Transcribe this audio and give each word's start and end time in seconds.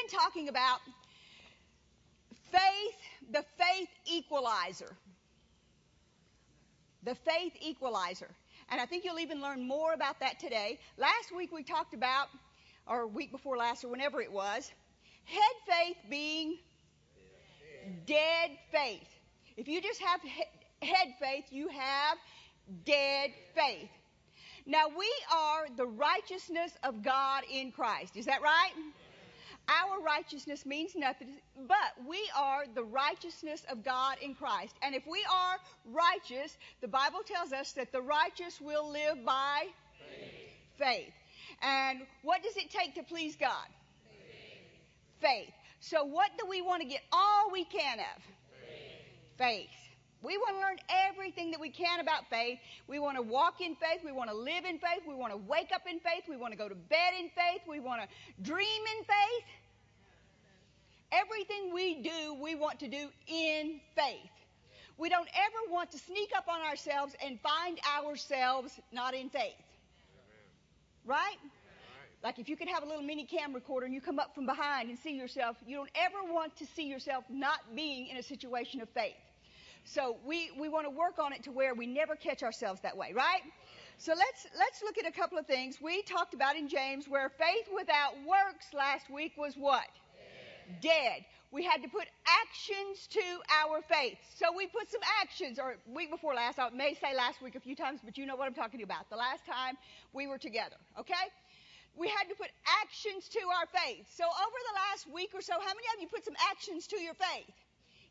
been 0.00 0.18
talking 0.18 0.48
about 0.48 0.80
faith, 2.50 2.96
the 3.32 3.44
faith 3.58 3.88
equalizer. 4.06 4.96
The 7.02 7.14
faith 7.14 7.52
equalizer. 7.60 8.28
And 8.70 8.80
I 8.80 8.86
think 8.86 9.04
you'll 9.04 9.18
even 9.20 9.40
learn 9.40 9.66
more 9.66 9.92
about 9.94 10.20
that 10.20 10.38
today. 10.38 10.78
Last 10.96 11.34
week 11.36 11.52
we 11.52 11.62
talked 11.62 11.94
about, 11.94 12.28
or 12.86 13.06
week 13.06 13.32
before 13.32 13.56
last, 13.56 13.84
or 13.84 13.88
whenever 13.88 14.20
it 14.20 14.32
was, 14.32 14.70
head 15.24 15.40
faith 15.66 15.96
being 16.08 16.58
dead 18.06 18.50
faith. 18.70 19.08
If 19.56 19.66
you 19.68 19.80
just 19.80 20.00
have 20.00 20.20
head 20.82 21.08
faith, 21.20 21.44
you 21.50 21.68
have 21.68 22.18
dead 22.84 23.30
faith. 23.54 23.88
Now 24.66 24.88
we 24.96 25.10
are 25.34 25.66
the 25.76 25.86
righteousness 25.86 26.72
of 26.84 27.02
God 27.02 27.42
in 27.50 27.72
Christ. 27.72 28.16
Is 28.16 28.26
that 28.26 28.42
right? 28.42 28.72
Our 29.68 30.02
righteousness 30.02 30.66
means 30.66 30.96
nothing, 30.96 31.28
but 31.56 32.08
we 32.08 32.18
are 32.36 32.64
the 32.74 32.82
righteousness 32.82 33.62
of 33.70 33.84
God 33.84 34.16
in 34.20 34.34
Christ. 34.34 34.74
And 34.82 34.94
if 34.94 35.06
we 35.06 35.24
are 35.32 35.56
righteous, 35.92 36.56
the 36.80 36.88
Bible 36.88 37.20
tells 37.24 37.52
us 37.52 37.72
that 37.72 37.92
the 37.92 38.02
righteous 38.02 38.60
will 38.60 38.90
live 38.90 39.24
by 39.24 39.66
faith. 39.98 40.78
faith. 40.78 41.12
And 41.62 42.00
what 42.22 42.42
does 42.42 42.56
it 42.56 42.70
take 42.70 42.94
to 42.94 43.02
please 43.02 43.36
God? 43.36 43.68
Faith. 44.08 45.20
faith. 45.20 45.54
So 45.80 46.04
what 46.04 46.30
do 46.38 46.46
we 46.48 46.62
want 46.62 46.82
to 46.82 46.88
get 46.88 47.02
all 47.12 47.50
we 47.52 47.64
can 47.64 47.98
of? 48.00 48.22
Faith. 49.38 49.68
faith. 49.68 49.89
We 50.22 50.36
want 50.36 50.56
to 50.56 50.60
learn 50.60 50.76
everything 51.08 51.50
that 51.52 51.60
we 51.60 51.70
can 51.70 52.00
about 52.00 52.28
faith. 52.28 52.58
We 52.86 52.98
want 52.98 53.16
to 53.16 53.22
walk 53.22 53.60
in 53.60 53.74
faith. 53.76 54.04
We 54.04 54.12
want 54.12 54.28
to 54.30 54.36
live 54.36 54.64
in 54.66 54.78
faith. 54.78 55.02
We 55.08 55.14
want 55.14 55.32
to 55.32 55.38
wake 55.38 55.70
up 55.74 55.82
in 55.90 55.98
faith. 56.00 56.24
We 56.28 56.36
want 56.36 56.52
to 56.52 56.58
go 56.58 56.68
to 56.68 56.74
bed 56.74 57.12
in 57.18 57.30
faith. 57.30 57.62
We 57.66 57.80
want 57.80 58.02
to 58.02 58.08
dream 58.42 58.82
in 58.98 59.04
faith. 59.04 59.46
Everything 61.12 61.72
we 61.72 62.02
do, 62.02 62.36
we 62.40 62.54
want 62.54 62.80
to 62.80 62.88
do 62.88 63.08
in 63.26 63.80
faith. 63.96 64.30
We 64.98 65.08
don't 65.08 65.28
ever 65.34 65.72
want 65.72 65.90
to 65.92 65.98
sneak 65.98 66.30
up 66.36 66.46
on 66.48 66.60
ourselves 66.60 67.16
and 67.24 67.40
find 67.40 67.80
ourselves 67.98 68.78
not 68.92 69.14
in 69.14 69.30
faith. 69.30 69.54
Right? 71.06 71.38
Like 72.22 72.38
if 72.38 72.48
you 72.50 72.56
could 72.56 72.68
have 72.68 72.82
a 72.82 72.86
little 72.86 73.02
mini 73.02 73.24
cam 73.24 73.54
recorder 73.54 73.86
and 73.86 73.94
you 73.94 74.02
come 74.02 74.18
up 74.18 74.34
from 74.34 74.44
behind 74.44 74.90
and 74.90 74.98
see 74.98 75.16
yourself, 75.16 75.56
you 75.66 75.76
don't 75.76 75.90
ever 75.94 76.30
want 76.30 76.54
to 76.56 76.66
see 76.66 76.84
yourself 76.84 77.24
not 77.30 77.60
being 77.74 78.08
in 78.08 78.18
a 78.18 78.22
situation 78.22 78.82
of 78.82 78.90
faith. 78.90 79.14
So 79.92 80.18
we, 80.24 80.52
we 80.58 80.68
want 80.68 80.86
to 80.86 80.90
work 80.90 81.18
on 81.18 81.32
it 81.32 81.42
to 81.44 81.50
where 81.50 81.74
we 81.74 81.86
never 81.86 82.14
catch 82.14 82.44
ourselves 82.44 82.80
that 82.82 82.96
way, 82.96 83.12
right? 83.12 83.42
So 83.98 84.12
let's, 84.14 84.46
let's 84.56 84.82
look 84.82 84.98
at 84.98 85.06
a 85.06 85.10
couple 85.10 85.36
of 85.36 85.46
things. 85.46 85.80
We 85.82 86.02
talked 86.02 86.32
about 86.32 86.54
in 86.54 86.68
James 86.68 87.08
where 87.08 87.28
faith 87.28 87.66
without 87.74 88.14
works 88.24 88.66
last 88.72 89.10
week 89.10 89.32
was 89.36 89.54
what? 89.56 89.88
Dead. 90.78 90.80
Dead. 90.80 91.24
We 91.50 91.64
had 91.64 91.82
to 91.82 91.88
put 91.88 92.06
actions 92.22 93.08
to 93.10 93.20
our 93.66 93.82
faith. 93.82 94.18
So 94.36 94.54
we 94.56 94.68
put 94.68 94.88
some 94.88 95.00
actions, 95.20 95.58
or 95.58 95.74
week 95.92 96.12
before 96.12 96.34
last, 96.34 96.60
I 96.60 96.70
may 96.70 96.94
say 96.94 97.16
last 97.16 97.42
week 97.42 97.56
a 97.56 97.60
few 97.60 97.74
times, 97.74 97.98
but 98.04 98.16
you 98.16 98.26
know 98.26 98.36
what 98.36 98.46
I'm 98.46 98.54
talking 98.54 98.84
about. 98.84 99.10
The 99.10 99.16
last 99.16 99.44
time 99.44 99.74
we 100.12 100.28
were 100.28 100.38
together, 100.38 100.76
okay? 101.00 101.26
We 101.96 102.06
had 102.06 102.28
to 102.28 102.36
put 102.36 102.50
actions 102.80 103.28
to 103.30 103.40
our 103.58 103.66
faith. 103.66 104.06
So 104.14 104.22
over 104.22 104.58
the 104.70 104.74
last 104.78 105.12
week 105.12 105.30
or 105.34 105.42
so, 105.42 105.54
how 105.54 105.74
many 105.74 105.88
of 105.96 106.00
you 106.00 106.06
put 106.06 106.24
some 106.24 106.36
actions 106.48 106.86
to 106.86 107.00
your 107.00 107.14
faith? 107.14 107.50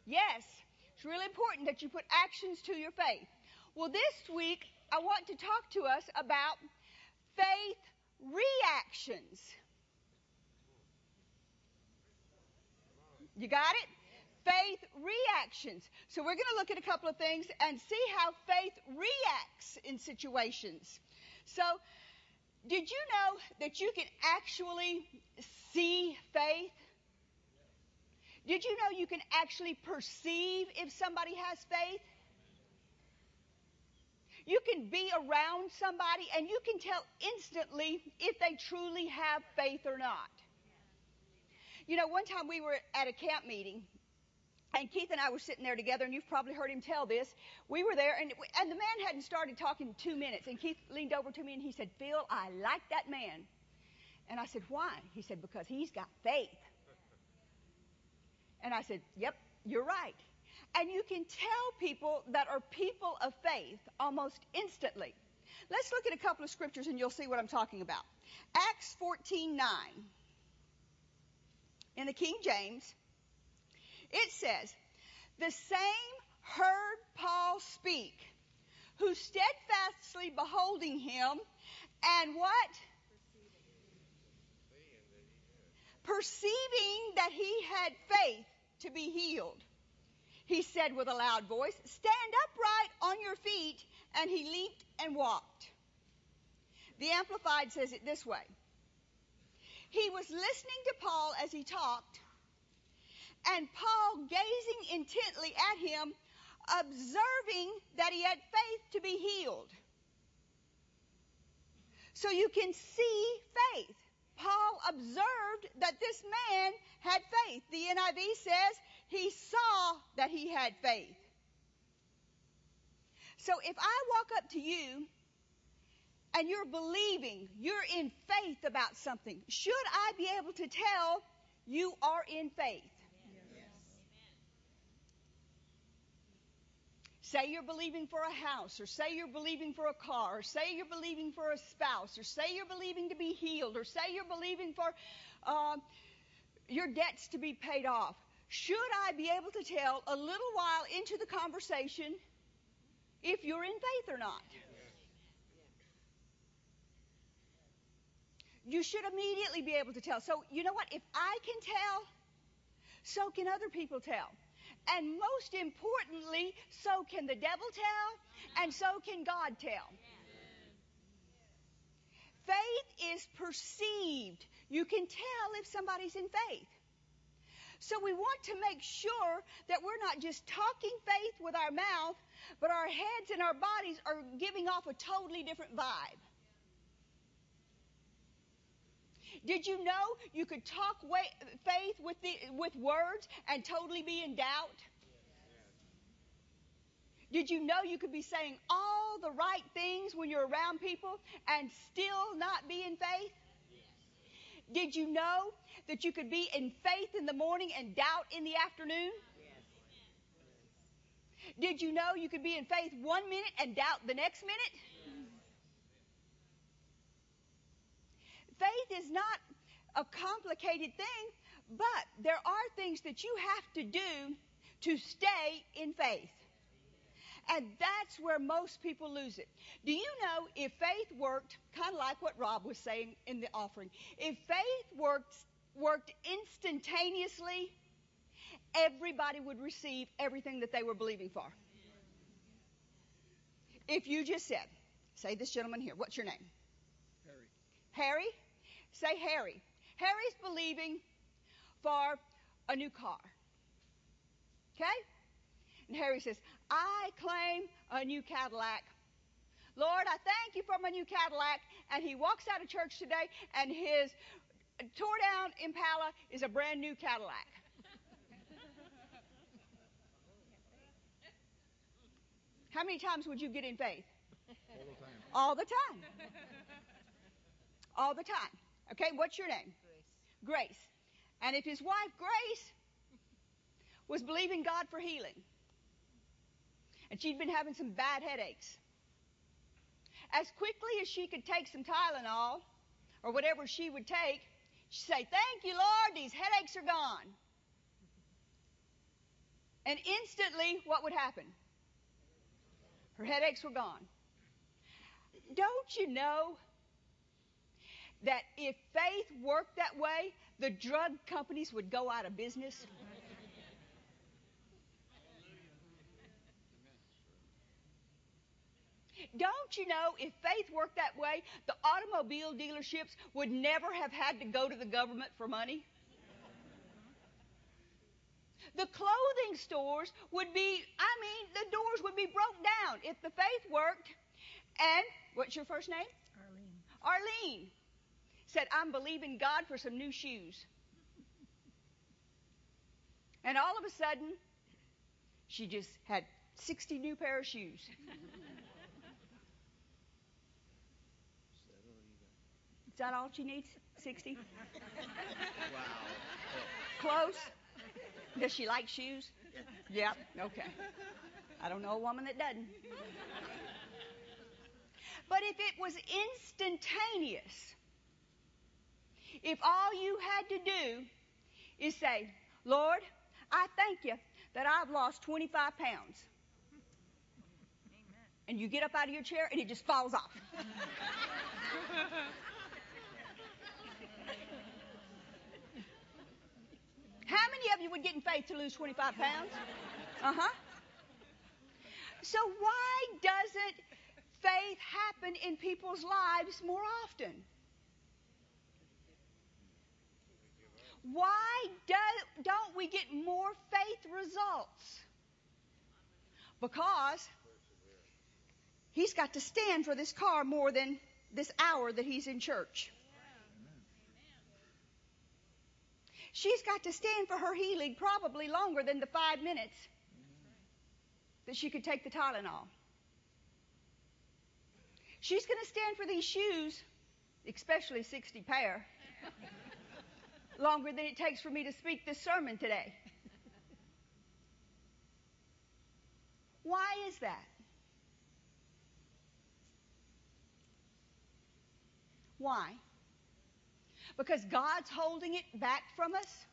Yes. 0.06 0.44
It's 1.00 1.06
really 1.06 1.28
important 1.28 1.66
that 1.66 1.82
you 1.82 1.88
put 1.88 2.04
actions 2.12 2.62
to 2.64 2.76
your 2.76 2.92
faith. 2.92 3.30
Well, 3.74 3.88
this 3.88 4.36
week, 4.36 4.66
I 4.92 5.00
want 5.00 5.28
to 5.28 5.34
talk 5.34 5.72
to 5.72 5.88
us 5.88 6.04
about 6.20 6.60
faith 7.38 7.80
reactions. 8.20 9.40
You 13.38 13.48
got 13.48 13.72
it? 13.80 13.88
Faith 14.44 14.84
reactions. 15.00 15.88
So 16.10 16.22
we're 16.22 16.36
going 16.36 16.52
to 16.52 16.58
look 16.58 16.70
at 16.70 16.78
a 16.78 16.82
couple 16.82 17.08
of 17.08 17.16
things 17.16 17.46
and 17.62 17.80
see 17.80 18.04
how 18.18 18.32
faith 18.44 18.74
reacts 18.90 19.80
in 19.86 20.00
situations. 20.00 21.00
So, 21.46 21.64
did 22.68 22.92
you 22.92 23.02
know 23.16 23.40
that 23.62 23.80
you 23.80 23.94
can 23.96 24.08
actually 24.36 25.08
see 25.72 26.18
faith? 26.34 26.72
Did 28.50 28.66
you 28.66 28.76
know 28.78 28.98
you 28.98 29.06
can 29.06 29.20
actually 29.32 29.76
perceive 29.76 30.66
if 30.76 30.92
somebody 30.92 31.36
has 31.36 31.60
faith? 31.70 32.02
You 34.48 34.58
can 34.68 34.88
be 34.88 35.12
around 35.14 35.70
somebody 35.78 36.26
and 36.36 36.50
you 36.50 36.58
can 36.66 36.80
tell 36.80 37.06
instantly 37.36 38.02
if 38.20 38.40
they 38.40 38.58
truly 38.58 39.06
have 39.06 39.44
faith 39.56 39.82
or 39.86 40.00
not. 40.00 40.34
You 41.86 41.96
know, 41.96 42.08
one 42.08 42.26
time 42.26 42.48
we 42.50 42.60
were 42.60 42.78
at 42.96 43.08
a 43.08 43.14
camp 43.14 43.46
meeting 43.48 43.84
and 44.76 44.90
Keith 44.92 45.10
and 45.12 45.22
I 45.22 45.30
were 45.30 45.40
sitting 45.40 45.64
there 45.64 45.76
together, 45.76 46.06
and 46.06 46.14
you've 46.14 46.30
probably 46.30 46.54
heard 46.54 46.70
him 46.70 46.80
tell 46.82 47.06
this. 47.06 47.34
We 47.70 47.84
were 47.84 47.96
there, 47.96 48.14
and, 48.22 48.32
and 48.60 48.72
the 48.72 48.76
man 48.76 49.06
hadn't 49.06 49.24
started 49.24 49.58
talking 49.58 49.96
two 49.98 50.16
minutes, 50.16 50.46
and 50.46 50.60
Keith 50.60 50.78
leaned 50.94 51.12
over 51.12 51.32
to 51.32 51.44
me 51.44 51.56
and 51.56 51.62
he 51.62 51.72
said, 51.72 51.90
Phil, 51.98 52.26
I 52.30 52.50
like 52.62 52.82
that 52.92 53.10
man. 53.10 53.46
And 54.30 54.40
I 54.40 54.46
said, 54.46 54.62
Why? 54.70 54.92
He 55.14 55.22
said, 55.22 55.42
Because 55.42 55.66
he's 55.68 55.92
got 55.92 56.08
faith. 56.24 56.50
And 58.64 58.74
I 58.74 58.82
said, 58.82 59.02
Yep, 59.18 59.36
you're 59.66 59.86
right. 59.86 60.16
And 60.78 60.90
you 60.92 61.04
can 61.08 61.26
tell 61.26 61.80
people 61.80 62.24
that 62.32 62.48
are 62.50 62.60
people 62.72 63.18
of 63.22 63.34
faith 63.44 63.80
almost 64.00 64.40
instantly. 64.54 65.16
Let's 65.72 65.92
look 65.92 66.06
at 66.08 66.14
a 66.14 66.22
couple 66.22 66.44
of 66.44 66.50
scriptures 66.50 66.88
and 66.88 67.00
you'll 67.00 67.10
see 67.10 67.28
what 67.28 67.40
I'm 67.40 67.48
talking 67.48 67.82
about. 67.82 68.04
Acts 68.56 68.96
14:9. 69.02 69.58
In 71.98 72.06
the 72.06 72.14
King 72.14 72.38
James, 72.42 72.96
it 74.12 74.32
says, 74.32 74.74
"The 75.40 75.52
same 75.52 76.14
heard 76.42 76.98
Paul 77.16 77.60
speak, 77.60 78.16
who 78.98 79.14
steadfastly 79.14 80.30
beholding 80.30 81.00
him 81.00 81.40
and 82.04 82.36
what? 82.36 82.80
Perceiving 86.10 87.02
that 87.16 87.30
he 87.32 87.54
had 87.70 87.94
faith 88.10 88.46
to 88.82 88.92
be 88.92 89.12
healed. 89.12 89.64
He 90.48 90.64
said 90.64 90.96
with 90.96 91.08
a 91.08 91.14
loud 91.14 91.44
voice, 91.48 91.76
Stand 91.86 92.32
upright 92.46 93.12
on 93.12 93.22
your 93.22 93.36
feet. 93.36 93.78
And 94.20 94.30
he 94.30 94.44
leaped 94.44 94.84
and 95.06 95.16
walked. 95.16 95.70
The 97.00 97.12
Amplified 97.12 97.72
says 97.72 97.92
it 97.94 98.04
this 98.04 98.26
way 98.26 98.42
He 99.92 100.10
was 100.10 100.26
listening 100.30 100.82
to 100.88 100.94
Paul 101.00 101.34
as 101.44 101.52
he 101.52 101.64
talked, 101.64 102.20
and 103.54 103.68
Paul 103.72 104.26
gazing 104.28 105.00
intently 105.00 105.54
at 105.72 105.88
him, 105.88 106.14
observing 106.80 107.70
that 107.98 108.12
he 108.12 108.24
had 108.24 108.40
faith 108.40 108.94
to 108.94 109.02
be 109.02 109.16
healed. 109.18 109.70
So 112.14 112.32
you 112.32 112.50
can 112.50 112.74
see 112.74 113.26
faith. 113.76 114.09
Paul 114.40 114.80
observed 114.90 115.68
that 115.82 116.00
this 116.00 116.24
man 116.24 116.72
had 117.02 117.22
faith. 117.46 117.64
The 117.72 117.78
NIV 117.78 118.36
says 118.44 118.74
he 119.08 119.30
saw 119.32 119.98
that 120.18 120.30
he 120.30 120.52
had 120.52 120.74
faith. 120.82 121.16
So 123.38 123.54
if 123.64 123.76
I 123.78 124.04
walk 124.16 124.32
up 124.38 124.50
to 124.52 124.60
you 124.60 125.08
and 126.38 126.50
you're 126.50 126.66
believing, 126.66 127.50
you're 127.60 127.76
in 127.98 128.12
faith 128.28 128.64
about 128.66 128.96
something, 128.98 129.40
should 129.48 129.74
I 129.94 130.12
be 130.18 130.28
able 130.40 130.54
to 130.54 130.68
tell 130.68 131.24
you 131.68 131.94
are 132.02 132.24
in 132.30 132.50
faith? 132.50 132.84
Say 137.32 137.50
you're 137.50 137.62
believing 137.62 138.08
for 138.08 138.22
a 138.22 138.34
house, 138.34 138.80
or 138.80 138.88
say 138.88 139.14
you're 139.14 139.28
believing 139.28 139.72
for 139.72 139.86
a 139.86 139.94
car, 139.94 140.40
or 140.40 140.42
say 140.42 140.74
you're 140.76 140.90
believing 140.90 141.32
for 141.32 141.52
a 141.52 141.58
spouse, 141.60 142.18
or 142.18 142.24
say 142.24 142.56
you're 142.56 142.66
believing 142.66 143.10
to 143.10 143.16
be 143.16 143.34
healed, 143.34 143.78
or 143.78 143.84
say 143.84 144.00
you're 144.12 144.26
believing 144.26 144.74
for 144.74 144.90
uh, 145.46 145.76
your 146.68 146.88
debts 146.88 147.28
to 147.28 147.38
be 147.38 147.54
paid 147.54 147.86
off. 147.86 148.16
Should 148.48 148.92
I 149.08 149.12
be 149.12 149.30
able 149.30 149.52
to 149.52 149.64
tell 149.64 150.02
a 150.08 150.16
little 150.16 150.52
while 150.56 150.86
into 150.98 151.18
the 151.20 151.28
conversation 151.28 152.16
if 153.22 153.44
you're 153.44 153.64
in 153.64 153.74
faith 153.74 154.16
or 154.16 154.18
not? 154.18 154.42
You 158.66 158.82
should 158.82 159.04
immediately 159.06 159.62
be 159.62 159.76
able 159.76 159.94
to 159.94 160.02
tell. 160.02 160.20
So, 160.20 160.44
you 160.50 160.64
know 160.64 160.74
what? 160.74 160.88
If 160.92 161.04
I 161.14 161.38
can 161.46 161.62
tell, 161.62 162.08
so 163.04 163.30
can 163.30 163.48
other 163.48 163.70
people 163.70 164.00
tell. 164.00 164.32
And 164.98 165.20
most 165.20 165.54
importantly, 165.54 166.54
so 166.84 167.06
can 167.10 167.28
the 167.28 167.36
devil 167.36 167.68
tell, 167.74 168.64
and 168.64 168.74
so 168.74 168.88
can 169.06 169.24
God 169.24 169.58
tell. 169.60 169.90
Faith 172.48 173.14
is 173.14 173.28
perceived. 173.38 174.46
You 174.70 174.86
can 174.86 175.06
tell 175.06 175.48
if 175.62 175.68
somebody's 175.68 176.16
in 176.16 176.26
faith. 176.26 176.68
So 177.80 177.96
we 178.04 178.14
want 178.14 178.44
to 178.44 178.54
make 178.60 178.82
sure 178.82 179.36
that 179.70 179.80
we're 179.84 180.04
not 180.04 180.20
just 180.20 180.46
talking 180.48 180.92
faith 181.06 181.38
with 181.40 181.56
our 181.56 181.72
mouth, 181.72 182.18
but 182.60 182.72
our 182.72 182.88
heads 182.88 183.30
and 183.32 183.42
our 183.42 183.54
bodies 183.54 184.02
are 184.06 184.22
giving 184.38 184.68
off 184.68 184.86
a 184.88 184.94
totally 184.94 185.44
different 185.44 185.76
vibe. 185.76 186.20
Did 189.50 189.66
you 189.66 189.84
know 189.84 190.06
you 190.32 190.46
could 190.46 190.64
talk 190.64 190.98
way, 191.02 191.26
faith 191.66 191.96
with, 192.00 192.18
the, 192.22 192.38
with 192.56 192.76
words 192.76 193.28
and 193.52 193.66
totally 193.66 194.04
be 194.04 194.22
in 194.24 194.36
doubt? 194.36 194.78
Did 197.34 197.50
you 197.50 197.66
know 197.66 197.82
you 197.84 197.98
could 197.98 198.12
be 198.12 198.22
saying 198.22 198.60
all 198.70 199.18
the 199.20 199.32
right 199.32 199.64
things 199.74 200.14
when 200.14 200.30
you're 200.30 200.48
around 200.48 200.78
people 200.78 201.18
and 201.48 201.68
still 201.92 202.38
not 202.38 202.68
be 202.70 202.84
in 202.86 202.96
faith? 202.96 203.34
Did 204.72 204.96
you 204.96 205.12
know 205.12 205.50
that 205.88 206.04
you 206.04 206.12
could 206.12 206.30
be 206.30 206.48
in 206.56 206.72
faith 206.84 207.10
in 207.18 207.26
the 207.26 207.34
morning 207.34 207.72
and 207.76 207.96
doubt 207.96 208.30
in 208.30 208.44
the 208.44 208.54
afternoon? 208.56 209.10
Did 211.60 211.82
you 211.82 211.92
know 211.92 212.14
you 212.16 212.30
could 212.30 212.44
be 212.44 212.56
in 212.56 212.66
faith 212.66 212.92
one 213.02 213.28
minute 213.28 213.52
and 213.60 213.76
doubt 213.76 214.06
the 214.06 214.14
next 214.14 214.44
minute? 214.44 214.74
Faith 218.60 219.00
is 219.00 219.10
not 219.10 219.40
a 219.96 220.06
complicated 220.06 220.92
thing, 220.96 221.26
but 221.78 222.06
there 222.24 222.40
are 222.46 222.66
things 222.76 223.02
that 223.02 223.24
you 223.24 223.34
have 223.56 223.74
to 223.74 223.84
do 223.84 224.36
to 224.82 224.98
stay 224.98 225.64
in 225.76 225.94
faith. 225.94 226.30
And 227.52 227.66
that's 227.80 228.20
where 228.22 228.38
most 228.38 228.82
people 228.82 229.12
lose 229.12 229.40
it. 229.40 229.48
Do 229.86 229.92
you 229.92 230.06
know 230.22 230.48
if 230.56 230.72
faith 230.74 231.18
worked, 231.18 231.58
kind 231.76 231.94
of 231.94 231.98
like 231.98 232.22
what 232.22 232.34
Rob 232.38 232.66
was 232.66 232.78
saying 232.78 233.16
in 233.26 233.42
the 233.42 233.48
offering, 233.54 233.90
if 234.18 234.38
faith 234.48 234.98
worked, 234.98 235.36
worked 235.76 236.12
instantaneously, 236.32 237.72
everybody 238.76 239.40
would 239.40 239.60
receive 239.60 240.08
everything 240.20 240.60
that 240.60 240.72
they 240.72 240.84
were 240.84 240.94
believing 240.94 241.30
for. 241.30 241.46
If 243.88 244.08
you 244.08 244.24
just 244.24 244.48
said, 244.48 244.68
say 245.16 245.34
this 245.34 245.50
gentleman 245.50 245.82
here, 245.82 245.94
what's 245.98 246.16
your 246.16 246.28
name? 246.28 246.46
Harry. 247.26 247.48
Harry? 247.92 248.28
Say 248.92 249.18
Harry. 249.18 249.62
Harry's 249.98 250.36
believing 250.42 251.00
for 251.82 252.16
a 252.68 252.76
new 252.76 252.90
car. 252.90 253.20
Okay? 254.76 254.98
And 255.88 255.98
Harry 255.98 256.20
says, 256.20 256.38
I 256.70 257.10
claim 257.20 257.64
a 257.92 258.06
new 258.06 258.22
Cadillac. 258.22 258.84
Lord, 259.76 260.06
I 260.08 260.18
thank 260.24 260.56
you 260.56 260.64
for 260.64 260.76
my 260.82 260.90
new 260.90 261.06
Cadillac. 261.06 261.62
And 261.92 262.04
he 262.04 262.16
walks 262.16 262.46
out 262.54 262.62
of 262.62 262.68
church 262.68 263.00
today, 263.00 263.30
and 263.56 263.72
his 263.72 264.12
tore 264.96 265.18
down 265.22 265.52
Impala 265.64 266.12
is 266.32 266.44
a 266.44 266.48
brand 266.48 266.80
new 266.80 266.96
Cadillac. 266.96 267.48
How 272.70 272.84
many 272.84 273.00
times 273.00 273.26
would 273.28 273.42
you 273.42 273.50
get 273.50 273.64
in 273.64 273.76
faith? 273.76 274.06
All 274.70 274.86
the 274.86 274.94
time. 274.96 275.24
All 275.34 275.56
the 275.56 275.66
time. 275.66 276.04
All 277.98 278.14
the 278.14 278.24
time. 278.24 278.59
Okay, 278.92 279.12
what's 279.16 279.38
your 279.38 279.48
name? 279.48 279.74
Grace. 280.46 280.68
Grace. 280.68 280.82
And 281.42 281.56
if 281.56 281.64
his 281.64 281.82
wife, 281.82 282.12
Grace, 282.18 282.72
was 284.08 284.22
believing 284.24 284.64
God 284.64 284.88
for 284.90 285.00
healing, 285.00 285.36
and 287.12 287.22
she'd 287.22 287.38
been 287.38 287.50
having 287.50 287.74
some 287.74 287.92
bad 287.92 288.24
headaches, 288.24 288.78
as 290.34 290.48
quickly 290.58 291.02
as 291.02 291.08
she 291.08 291.28
could 291.28 291.46
take 291.46 291.68
some 291.68 291.84
Tylenol, 291.84 292.62
or 293.24 293.32
whatever 293.32 293.68
she 293.68 293.90
would 293.90 294.08
take, 294.08 294.42
she'd 294.90 295.08
say, 295.08 295.28
Thank 295.30 295.64
you, 295.64 295.74
Lord, 295.74 296.16
these 296.16 296.32
headaches 296.34 296.76
are 296.76 296.86
gone. 296.86 297.34
And 299.86 299.98
instantly, 299.98 300.82
what 300.86 301.04
would 301.04 301.14
happen? 301.14 301.46
Her 303.18 303.26
headaches 303.26 303.64
were 303.64 303.72
gone. 303.72 304.06
Don't 305.56 305.98
you 305.98 306.14
know 306.14 306.58
that 308.24 308.42
if 308.58 308.76
faith 308.94 309.28
worked 309.44 309.78
that 309.78 309.98
way, 309.98 310.34
the 310.60 310.70
drug 310.70 311.12
companies 311.28 311.72
would 311.74 311.90
go 311.90 312.10
out 312.12 312.26
of 312.26 312.36
business? 312.36 312.76
Don't 319.38 319.78
you 319.78 319.88
know 319.88 320.16
if 320.18 320.34
faith 320.42 320.68
worked 320.74 320.96
that 320.96 321.16
way, 321.20 321.44
the 321.68 321.76
automobile 321.84 322.54
dealerships 322.54 323.16
would 323.34 323.52
never 323.52 323.88
have 323.94 324.12
had 324.12 324.40
to 324.40 324.46
go 324.46 324.68
to 324.68 324.76
the 324.76 324.86
government 324.86 325.30
for 325.38 325.48
money? 325.48 325.86
The 328.76 328.88
clothing 328.88 329.58
stores 329.58 330.12
would 330.32 330.54
be, 330.54 330.84
I 331.00 331.12
mean, 331.22 331.44
the 331.54 331.72
doors 331.72 332.00
would 332.04 332.16
be 332.16 332.28
broke 332.28 332.64
down 332.64 333.00
if 333.04 333.22
the 333.22 333.30
faith 333.32 333.72
worked. 333.72 334.08
And 334.80 335.06
what's 335.36 335.56
your 335.56 335.66
first 335.66 335.90
name? 335.90 336.08
Arlene. 337.04 337.68
Arlene 337.68 337.68
said, 338.50 338.68
I'm 338.72 338.92
believing 338.92 339.38
God 339.38 339.66
for 339.68 339.78
some 339.78 339.98
new 339.98 340.12
shoes. 340.12 340.66
And 343.44 343.58
all 343.58 343.78
of 343.78 343.86
a 343.86 343.90
sudden, 343.92 344.34
she 345.48 345.68
just 345.68 345.90
had 346.08 346.26
60 346.56 347.00
new 347.00 347.16
pair 347.16 347.40
of 347.40 347.46
shoes. 347.46 347.80
Is 352.88 352.98
that 352.98 353.14
all 353.14 353.30
she 353.32 353.44
needs? 353.44 353.68
60? 354.04 354.38
Wow. 355.74 355.82
Close? 357.02 357.36
Does 358.40 358.54
she 358.54 358.68
like 358.68 358.88
shoes? 358.88 359.30
Yep. 359.90 360.18
Okay. 360.40 360.66
I 361.62 361.70
don't 361.70 361.82
know 361.82 361.92
a 361.92 362.00
woman 362.00 362.26
that 362.26 362.38
doesn't. 362.38 362.68
But 365.30 365.40
if 365.44 365.56
it 365.60 365.80
was 365.80 365.94
instantaneous, 365.96 367.76
if 369.44 369.60
all 369.64 369.94
you 370.02 370.18
had 370.22 370.50
to 370.50 370.58
do 370.64 371.06
is 371.80 371.96
say, 371.96 372.30
Lord, 372.66 373.00
I 373.52 373.68
thank 373.76 374.00
you 374.04 374.16
that 374.54 374.66
I've 374.66 374.90
lost 374.90 375.22
25 375.22 375.78
pounds. 375.78 376.26
And 378.48 378.60
you 378.60 378.68
get 378.68 378.84
up 378.84 378.96
out 378.96 379.08
of 379.08 379.14
your 379.14 379.24
chair 379.24 379.48
and 379.52 379.62
it 379.62 379.68
just 379.68 379.86
falls 379.86 380.14
off. 380.14 380.32
How 387.26 387.46
many 387.52 387.74
of 387.76 387.82
you 387.82 387.92
would 387.92 388.02
get 388.02 388.16
in 388.16 388.22
faith 388.22 388.48
to 388.48 388.58
lose 388.58 388.74
25 388.74 389.16
pounds? 389.16 389.52
Uh 390.24 390.34
huh. 390.36 390.50
So, 392.24 392.40
why 392.60 393.06
doesn't 393.22 393.76
faith 394.42 394.78
happen 394.80 395.36
in 395.46 395.56
people's 395.56 396.04
lives 396.04 396.62
more 396.66 396.82
often? 397.04 397.32
Why 401.04 401.66
do, 401.88 401.94
don't 402.44 402.76
we 402.76 402.88
get 402.88 403.06
more 403.14 403.50
faith 403.72 404.12
results? 404.14 405.00
Because 406.62 407.28
he's 408.94 409.14
got 409.14 409.34
to 409.34 409.42
stand 409.42 409.86
for 409.86 409.96
this 409.96 410.12
car 410.12 410.44
more 410.44 410.72
than 410.72 411.00
this 411.34 411.52
hour 411.60 411.92
that 411.92 412.06
he's 412.06 412.28
in 412.28 412.40
church. 412.40 412.92
She's 416.34 416.62
got 416.62 416.84
to 416.84 416.94
stand 416.94 417.28
for 417.28 417.38
her 417.38 417.56
healing 417.56 417.96
probably 417.98 418.48
longer 418.48 418.84
than 418.84 419.00
the 419.00 419.08
five 419.08 419.42
minutes 419.44 419.76
that 421.48 421.56
she 421.56 421.70
could 421.70 421.84
take 421.84 422.04
the 422.04 422.10
Tylenol. 422.10 422.68
She's 425.22 425.46
going 425.46 425.60
to 425.60 425.68
stand 425.68 425.98
for 425.98 426.06
these 426.06 426.24
shoes, 426.24 426.82
especially 427.48 428.04
60 428.04 428.42
pair, 428.42 428.86
longer 430.60 430.92
than 430.92 431.06
it 431.06 431.18
takes 431.18 431.42
for 431.42 431.50
me 431.50 431.64
to 431.64 431.72
speak 431.72 432.06
this 432.06 432.20
sermon 432.22 432.58
today. 432.58 432.94
Why 436.64 436.86
is 437.08 437.18
that? 437.20 437.46
Why? 442.38 442.72
Because 444.18 444.44
God's 444.46 444.90
holding 444.90 445.36
it 445.36 445.44
back 445.60 445.84
from 445.96 446.16
us? 446.16 446.46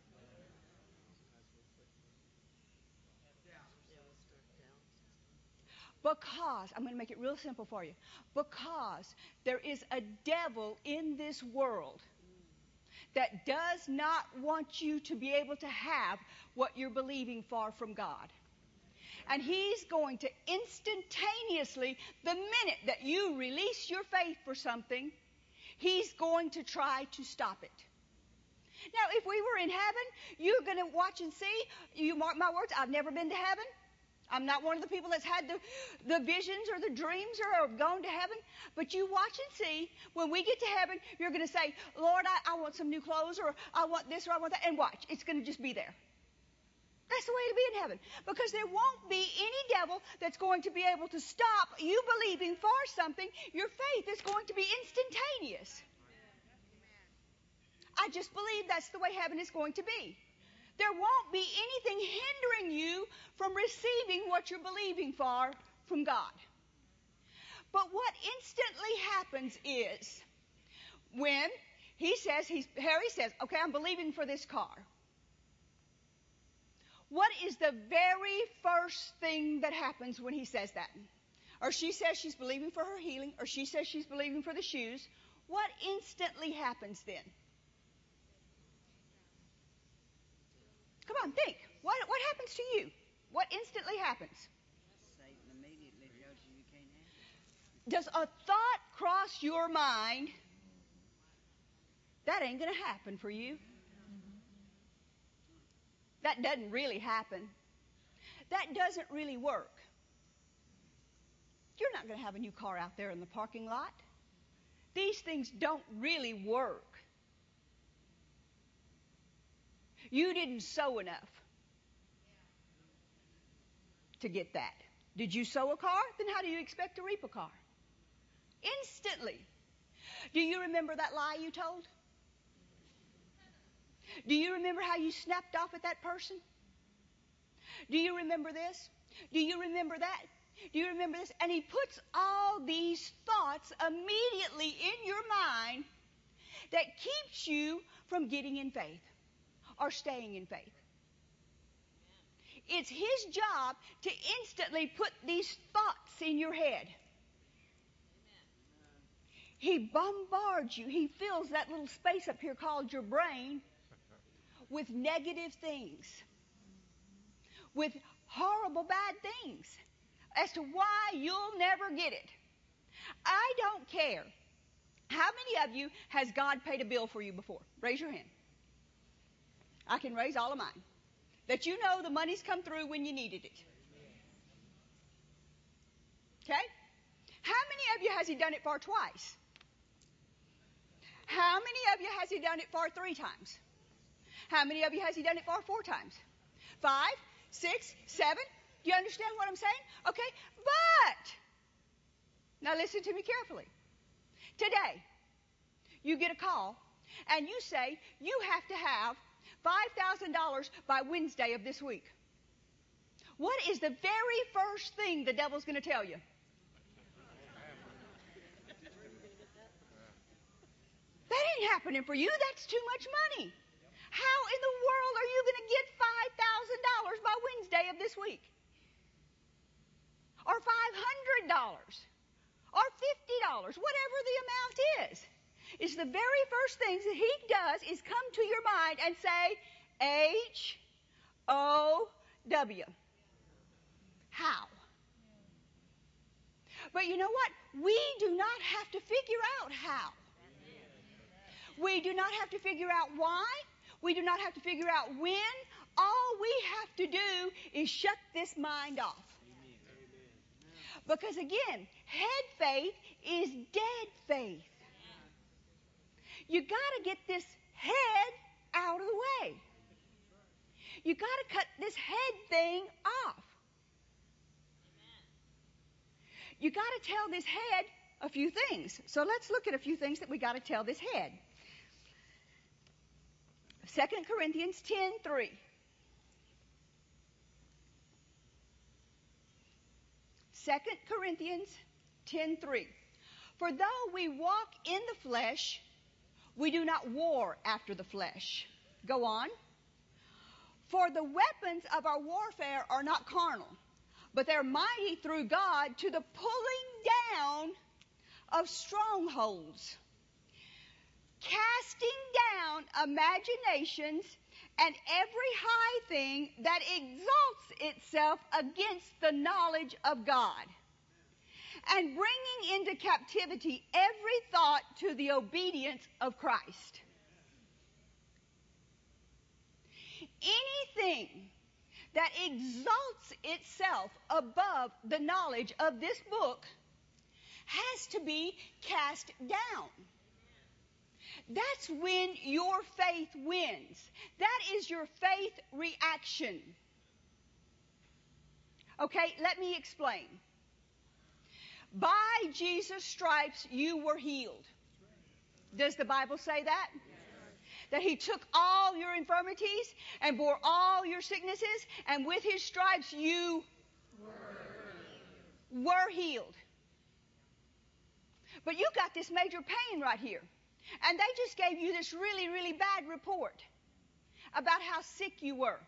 Because, 6.03 6.69
I'm 6.77 6.83
going 6.83 6.95
to 6.95 6.99
make 6.99 7.11
it 7.11 7.19
real 7.19 7.37
simple 7.37 7.65
for 7.65 7.83
you. 7.83 7.91
Because 8.33 9.17
there 9.45 9.59
is 9.59 9.83
a 9.91 10.01
devil 10.25 10.79
in 10.85 11.17
this 11.17 11.43
world 11.43 12.01
that 13.16 13.46
does 13.46 13.88
not 13.88 14.26
want 14.40 14.80
you 14.80 15.00
to 15.00 15.16
be 15.16 15.32
able 15.32 15.56
to 15.56 15.66
have 15.66 16.18
what 16.54 16.70
you're 16.76 16.90
believing 16.90 17.42
for 17.49 17.73
from 17.73 17.94
God. 17.94 18.28
And 19.28 19.42
he's 19.42 19.85
going 19.85 20.18
to 20.18 20.28
instantaneously, 20.46 21.96
the 22.25 22.35
minute 22.35 22.78
that 22.87 23.02
you 23.02 23.37
release 23.37 23.90
your 23.90 24.04
faith 24.04 24.37
for 24.44 24.54
something, 24.54 25.11
he's 25.78 26.12
going 26.12 26.50
to 26.50 26.62
try 26.62 27.06
to 27.12 27.25
stop 27.25 27.58
it. 27.62 27.85
Now, 28.94 29.16
if 29.16 29.26
we 29.26 29.40
were 29.40 29.62
in 29.62 29.70
heaven, 29.70 30.06
you're 30.38 30.62
going 30.64 30.78
to 30.78 30.94
watch 30.94 31.20
and 31.20 31.32
see. 31.32 31.64
You 31.94 32.14
mark 32.16 32.37
my 32.37 32.50
words, 32.50 32.73
I've 32.78 32.90
never 32.90 33.11
been 33.11 33.30
to 33.30 33.35
heaven. 33.35 33.64
I'm 34.30 34.45
not 34.45 34.64
one 34.64 34.76
of 34.76 34.83
the 34.83 34.88
people 34.88 35.11
that's 35.11 35.25
had 35.25 35.49
the, 35.49 35.59
the 36.06 36.25
visions 36.25 36.66
or 36.73 36.80
the 36.80 36.95
dreams 36.95 37.38
or 37.38 37.68
have 37.68 37.78
gone 37.78 38.02
to 38.02 38.09
heaven. 38.09 38.37
But 38.75 38.92
you 38.95 39.06
watch 39.11 39.38
and 39.38 39.52
see. 39.54 39.90
When 40.14 40.30
we 40.30 40.42
get 40.42 40.59
to 40.61 40.66
heaven, 40.78 40.99
you're 41.18 41.30
going 41.30 41.47
to 41.47 41.52
say, 41.52 41.75
Lord, 41.99 42.25
I, 42.26 42.54
I 42.54 42.61
want 42.61 42.75
some 42.75 42.90
new 42.90 43.00
clothes 43.00 43.38
or 43.38 43.54
I 43.73 43.87
want 43.87 44.11
this 44.11 44.26
or 44.26 44.33
I 44.33 44.38
want 44.38 44.52
that. 44.52 44.66
And 44.66 44.76
watch. 44.76 45.04
It's 45.09 45.23
going 45.23 45.38
to 45.38 45.45
just 45.45 45.62
be 45.62 45.73
there. 45.73 45.95
That's 47.09 47.25
the 47.25 47.33
way 47.33 47.45
to 47.49 47.54
be 47.54 47.66
in 47.71 47.83
heaven. 47.83 47.99
Because 48.26 48.50
there 48.50 48.66
won't 48.66 49.09
be 49.09 49.23
any 49.38 49.62
devil 49.71 50.02
that's 50.21 50.37
going 50.37 50.62
to 50.62 50.71
be 50.71 50.83
able 50.83 51.06
to 51.09 51.21
stop 51.21 51.68
you 51.78 52.00
believing 52.18 52.56
for 52.56 52.78
something. 52.97 53.28
Your 53.52 53.68
faith 53.68 54.06
is 54.12 54.21
going 54.23 54.47
to 54.47 54.54
be 54.54 54.66
instantaneous. 54.83 55.83
I 57.99 58.09
just 58.11 58.35
believe 58.35 58.68
that's 58.68 58.88
the 58.88 58.99
way 58.99 59.09
heaven 59.18 59.38
is 59.38 59.50
going 59.50 59.73
to 59.75 59.83
be. 59.83 60.16
There 60.78 60.92
won't 60.92 61.33
be 61.33 61.45
anything 61.45 62.06
hindering 62.06 62.78
you 62.78 63.06
from 63.37 63.54
receiving 63.54 64.28
what 64.28 64.50
you're 64.50 64.61
believing 64.61 65.12
for 65.12 65.50
from 65.88 66.04
God. 66.04 66.33
But 67.73 67.88
what 67.92 68.12
instantly 68.37 68.95
happens 69.12 69.59
is 69.64 70.23
when 71.16 71.49
he 71.97 72.16
says, 72.16 72.47
he's, 72.47 72.66
Harry 72.76 73.09
says, 73.11 73.33
okay, 73.42 73.56
I'm 73.62 73.73
believing 73.73 74.12
for 74.12 74.26
this 74.26 74.45
car. 74.45 74.71
What 77.09 77.30
is 77.47 77.56
the 77.56 77.73
very 77.88 78.40
first 78.62 79.14
thing 79.21 79.61
that 79.61 79.73
happens 79.73 80.21
when 80.21 80.35
he 80.35 80.45
says 80.45 80.71
that? 80.73 80.88
Or 81.62 81.73
she 81.73 81.92
says 81.92 82.18
she's 82.18 82.35
believing 82.35 82.71
for 82.71 82.85
her 82.85 82.99
healing, 82.99 83.33
or 83.38 83.47
she 83.47 83.64
says 83.64 83.87
she's 83.87 84.06
believing 84.06 84.42
for 84.42 84.52
the 84.52 84.62
shoes. 84.62 85.06
What 85.49 85.71
instantly 85.88 86.52
happens 86.52 87.02
then? 87.06 87.23
Come 91.07 91.17
on, 91.25 91.33
think. 91.33 91.57
What, 91.83 91.97
what 92.07 92.21
happens 92.33 92.55
to 92.55 92.63
you? 92.75 92.91
What 93.33 93.47
instantly 93.51 93.97
happens? 93.99 94.49
Satan 95.19 95.37
immediately 95.59 96.11
tells 96.21 96.39
you 96.45 96.57
you 96.57 96.65
can't 96.73 96.87
have 96.87 97.07
it. 97.87 97.91
Does 97.91 98.09
a 98.09 98.27
thought 98.47 98.81
cross 98.97 99.43
your 99.43 99.69
mind? 99.69 100.29
That 102.27 102.43
ain't 102.43 102.59
going 102.59 102.73
to 102.73 102.85
happen 102.85 103.19
for 103.19 103.31
you. 103.31 103.57
That 106.25 106.43
doesn't 106.43 106.73
really 106.73 106.99
happen. 106.99 107.49
That 108.51 108.75
doesn't 108.75 109.07
really 109.13 109.37
work. 109.37 109.71
You're 111.79 111.93
not 111.93 112.09
going 112.09 112.19
to 112.19 112.25
have 112.25 112.35
a 112.35 112.39
new 112.39 112.51
car 112.51 112.79
out 112.79 112.97
there 112.97 113.11
in 113.11 113.21
the 113.21 113.27
parking 113.27 113.67
lot. 113.67 113.93
These 114.95 115.21
things 115.21 115.51
don't 115.51 115.83
really 116.01 116.35
work. 116.35 116.96
You 120.11 120.35
didn't 120.35 120.61
sow 120.61 120.99
enough 120.99 121.31
to 124.21 124.29
get 124.29 124.53
that. 124.55 124.75
Did 125.17 125.35
you 125.35 125.45
sow 125.45 125.73
a 125.73 125.77
car? 125.77 126.01
Then 126.19 126.29
how 126.35 126.43
do 126.43 126.49
you 126.49 126.61
expect 126.61 126.97
to 126.97 127.03
reap 127.03 127.25
a 127.25 127.29
car? 127.29 127.51
Instantly. 128.81 129.41
Do 130.33 130.41
you 130.41 130.63
remember 130.63 130.95
that 130.97 131.15
lie 131.15 131.37
you 131.41 131.51
told? 131.51 131.87
Do 134.27 134.35
you 134.35 134.55
remember 134.55 134.83
how 134.83 134.97
you 134.97 135.11
snapped 135.11 135.57
off 135.57 135.75
at 135.75 135.83
that 135.83 136.03
person? 136.03 136.37
Do 137.91 137.99
you 137.99 138.17
remember 138.17 138.53
this? 138.53 138.89
Do 139.33 139.41
you 139.41 139.61
remember 139.61 139.97
that? 139.99 140.23
Do 140.73 140.79
you 140.79 140.89
remember 140.89 141.19
this? 141.19 141.33
And 141.41 141.51
he 141.51 141.61
puts 141.61 142.01
all 142.15 142.61
these 142.65 143.13
thoughts 143.27 143.73
immediately 143.87 144.69
in 144.69 145.07
your 145.07 145.23
mind 145.29 145.85
that 146.73 146.85
keeps 146.99 147.47
you 147.47 147.81
from 148.09 148.29
getting 148.29 148.57
in 148.57 148.71
faith 148.71 149.01
or 149.80 149.90
staying 149.90 150.35
in 150.35 150.47
faith. 150.47 150.73
It's 152.68 152.88
his 152.88 153.25
job 153.33 153.76
to 154.02 154.11
instantly 154.40 154.90
put 154.97 155.11
these 155.25 155.56
thoughts 155.73 156.21
in 156.21 156.38
your 156.38 156.52
head. 156.52 156.88
He 159.59 159.90
bombards 159.92 160.76
you. 160.76 160.87
He 160.88 161.06
fills 161.06 161.49
that 161.50 161.71
little 161.71 161.87
space 161.87 162.28
up 162.28 162.40
here 162.40 162.54
called 162.54 162.92
your 162.92 163.02
brain 163.02 163.61
with 164.68 164.90
negative 164.90 165.52
things, 165.61 166.06
with 167.75 167.92
horrible 168.26 168.83
bad 168.83 169.14
things 169.23 169.66
as 170.37 170.52
to 170.52 170.61
why 170.61 171.12
you'll 171.14 171.56
never 171.59 171.90
get 171.97 172.12
it. 172.12 172.28
I 173.25 173.52
don't 173.59 173.88
care. 173.88 174.25
How 175.09 175.30
many 175.30 175.71
of 175.71 175.76
you 175.76 175.88
has 176.09 176.30
God 176.33 176.59
paid 176.64 176.80
a 176.80 176.85
bill 176.85 177.06
for 177.06 177.23
you 177.23 177.33
before? 177.33 177.61
Raise 177.80 178.00
your 178.00 178.11
hand. 178.11 178.28
I 179.88 179.99
can 179.99 180.14
raise 180.14 180.37
all 180.37 180.52
of 180.52 180.59
mine. 180.59 180.83
That 181.49 181.66
you 181.66 181.78
know 181.83 182.02
the 182.02 182.11
money's 182.11 182.43
come 182.43 182.62
through 182.62 182.88
when 182.88 183.05
you 183.05 183.12
needed 183.12 183.45
it. 183.45 183.59
Okay? 186.45 186.64
How 187.43 187.62
many 187.71 187.85
of 187.97 188.02
you 188.02 188.11
has 188.16 188.26
he 188.26 188.35
done 188.35 188.55
it 188.55 188.62
for 188.62 188.78
twice? 188.78 189.37
How 191.26 191.59
many 191.59 191.83
of 191.95 192.00
you 192.00 192.09
has 192.21 192.31
he 192.31 192.40
done 192.40 192.61
it 192.61 192.66
for 192.71 192.88
three 192.90 193.14
times? 193.14 193.59
How 194.49 194.64
many 194.64 194.85
of 194.85 194.95
you 194.95 195.00
has 195.00 195.14
he 195.16 195.23
done 195.23 195.37
it 195.37 195.45
for 195.45 195.61
four 195.66 195.83
times? 195.83 196.14
Five, 196.81 197.14
six, 197.50 197.95
seven? 198.07 198.43
Do 198.85 198.90
you 198.90 198.97
understand 198.97 199.31
what 199.37 199.49
I'm 199.49 199.57
saying? 199.57 199.83
Okay, 200.09 200.31
but 200.57 201.25
now 202.62 202.76
listen 202.76 203.02
to 203.02 203.12
me 203.12 203.23
carefully. 203.23 203.66
Today, 204.57 205.02
you 206.02 206.16
get 206.16 206.31
a 206.31 206.37
call 206.37 206.76
and 207.31 207.49
you 207.49 207.59
say 207.61 207.99
you 208.21 208.38
have 208.50 208.66
to 208.69 208.75
have 208.75 209.16
$5,000 209.66 210.70
by 210.87 211.02
Wednesday 211.02 211.52
of 211.54 211.64
this 211.64 211.82
week. 211.82 212.04
What 213.37 213.58
is 213.68 213.80
the 213.80 213.90
very 213.90 214.40
first 214.54 214.94
thing 214.94 215.25
the 215.25 215.32
devil's 215.32 215.64
going 215.64 215.75
to 215.75 215.82
tell 215.82 216.04
you? 216.04 216.16
That 221.28 221.42
ain't 221.58 221.70
happening 221.75 222.04
for 222.06 222.14
you. 222.14 222.30
That's 222.30 222.66
too 222.66 222.80
much 222.94 223.04
money. 223.11 223.52
How 224.11 224.38
in 224.54 224.61
the 224.62 224.75
world 224.87 225.14
are 225.18 225.28
you 225.35 225.40
going 225.42 225.61
to 225.61 225.68
get 225.75 225.85
$5,000 225.99 227.18
by 227.26 227.35
Wednesday 227.50 227.85
of 227.90 227.99
this 227.99 228.14
week? 228.16 228.46
Or 230.46 230.54
$500? 230.54 231.50
Or 232.73 232.87
$50? 233.50 233.75
Whatever 233.75 234.16
the 234.23 234.37
amount 234.46 234.76
is. 235.11 235.18
Is 235.78 235.97
the 235.97 236.04
very 236.04 236.42
first 236.50 236.78
things 236.78 237.04
that 237.04 237.14
he 237.14 237.33
does 237.49 237.83
is 237.90 238.00
come 238.02 238.33
to 238.33 238.42
your 238.42 238.62
mind 238.64 238.99
and 239.04 239.14
say, 239.16 239.56
H 240.50 240.78
O 241.49 242.09
W. 242.49 242.85
How? 244.30 244.66
But 246.92 247.06
you 247.06 247.16
know 247.16 247.28
what? 247.28 247.50
We 247.85 247.99
do 248.18 248.37
not 248.37 248.61
have 248.76 248.90
to 248.92 249.00
figure 249.00 249.42
out 249.61 249.73
how. 249.73 250.11
We 251.78 252.00
do 252.00 252.14
not 252.14 252.33
have 252.40 252.49
to 252.50 252.59
figure 252.59 252.88
out 252.90 253.09
why. 253.16 253.45
We 254.02 254.14
do 254.14 254.23
not 254.23 254.40
have 254.40 254.54
to 254.54 254.61
figure 254.61 254.88
out 254.88 255.09
when. 255.18 255.54
All 255.99 256.37
we 256.40 256.52
have 256.78 256.97
to 256.97 257.06
do 257.06 257.50
is 257.73 257.88
shut 257.88 258.16
this 258.35 258.56
mind 258.56 259.00
off. 259.00 259.25
Because 261.06 261.37
again, 261.37 261.87
head 262.06 262.45
faith 262.59 262.95
is 263.25 263.50
dead 263.73 264.09
faith. 264.26 264.62
You 266.49 266.61
got 266.62 266.91
to 266.99 267.03
get 267.05 267.19
this 267.26 267.45
head 267.75 268.33
out 268.75 269.00
of 269.00 269.07
the 269.07 269.15
way. 269.15 269.55
You 271.05 271.15
got 271.15 271.26
to 271.49 271.55
cut 271.55 271.67
this 271.81 271.95
head 271.95 272.35
thing 272.49 272.85
off. 273.26 273.43
You 276.59 276.71
got 276.71 276.85
to 277.03 277.09
tell 277.09 277.29
this 277.31 277.45
head 277.45 277.85
a 278.23 278.29
few 278.29 278.50
things. 278.50 279.00
So 279.07 279.23
let's 279.23 279.50
look 279.50 279.67
at 279.67 279.75
a 279.75 279.79
few 279.79 279.97
things 279.97 280.21
that 280.21 280.31
we 280.31 280.38
got 280.38 280.55
to 280.55 280.61
tell 280.61 280.85
this 280.85 280.99
head. 281.12 281.33
2 283.95 284.03
Corinthians 284.26 284.83
10:3. 284.83 285.49
Second 290.53 290.97
Corinthians 291.09 291.69
10:3. 292.26 292.87
For 293.59 293.71
though 293.71 294.12
we 294.12 294.29
walk 294.29 294.69
in 294.85 295.00
the 295.09 295.29
flesh, 295.29 295.81
we 296.57 296.71
do 296.71 296.85
not 296.85 297.11
war 297.11 297.57
after 297.65 297.95
the 297.95 298.05
flesh. 298.05 298.67
Go 299.07 299.25
on. 299.25 299.49
For 300.89 301.11
the 301.11 301.23
weapons 301.23 301.83
of 301.97 302.07
our 302.07 302.21
warfare 302.21 302.85
are 302.89 303.03
not 303.03 303.27
carnal, 303.27 303.69
but 304.35 304.47
they're 304.47 304.63
mighty 304.63 305.17
through 305.23 305.45
God 305.45 305.99
to 305.99 306.11
the 306.11 306.23
pulling 306.35 306.89
down 307.35 307.71
of 308.53 308.69
strongholds, 308.69 309.97
casting 311.41 312.09
down 312.55 312.85
imaginations 313.05 314.25
and 314.79 314.95
every 315.09 315.53
high 315.61 316.01
thing 316.09 316.51
that 316.63 316.81
exalts 316.97 317.97
itself 317.97 318.39
against 318.59 319.21
the 319.21 319.33
knowledge 319.33 319.97
of 320.05 320.25
God 320.25 320.67
and 321.95 322.14
bringing 322.14 322.81
into 322.81 322.97
captivity 322.97 323.83
every 323.95 324.40
thought 324.52 324.83
to 325.00 325.14
the 325.14 325.31
obedience 325.33 326.02
of 326.21 326.37
Christ. 326.38 327.00
Anything 330.43 331.28
that 332.14 332.31
exalts 332.47 333.33
itself 333.45 334.11
above 334.31 334.90
the 335.05 335.19
knowledge 335.19 335.73
of 335.78 336.00
this 336.00 336.19
book 336.31 336.64
has 337.66 338.07
to 338.09 338.21
be 338.21 338.55
cast 338.83 339.33
down. 339.40 339.88
That's 341.49 341.88
when 341.88 342.31
your 342.43 342.83
faith 342.97 343.28
wins. 343.45 344.11
That 344.38 344.61
is 344.75 344.88
your 344.88 345.07
faith 345.21 345.52
reaction. 345.73 346.61
Okay, 348.99 349.35
let 349.43 349.59
me 349.59 349.76
explain. 349.76 350.26
By 351.93 352.50
Jesus' 352.52 353.05
stripes 353.05 353.66
you 353.71 354.05
were 354.05 354.16
healed. 354.16 354.66
Does 355.76 355.95
the 355.95 356.05
Bible 356.05 356.38
say 356.38 356.62
that? 356.64 356.88
That 357.90 358.02
he 358.02 358.16
took 358.16 358.40
all 358.52 358.97
your 358.97 359.14
infirmities 359.14 359.95
and 360.21 360.37
bore 360.37 360.59
all 360.62 361.07
your 361.07 361.21
sicknesses, 361.21 361.87
and 362.09 362.26
with 362.26 362.43
his 362.43 362.62
stripes 362.62 363.12
you 363.12 363.62
were, 364.21 365.85
were 365.85 366.11
healed. 366.11 366.55
But 368.64 368.78
you 368.78 368.87
got 368.95 369.14
this 369.14 369.31
major 369.31 369.59
pain 369.59 370.00
right 370.00 370.19
here. 370.19 370.43
And 371.09 371.19
they 371.19 371.25
just 371.37 371.57
gave 371.57 371.78
you 371.78 371.93
this 371.93 372.12
really, 372.12 372.49
really 372.49 372.73
bad 372.73 373.09
report 373.09 373.62
about 374.57 374.81
how 374.83 375.02
sick 375.02 375.35
you 375.40 375.55
were. 375.55 375.78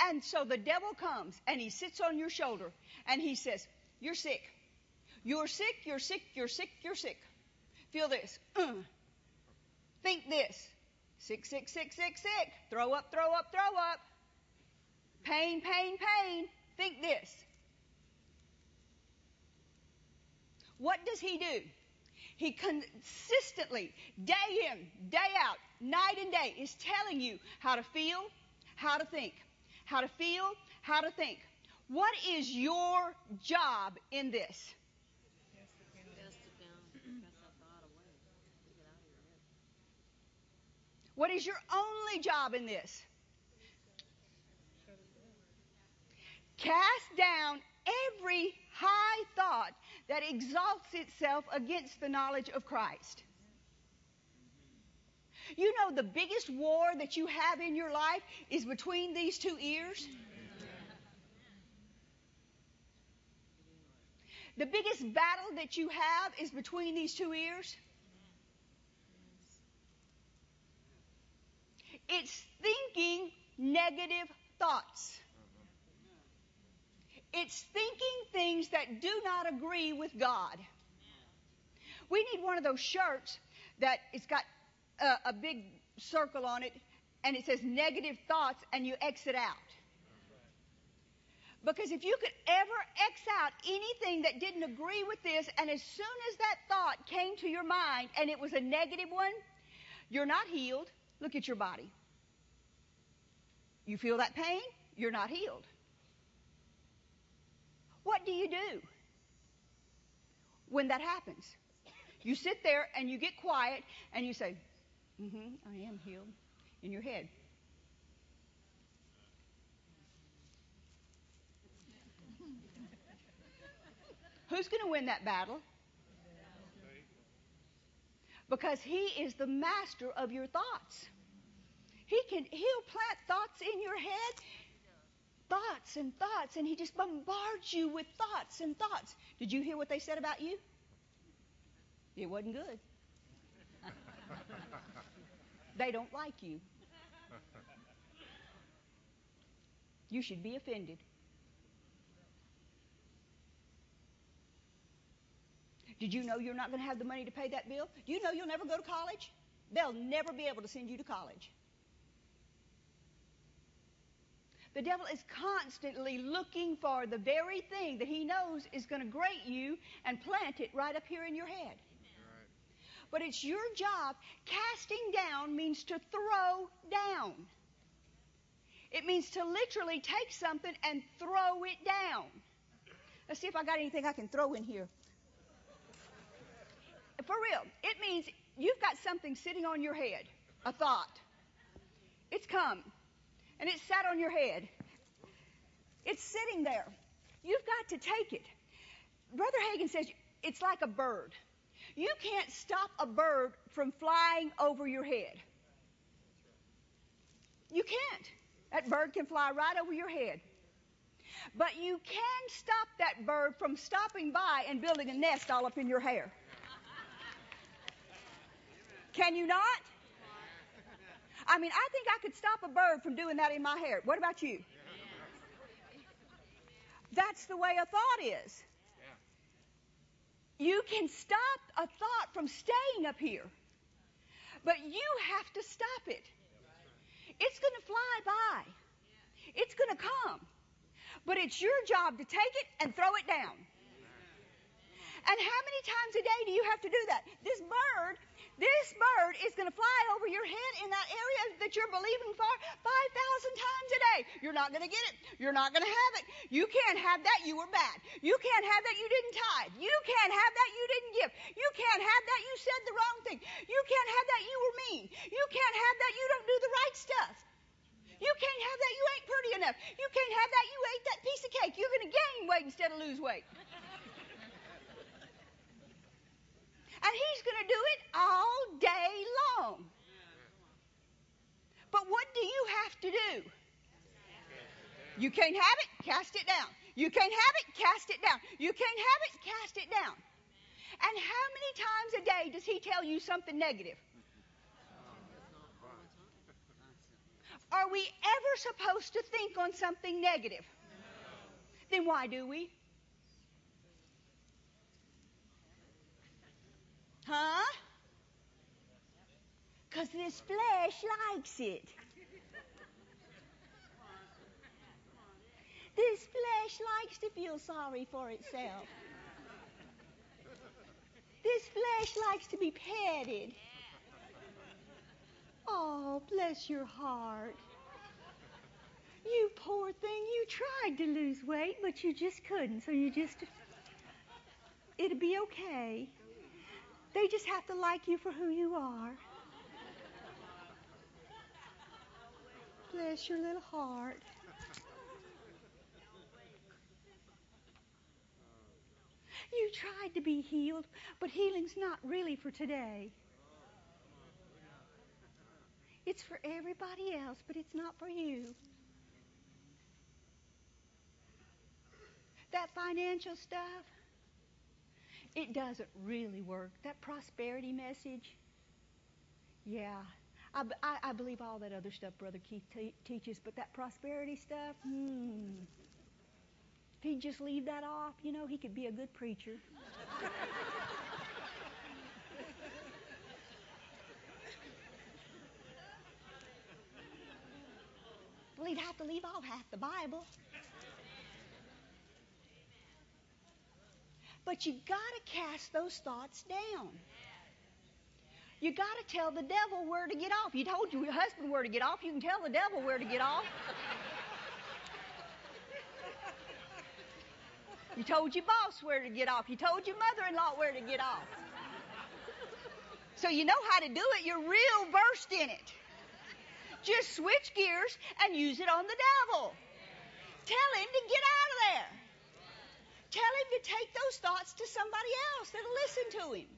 And 0.00 0.22
so 0.22 0.44
the 0.44 0.56
devil 0.56 0.90
comes 0.94 1.40
and 1.46 1.60
he 1.60 1.70
sits 1.70 2.00
on 2.00 2.18
your 2.18 2.30
shoulder 2.30 2.72
and 3.06 3.20
he 3.20 3.34
says, 3.34 3.66
You're 4.00 4.14
sick. 4.14 4.42
You're 5.24 5.46
sick, 5.46 5.76
you're 5.84 5.98
sick, 5.98 6.22
you're 6.34 6.48
sick, 6.48 6.68
you're 6.82 6.94
sick. 6.94 7.16
Feel 7.92 8.08
this. 8.08 8.38
Uh. 8.56 8.74
Think 10.02 10.28
this. 10.28 10.68
Sick, 11.18 11.46
sick, 11.46 11.68
sick, 11.68 11.92
sick, 11.92 12.18
sick. 12.18 12.52
Throw 12.68 12.92
up, 12.92 13.10
throw 13.10 13.32
up, 13.32 13.50
throw 13.50 13.60
up. 13.60 14.00
Pain, 15.22 15.62
pain, 15.62 15.96
pain. 15.96 16.44
Think 16.76 17.00
this. 17.00 17.34
What 20.78 20.98
does 21.06 21.20
he 21.20 21.38
do? 21.38 21.62
He 22.36 22.52
consistently, 22.52 23.94
day 24.22 24.34
in, 24.70 24.86
day 25.08 25.18
out, 25.40 25.56
night 25.80 26.16
and 26.20 26.30
day, 26.30 26.54
is 26.60 26.74
telling 26.74 27.20
you 27.20 27.38
how 27.60 27.76
to 27.76 27.82
feel, 27.82 28.20
how 28.76 28.98
to 28.98 29.06
think. 29.06 29.34
How 29.84 30.00
to 30.00 30.08
feel, 30.08 30.52
how 30.82 31.00
to 31.00 31.10
think. 31.10 31.40
What 31.88 32.14
is 32.28 32.50
your 32.50 33.14
job 33.42 33.98
in 34.10 34.30
this? 34.30 34.74
What 41.16 41.30
is 41.30 41.46
your 41.46 41.56
only 41.72 42.20
job 42.20 42.54
in 42.54 42.66
this? 42.66 43.02
Cast 46.56 47.16
down 47.16 47.60
every 48.18 48.54
high 48.72 49.24
thought 49.36 49.72
that 50.08 50.22
exalts 50.28 50.88
itself 50.92 51.44
against 51.52 52.00
the 52.00 52.08
knowledge 52.08 52.48
of 52.50 52.64
Christ. 52.64 53.22
You 55.56 55.72
know, 55.78 55.94
the 55.94 56.02
biggest 56.02 56.50
war 56.50 56.86
that 56.98 57.16
you 57.16 57.26
have 57.26 57.60
in 57.60 57.76
your 57.76 57.92
life 57.92 58.22
is 58.50 58.64
between 58.64 59.14
these 59.14 59.38
two 59.38 59.56
ears. 59.60 60.06
The 64.56 64.66
biggest 64.66 65.02
battle 65.14 65.56
that 65.56 65.76
you 65.76 65.88
have 65.88 66.32
is 66.40 66.50
between 66.50 66.94
these 66.94 67.14
two 67.14 67.32
ears. 67.32 67.76
It's 72.08 72.44
thinking 72.62 73.30
negative 73.58 74.28
thoughts. 74.58 75.18
It's 77.32 77.64
thinking 77.72 78.16
things 78.32 78.68
that 78.68 79.00
do 79.00 79.10
not 79.24 79.52
agree 79.52 79.92
with 79.92 80.12
God. 80.18 80.56
We 82.10 82.24
need 82.32 82.44
one 82.44 82.58
of 82.58 82.64
those 82.64 82.80
shirts 82.80 83.38
that 83.80 83.98
it's 84.12 84.26
got 84.26 84.42
a, 85.00 85.28
a 85.30 85.32
big 85.32 85.64
circle 85.98 86.44
on 86.44 86.62
it 86.62 86.72
and 87.24 87.36
it 87.36 87.46
says 87.46 87.60
negative 87.62 88.16
thoughts 88.28 88.62
and 88.72 88.86
you 88.86 88.94
exit 89.00 89.34
out. 89.34 89.56
Because 91.64 91.90
if 91.90 92.04
you 92.04 92.14
could 92.20 92.32
ever 92.46 92.78
X 93.06 93.20
out 93.40 93.52
anything 93.66 94.22
that 94.22 94.38
didn't 94.38 94.62
agree 94.64 95.02
with 95.08 95.22
this, 95.22 95.48
and 95.58 95.70
as 95.70 95.82
soon 95.82 96.16
as 96.30 96.36
that 96.36 96.56
thought 96.68 97.06
came 97.06 97.36
to 97.38 97.48
your 97.48 97.64
mind 97.64 98.10
and 98.20 98.28
it 98.28 98.38
was 98.38 98.52
a 98.52 98.60
negative 98.60 99.06
one, 99.10 99.32
you're 100.10 100.26
not 100.26 100.46
healed. 100.46 100.88
Look 101.20 101.34
at 101.34 101.48
your 101.48 101.56
body. 101.56 101.90
You 103.86 103.96
feel 103.96 104.18
that 104.18 104.34
pain? 104.34 104.60
You're 104.96 105.10
not 105.10 105.30
healed. 105.30 105.64
What 108.04 108.26
do 108.26 108.32
you 108.32 108.48
do 108.50 108.80
when 110.68 110.88
that 110.88 111.00
happens? 111.00 111.44
You 112.22 112.34
sit 112.34 112.62
there 112.62 112.88
and 112.96 113.08
you 113.08 113.18
get 113.18 113.36
quiet 113.40 113.82
and 114.14 114.26
you 114.26 114.34
say, 114.34 114.56
Mm-hmm, 115.24 115.54
I 115.72 115.76
am 115.88 115.98
healed 116.04 116.28
in 116.82 116.92
your 116.92 117.00
head. 117.00 117.28
Who's 124.50 124.68
going 124.68 124.82
to 124.84 124.90
win 124.90 125.06
that 125.06 125.24
battle? 125.24 125.60
Because 128.50 128.82
he 128.82 129.06
is 129.18 129.32
the 129.32 129.46
master 129.46 130.10
of 130.18 130.30
your 130.30 130.46
thoughts. 130.46 131.08
He 132.04 132.20
can 132.28 132.44
he'll 132.50 132.82
plant 132.92 133.18
thoughts 133.26 133.62
in 133.62 133.80
your 133.80 133.98
head 133.98 134.34
thoughts 135.48 135.96
and 135.96 136.12
thoughts, 136.18 136.56
and 136.56 136.66
he 136.66 136.76
just 136.76 136.96
bombards 136.96 137.72
you 137.72 137.88
with 137.88 138.06
thoughts 138.18 138.60
and 138.60 138.76
thoughts. 138.78 139.16
Did 139.38 139.52
you 139.52 139.62
hear 139.62 139.76
what 139.76 139.88
they 139.88 139.98
said 139.98 140.18
about 140.18 140.40
you? 140.40 140.56
It 142.16 142.26
wasn't 142.28 142.54
good. 142.54 142.78
they 145.76 145.90
don't 145.90 146.12
like 146.12 146.42
you. 146.42 146.60
You 150.10 150.22
should 150.22 150.42
be 150.42 150.56
offended. 150.56 150.98
Did 155.98 156.12
you 156.12 156.22
know 156.22 156.36
you're 156.36 156.54
not 156.54 156.68
going 156.70 156.80
to 156.80 156.86
have 156.86 156.98
the 156.98 157.04
money 157.04 157.24
to 157.24 157.30
pay 157.30 157.48
that 157.48 157.68
bill? 157.68 157.88
Do 158.06 158.12
you 158.12 158.22
know 158.22 158.30
you'll 158.30 158.46
never 158.46 158.64
go 158.64 158.76
to 158.76 158.82
college? 158.82 159.32
They'll 159.72 159.92
never 159.92 160.32
be 160.32 160.46
able 160.46 160.62
to 160.62 160.68
send 160.68 160.88
you 160.88 160.96
to 160.98 161.04
college. 161.04 161.50
The 164.74 164.82
devil 164.82 165.06
is 165.12 165.24
constantly 165.28 166.18
looking 166.18 166.76
for 166.76 167.06
the 167.06 167.18
very 167.18 167.60
thing 167.60 167.98
that 167.98 168.08
he 168.08 168.24
knows 168.24 168.66
is 168.72 168.86
going 168.86 169.02
to 169.02 169.08
grate 169.08 169.44
you 169.46 169.78
and 170.04 170.20
plant 170.22 170.60
it 170.60 170.70
right 170.74 170.96
up 170.96 171.04
here 171.08 171.24
in 171.24 171.36
your 171.36 171.46
head. 171.46 171.76
But 173.14 173.22
it's 173.22 173.44
your 173.44 173.62
job. 173.76 174.16
Casting 174.44 175.12
down 175.14 175.54
means 175.54 175.84
to 175.84 176.00
throw 176.10 176.68
down. 176.90 177.34
It 178.90 179.06
means 179.06 179.30
to 179.30 179.44
literally 179.44 180.00
take 180.00 180.32
something 180.32 180.72
and 180.82 181.00
throw 181.20 181.62
it 181.62 181.76
down. 181.84 182.24
Let's 183.28 183.40
see 183.40 183.46
if 183.46 183.54
I 183.54 183.62
got 183.62 183.78
anything 183.78 184.04
I 184.04 184.14
can 184.14 184.26
throw 184.26 184.54
in 184.54 184.64
here. 184.64 184.88
For 187.24 187.36
real, 187.40 187.62
it 187.84 187.96
means 188.00 188.26
you've 188.58 188.80
got 188.80 188.96
something 189.04 189.36
sitting 189.36 189.64
on 189.64 189.80
your 189.80 189.94
head, 189.94 190.24
a 190.66 190.72
thought. 190.72 191.20
It's 192.32 192.46
come 192.46 192.82
and 193.60 193.68
it's 193.68 193.82
sat 193.82 194.06
on 194.10 194.18
your 194.18 194.32
head. 194.36 194.68
It's 196.04 196.24
sitting 196.24 196.64
there. 196.64 196.86
You've 197.44 197.64
got 197.64 197.90
to 197.90 197.96
take 197.96 198.32
it. 198.32 198.46
Brother 199.36 199.58
Hagin 199.70 199.88
says 199.88 200.06
it's 200.42 200.60
like 200.60 200.80
a 200.82 200.88
bird. 200.88 201.32
You 201.96 202.10
can't 202.22 202.50
stop 202.50 202.90
a 202.98 203.06
bird 203.06 203.52
from 203.72 203.92
flying 204.00 204.50
over 204.58 204.86
your 204.86 205.04
head. 205.04 205.34
You 207.72 207.82
can't. 207.82 208.30
That 208.72 208.88
bird 208.88 209.12
can 209.12 209.26
fly 209.26 209.50
right 209.50 209.76
over 209.80 209.92
your 209.92 210.08
head. 210.08 210.40
But 211.56 211.76
you 211.80 212.00
can 212.04 212.48
stop 212.48 212.88
that 212.98 213.26
bird 213.26 213.54
from 213.58 213.76
stopping 213.76 214.32
by 214.32 214.64
and 214.68 214.80
building 214.80 215.10
a 215.10 215.14
nest 215.14 215.50
all 215.50 215.66
up 215.66 215.78
in 215.78 215.88
your 215.88 216.00
hair. 216.00 216.32
Can 219.12 219.36
you 219.36 219.46
not? 219.46 219.60
I 221.46 221.58
mean, 221.58 221.70
I 221.72 221.88
think 221.92 222.06
I 222.08 222.18
could 222.22 222.34
stop 222.34 222.60
a 222.64 222.68
bird 222.68 223.02
from 223.02 223.14
doing 223.14 223.36
that 223.36 223.52
in 223.52 223.62
my 223.62 223.78
hair. 223.78 224.00
What 224.04 224.18
about 224.18 224.42
you? 224.42 224.58
That's 227.12 227.46
the 227.46 227.56
way 227.56 227.76
a 227.80 227.86
thought 227.86 228.42
is. 228.44 228.62
You 230.58 230.82
can 230.88 231.08
stop 231.08 231.60
a 231.76 231.86
thought 231.86 232.28
from 232.32 232.46
staying 232.46 233.06
up 233.06 233.18
here, 233.18 233.44
but 234.64 234.78
you 234.84 235.08
have 235.34 235.52
to 235.54 235.62
stop 235.62 236.02
it. 236.06 236.22
It's 237.40 237.58
going 237.58 237.74
to 237.74 237.86
fly 237.86 238.14
by. 238.24 238.62
It's 239.56 239.74
going 239.74 239.90
to 239.90 240.00
come. 240.00 240.40
But 241.26 241.38
it's 241.38 241.60
your 241.60 241.74
job 241.86 242.18
to 242.18 242.24
take 242.24 242.54
it 242.62 242.66
and 242.80 242.94
throw 242.94 243.14
it 243.18 243.26
down. 243.26 243.56
And 245.24 245.36
how 245.40 245.60
many 245.64 245.80
times 245.88 246.12
a 246.20 246.22
day 246.22 246.40
do 246.46 246.52
you 246.52 246.64
have 246.70 246.80
to 246.82 246.88
do 246.88 247.02
that? 247.08 247.22
This 247.42 247.60
bird 247.60 248.16
this 248.54 248.86
bird 248.94 249.34
is 249.42 249.52
going 249.58 249.66
to 249.66 249.74
fly 249.74 250.00
over 250.14 250.30
your 250.30 250.46
head 250.46 250.72
in 250.86 250.88
that 250.90 251.08
area 251.10 251.42
that 251.58 251.74
you're 251.74 251.90
believing 251.90 252.32
for 252.38 252.52
5,000 252.82 252.86
times 252.86 253.90
a 253.90 254.00
day. 254.14 254.18
You're 254.46 254.54
not 254.54 254.70
going 254.70 254.86
to 254.86 254.90
get 254.90 255.02
it. 255.10 255.14
You're 255.42 255.56
not 255.56 255.74
going 255.74 255.82
to 255.82 255.90
have 255.90 256.12
it. 256.22 256.24
You 256.54 256.70
can't 256.70 256.98
have 257.02 257.18
that. 257.26 257.42
You 257.42 257.58
were 257.58 257.70
bad. 257.74 257.96
You 258.22 258.38
can't 258.38 258.66
have 258.66 258.82
that. 258.86 258.96
You 258.96 259.06
didn't 259.10 259.34
tithe. 259.34 259.72
You 259.82 259.96
can't 260.06 260.32
have 260.32 260.52
that. 260.54 260.68
You 260.70 260.84
didn't 260.86 261.12
give. 261.18 261.30
You 261.58 261.68
can't 261.74 262.02
have 262.02 262.22
that. 262.30 262.40
You 262.46 262.54
said 262.62 262.80
the 262.86 262.94
wrong 262.94 263.18
thing. 263.26 263.38
You 263.66 263.80
can't 263.90 264.10
have 264.14 264.26
that. 264.30 264.42
You 264.46 264.56
were 264.62 264.74
mean. 264.86 265.04
You 265.10 265.44
can't 265.50 265.76
have 265.76 265.96
that. 265.98 266.12
You 266.14 266.24
don't 266.30 266.46
do 266.46 266.56
the 266.62 266.70
right 266.70 266.94
stuff. 266.94 267.34
You 268.22 268.32
can't 268.38 268.62
have 268.70 268.78
that. 268.78 268.92
You 268.94 269.04
ain't 269.18 269.26
pretty 269.26 269.52
enough. 269.58 269.76
You 269.98 270.08
can't 270.14 270.34
have 270.38 270.50
that. 270.54 270.64
You 270.70 270.78
ate 270.94 271.04
that 271.10 271.20
piece 271.26 271.42
of 271.44 271.50
cake. 271.50 271.74
You're 271.74 271.90
going 271.90 272.06
to 272.06 272.14
gain 272.14 272.38
weight 272.46 272.64
instead 272.70 272.88
of 272.94 273.02
lose 273.02 273.18
weight. 273.18 273.44
And 277.04 277.12
he's 277.12 277.40
going 277.44 277.60
to 277.60 277.68
do 277.68 277.80
it 277.92 278.00
all 278.16 278.58
day 278.80 279.12
long. 279.44 279.84
But 281.92 282.08
what 282.08 282.26
do 282.34 282.40
you 282.40 282.62
have 282.82 282.94
to 283.02 283.10
do? 283.12 283.30
You 285.16 285.30
can't 285.30 285.54
have 285.54 285.78
it, 285.84 286.04
cast 286.04 286.34
it 286.34 286.46
down. 286.46 286.66
You 286.96 287.10
can't 287.10 287.32
have 287.32 287.54
it, 287.60 287.66
cast 287.76 288.10
it 288.10 288.20
down. 288.22 288.40
You 288.58 288.72
can't 288.72 288.98
have 288.98 289.20
it, 289.28 289.32
cast 289.44 289.76
it 289.76 289.90
down. 289.90 290.14
And 290.98 291.14
how 291.18 291.44
many 291.54 291.70
times 291.76 292.10
a 292.18 292.22
day 292.24 292.56
does 292.56 292.64
he 292.64 292.80
tell 292.80 293.04
you 293.04 293.20
something 293.20 293.58
negative? 293.58 293.98
Are 297.70 297.90
we 297.90 298.00
ever 298.00 298.52
supposed 298.56 299.12
to 299.14 299.22
think 299.22 299.58
on 299.58 299.74
something 299.74 300.20
negative? 300.20 300.64
Then 301.90 302.06
why 302.06 302.26
do 302.26 302.46
we? 302.46 302.70
Huh? 307.26 307.72
Because 309.88 310.08
this 310.08 310.40
flesh 310.40 311.04
likes 311.34 311.60
it. 311.60 311.84
This 315.96 316.20
flesh 316.20 316.80
likes 317.00 317.18
to 317.18 317.30
feel 317.30 317.58
sorry 317.58 318.06
for 318.10 318.30
itself. 318.30 318.86
This 321.44 321.62
flesh 321.68 322.14
likes 322.30 322.46
to 322.48 322.56
be 322.56 322.72
petted. 322.72 323.52
Oh, 325.68 326.20
bless 326.30 326.68
your 326.68 326.84
heart. 326.84 327.54
You 329.24 329.50
poor 329.56 329.92
thing, 329.92 330.10
you 330.10 330.46
tried 330.48 330.98
to 330.98 331.06
lose 331.06 331.38
weight, 331.46 331.76
but 331.82 332.04
you 332.04 332.12
just 332.12 332.44
couldn't, 332.44 332.82
so 332.82 332.90
you 332.90 333.10
just. 333.10 333.36
It'll 334.98 335.18
be 335.18 335.38
okay. 335.44 336.08
They 337.14 337.28
just 337.28 337.46
have 337.46 337.64
to 337.68 337.74
like 337.74 338.08
you 338.08 338.18
for 338.18 338.32
who 338.32 338.48
you 338.48 338.74
are. 338.74 339.12
Bless 342.92 343.28
your 343.28 343.38
little 343.40 343.62
heart. 343.62 344.20
You 349.52 349.70
tried 349.72 350.14
to 350.14 350.20
be 350.20 350.40
healed, 350.40 350.84
but 351.20 351.30
healing's 351.30 351.74
not 351.76 351.98
really 352.02 352.34
for 352.34 352.50
today. 352.50 353.10
It's 356.06 356.22
for 356.22 356.38
everybody 356.44 357.14
else, 357.14 357.38
but 357.46 357.56
it's 357.56 357.74
not 357.74 357.94
for 357.98 358.08
you. 358.08 358.54
That 362.52 362.68
financial 362.74 363.36
stuff, 363.36 363.84
it 365.34 365.52
doesn't 365.52 365.88
really 366.04 366.40
work. 366.42 366.70
That 366.84 367.00
prosperity 367.00 367.72
message, 367.72 368.36
yeah. 369.66 370.02
I, 370.54 370.62
I, 370.82 370.98
I 371.02 371.12
believe 371.12 371.40
all 371.40 371.58
that 371.58 371.72
other 371.72 371.90
stuff 371.90 372.12
Brother 372.18 372.38
Keith 372.48 372.62
te- 372.72 372.94
teaches, 373.04 373.40
but 373.42 373.56
that 373.56 373.72
prosperity 373.72 374.36
stuff, 374.36 374.76
hmm. 374.84 375.50
If 376.98 377.02
he'd 377.10 377.20
just 377.20 377.40
leave 377.40 377.66
that 377.66 377.82
off, 377.84 378.14
you 378.22 378.32
know, 378.32 378.46
he 378.46 378.56
could 378.56 378.74
be 378.74 378.86
a 378.86 378.92
good 378.92 379.12
preacher. 379.12 379.56
well, 388.56 388.66
he'd 388.66 388.78
have 388.78 388.96
to 388.98 389.04
leave 389.04 389.24
off 389.24 389.44
half 389.44 389.70
the 389.70 389.76
Bible. 389.76 390.24
But 394.44 394.66
you 394.66 394.74
got 394.86 394.96
to 394.96 395.32
cast 395.32 395.72
those 395.72 395.96
thoughts 396.04 396.44
down. 396.48 396.88
You 398.60 398.72
got 398.74 398.96
to 399.06 399.14
tell 399.14 399.30
the 399.30 399.42
devil 399.42 399.88
where 399.88 400.06
to 400.06 400.14
get 400.14 400.32
off. 400.44 400.54
You 400.54 400.64
told 400.64 400.92
your 400.92 401.10
husband 401.12 401.50
where 401.50 401.62
to 401.62 401.68
get 401.68 401.82
off. 401.82 402.02
You 402.02 402.12
can 402.12 402.20
tell 402.20 402.42
the 402.42 402.50
devil 402.50 402.82
where 402.82 402.98
to 402.98 403.04
get 403.04 403.20
off. 403.20 403.44
You 407.96 408.02
told 408.02 408.34
your 408.34 408.44
boss 408.44 408.82
where 408.82 409.02
to 409.02 409.08
get 409.08 409.28
off. 409.28 409.48
You 409.48 409.56
told 409.56 409.86
your 409.86 409.96
mother-in-law 409.96 410.54
where 410.56 410.72
to 410.72 410.80
get 410.80 411.00
off. 411.00 411.22
So 413.16 413.28
you 413.28 413.44
know 413.44 413.54
how 413.70 413.80
to 413.80 413.88
do 413.88 414.02
it. 414.18 414.26
You're 414.26 414.40
real 414.40 414.80
versed 414.90 415.32
in 415.32 415.48
it. 415.48 415.72
Just 416.82 417.14
switch 417.16 417.52
gears 417.54 417.96
and 418.24 418.36
use 418.36 418.60
it 418.60 418.68
on 418.68 418.84
the 418.84 418.96
devil. 419.30 419.54
Tell 420.44 420.80
him 420.80 420.88
to 420.92 421.02
get 421.08 421.22
out 421.22 421.50
of 421.50 421.58
there. 421.72 422.03
Tell 423.14 423.34
him 423.40 423.48
to 423.54 423.60
take 423.62 423.90
those 423.94 424.16
thoughts 424.18 424.52
to 424.54 424.66
somebody 424.66 425.12
else 425.38 425.50
that'll 425.54 425.78
listen 425.86 426.06
to 426.18 426.24
him. 426.34 426.50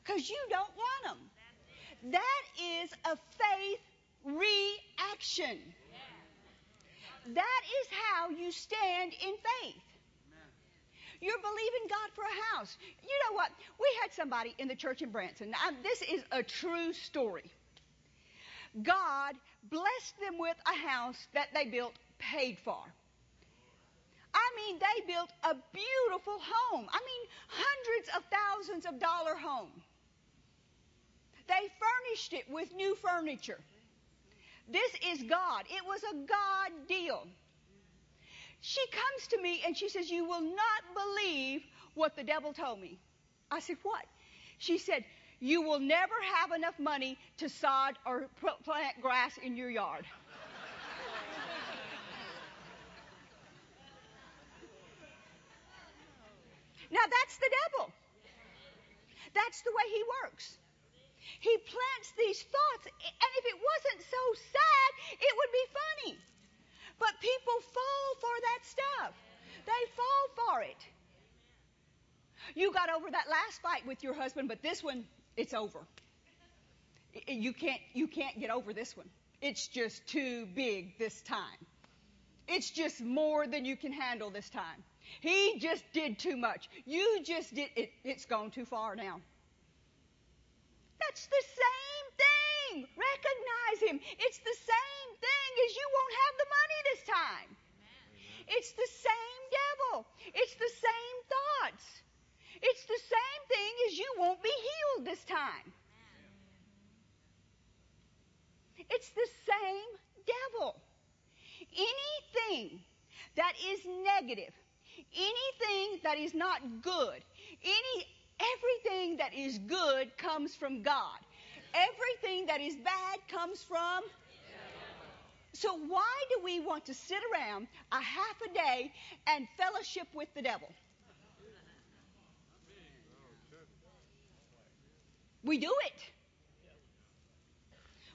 Because 0.00 0.30
you 0.30 0.40
don't 0.48 0.72
want 0.72 1.02
them. 1.04 2.12
That 2.12 2.42
is 2.56 2.90
a 3.04 3.18
faith 3.36 3.84
reaction. 4.24 5.60
That 7.34 7.62
is 7.80 7.86
how 7.92 8.30
you 8.30 8.50
stand 8.50 9.12
in 9.12 9.34
faith. 9.36 9.82
You're 11.20 11.42
believing 11.42 11.88
God 11.90 12.08
for 12.14 12.24
a 12.24 12.56
house. 12.56 12.74
You 13.02 13.18
know 13.28 13.36
what? 13.36 13.50
We 13.78 13.86
had 14.00 14.14
somebody 14.14 14.54
in 14.56 14.68
the 14.68 14.76
church 14.76 15.02
in 15.02 15.10
Branson. 15.10 15.50
Now, 15.50 15.76
this 15.82 16.00
is 16.00 16.22
a 16.32 16.42
true 16.42 16.94
story. 16.94 17.50
God 18.82 19.34
blessed 19.68 20.20
them 20.20 20.38
with 20.38 20.56
a 20.66 20.88
house 20.88 21.18
that 21.34 21.48
they 21.52 21.66
built 21.66 21.92
paid 22.18 22.56
for. 22.64 22.78
Mean, 24.66 24.78
they 24.80 25.12
built 25.12 25.30
a 25.44 25.54
beautiful 25.72 26.38
home. 26.40 26.86
I 26.90 27.00
mean, 27.00 27.22
hundreds 27.48 28.08
of 28.16 28.22
thousands 28.30 28.86
of 28.86 29.00
dollar 29.00 29.34
home. 29.36 29.70
They 31.46 31.68
furnished 31.78 32.32
it 32.32 32.44
with 32.50 32.74
new 32.74 32.94
furniture. 32.96 33.60
This 34.70 34.92
is 35.06 35.22
God. 35.22 35.64
It 35.70 35.84
was 35.86 36.02
a 36.02 36.14
God 36.26 36.88
deal. 36.88 37.26
She 38.60 38.84
comes 38.90 39.28
to 39.28 39.40
me 39.40 39.62
and 39.64 39.76
she 39.76 39.88
says, 39.88 40.10
You 40.10 40.24
will 40.24 40.42
not 40.42 40.82
believe 40.94 41.62
what 41.94 42.16
the 42.16 42.24
devil 42.24 42.52
told 42.52 42.80
me. 42.80 42.98
I 43.50 43.60
said, 43.60 43.76
What? 43.82 44.04
She 44.58 44.76
said, 44.78 45.04
You 45.40 45.62
will 45.62 45.80
never 45.80 46.14
have 46.34 46.52
enough 46.52 46.78
money 46.78 47.16
to 47.38 47.48
sod 47.48 47.94
or 48.04 48.28
plant 48.64 49.00
grass 49.00 49.38
in 49.42 49.56
your 49.56 49.70
yard. 49.70 50.04
Now 56.90 57.04
that's 57.04 57.36
the 57.36 57.50
devil. 57.50 57.92
That's 59.34 59.60
the 59.62 59.72
way 59.72 59.86
he 59.92 60.02
works. 60.24 60.56
He 61.40 61.54
plants 61.58 62.08
these 62.16 62.42
thoughts, 62.42 62.84
and 62.86 63.30
if 63.38 63.44
it 63.44 63.58
wasn't 63.60 64.00
so 64.10 64.22
sad, 64.34 64.90
it 65.20 65.32
would 65.36 65.52
be 65.52 65.66
funny. 65.80 66.18
But 66.98 67.12
people 67.20 67.58
fall 67.72 68.08
for 68.18 68.36
that 68.48 68.60
stuff. 68.64 69.12
They 69.66 69.82
fall 69.94 70.24
for 70.34 70.62
it. 70.62 70.80
You 72.54 72.72
got 72.72 72.88
over 72.90 73.10
that 73.10 73.28
last 73.28 73.60
fight 73.62 73.86
with 73.86 74.02
your 74.02 74.14
husband, 74.14 74.48
but 74.48 74.62
this 74.62 74.82
one, 74.82 75.04
it's 75.36 75.54
over. 75.54 75.80
You 77.26 77.52
can't, 77.52 77.80
you 77.92 78.08
can't 78.08 78.38
get 78.40 78.50
over 78.50 78.72
this 78.72 78.96
one. 78.96 79.08
It's 79.40 79.68
just 79.68 80.06
too 80.06 80.46
big 80.54 80.98
this 80.98 81.20
time. 81.22 81.66
It's 82.48 82.70
just 82.70 83.00
more 83.00 83.46
than 83.46 83.64
you 83.64 83.76
can 83.76 83.92
handle 83.92 84.30
this 84.30 84.48
time. 84.48 84.82
He 85.20 85.58
just 85.58 85.84
did 85.92 86.18
too 86.18 86.36
much. 86.36 86.68
You 86.84 87.20
just 87.24 87.54
did, 87.54 87.70
it, 87.76 87.90
it's 88.04 88.24
gone 88.24 88.50
too 88.50 88.64
far 88.64 88.94
now. 88.94 89.20
That's 91.00 91.26
the 91.26 91.44
same 91.46 92.06
thing. 92.16 92.86
Recognize 92.96 93.90
Him. 93.90 94.00
It's 94.18 94.38
the 94.38 94.56
same 94.56 95.10
thing 95.20 95.50
as 95.66 95.74
you 95.74 95.86
won't 95.94 96.14
have 96.22 96.34
the 96.38 96.48
money 96.58 96.78
this 96.92 97.02
time. 97.06 97.56
It's 98.48 98.72
the 98.72 98.88
same 98.88 99.42
devil. 99.50 100.06
It's 100.34 100.54
the 100.54 100.70
same 100.80 101.16
thoughts. 101.28 101.84
It's 102.62 102.84
the 102.84 103.00
same 103.08 103.42
thing 103.48 103.72
as 103.88 103.98
you 103.98 104.14
won't 104.18 104.42
be 104.42 104.48
healed 104.48 105.06
this 105.06 105.24
time. 105.24 105.72
It's 108.90 109.10
the 109.10 109.28
same 109.46 109.90
devil. 110.26 110.76
Anything 111.72 112.80
that 113.36 113.52
is 113.64 113.80
negative, 114.04 114.54
anything 115.14 116.00
that 116.04 116.18
is 116.18 116.34
not 116.34 116.60
good, 116.82 117.22
any 117.62 118.06
Everything 118.38 119.16
that 119.16 119.34
is 119.34 119.58
good 119.58 120.16
comes 120.16 120.54
from 120.54 120.82
God. 120.82 121.18
Everything 121.74 122.46
that 122.46 122.60
is 122.60 122.76
bad 122.76 123.18
comes 123.28 123.62
from. 123.62 124.02
So, 125.54 125.76
why 125.88 126.14
do 126.30 126.44
we 126.44 126.60
want 126.60 126.86
to 126.86 126.94
sit 126.94 127.18
around 127.34 127.66
a 127.90 128.00
half 128.00 128.36
a 128.48 128.54
day 128.54 128.92
and 129.26 129.48
fellowship 129.56 130.06
with 130.14 130.28
the 130.34 130.42
devil? 130.42 130.68
We 135.42 135.58
do 135.58 135.72
it. 135.86 136.00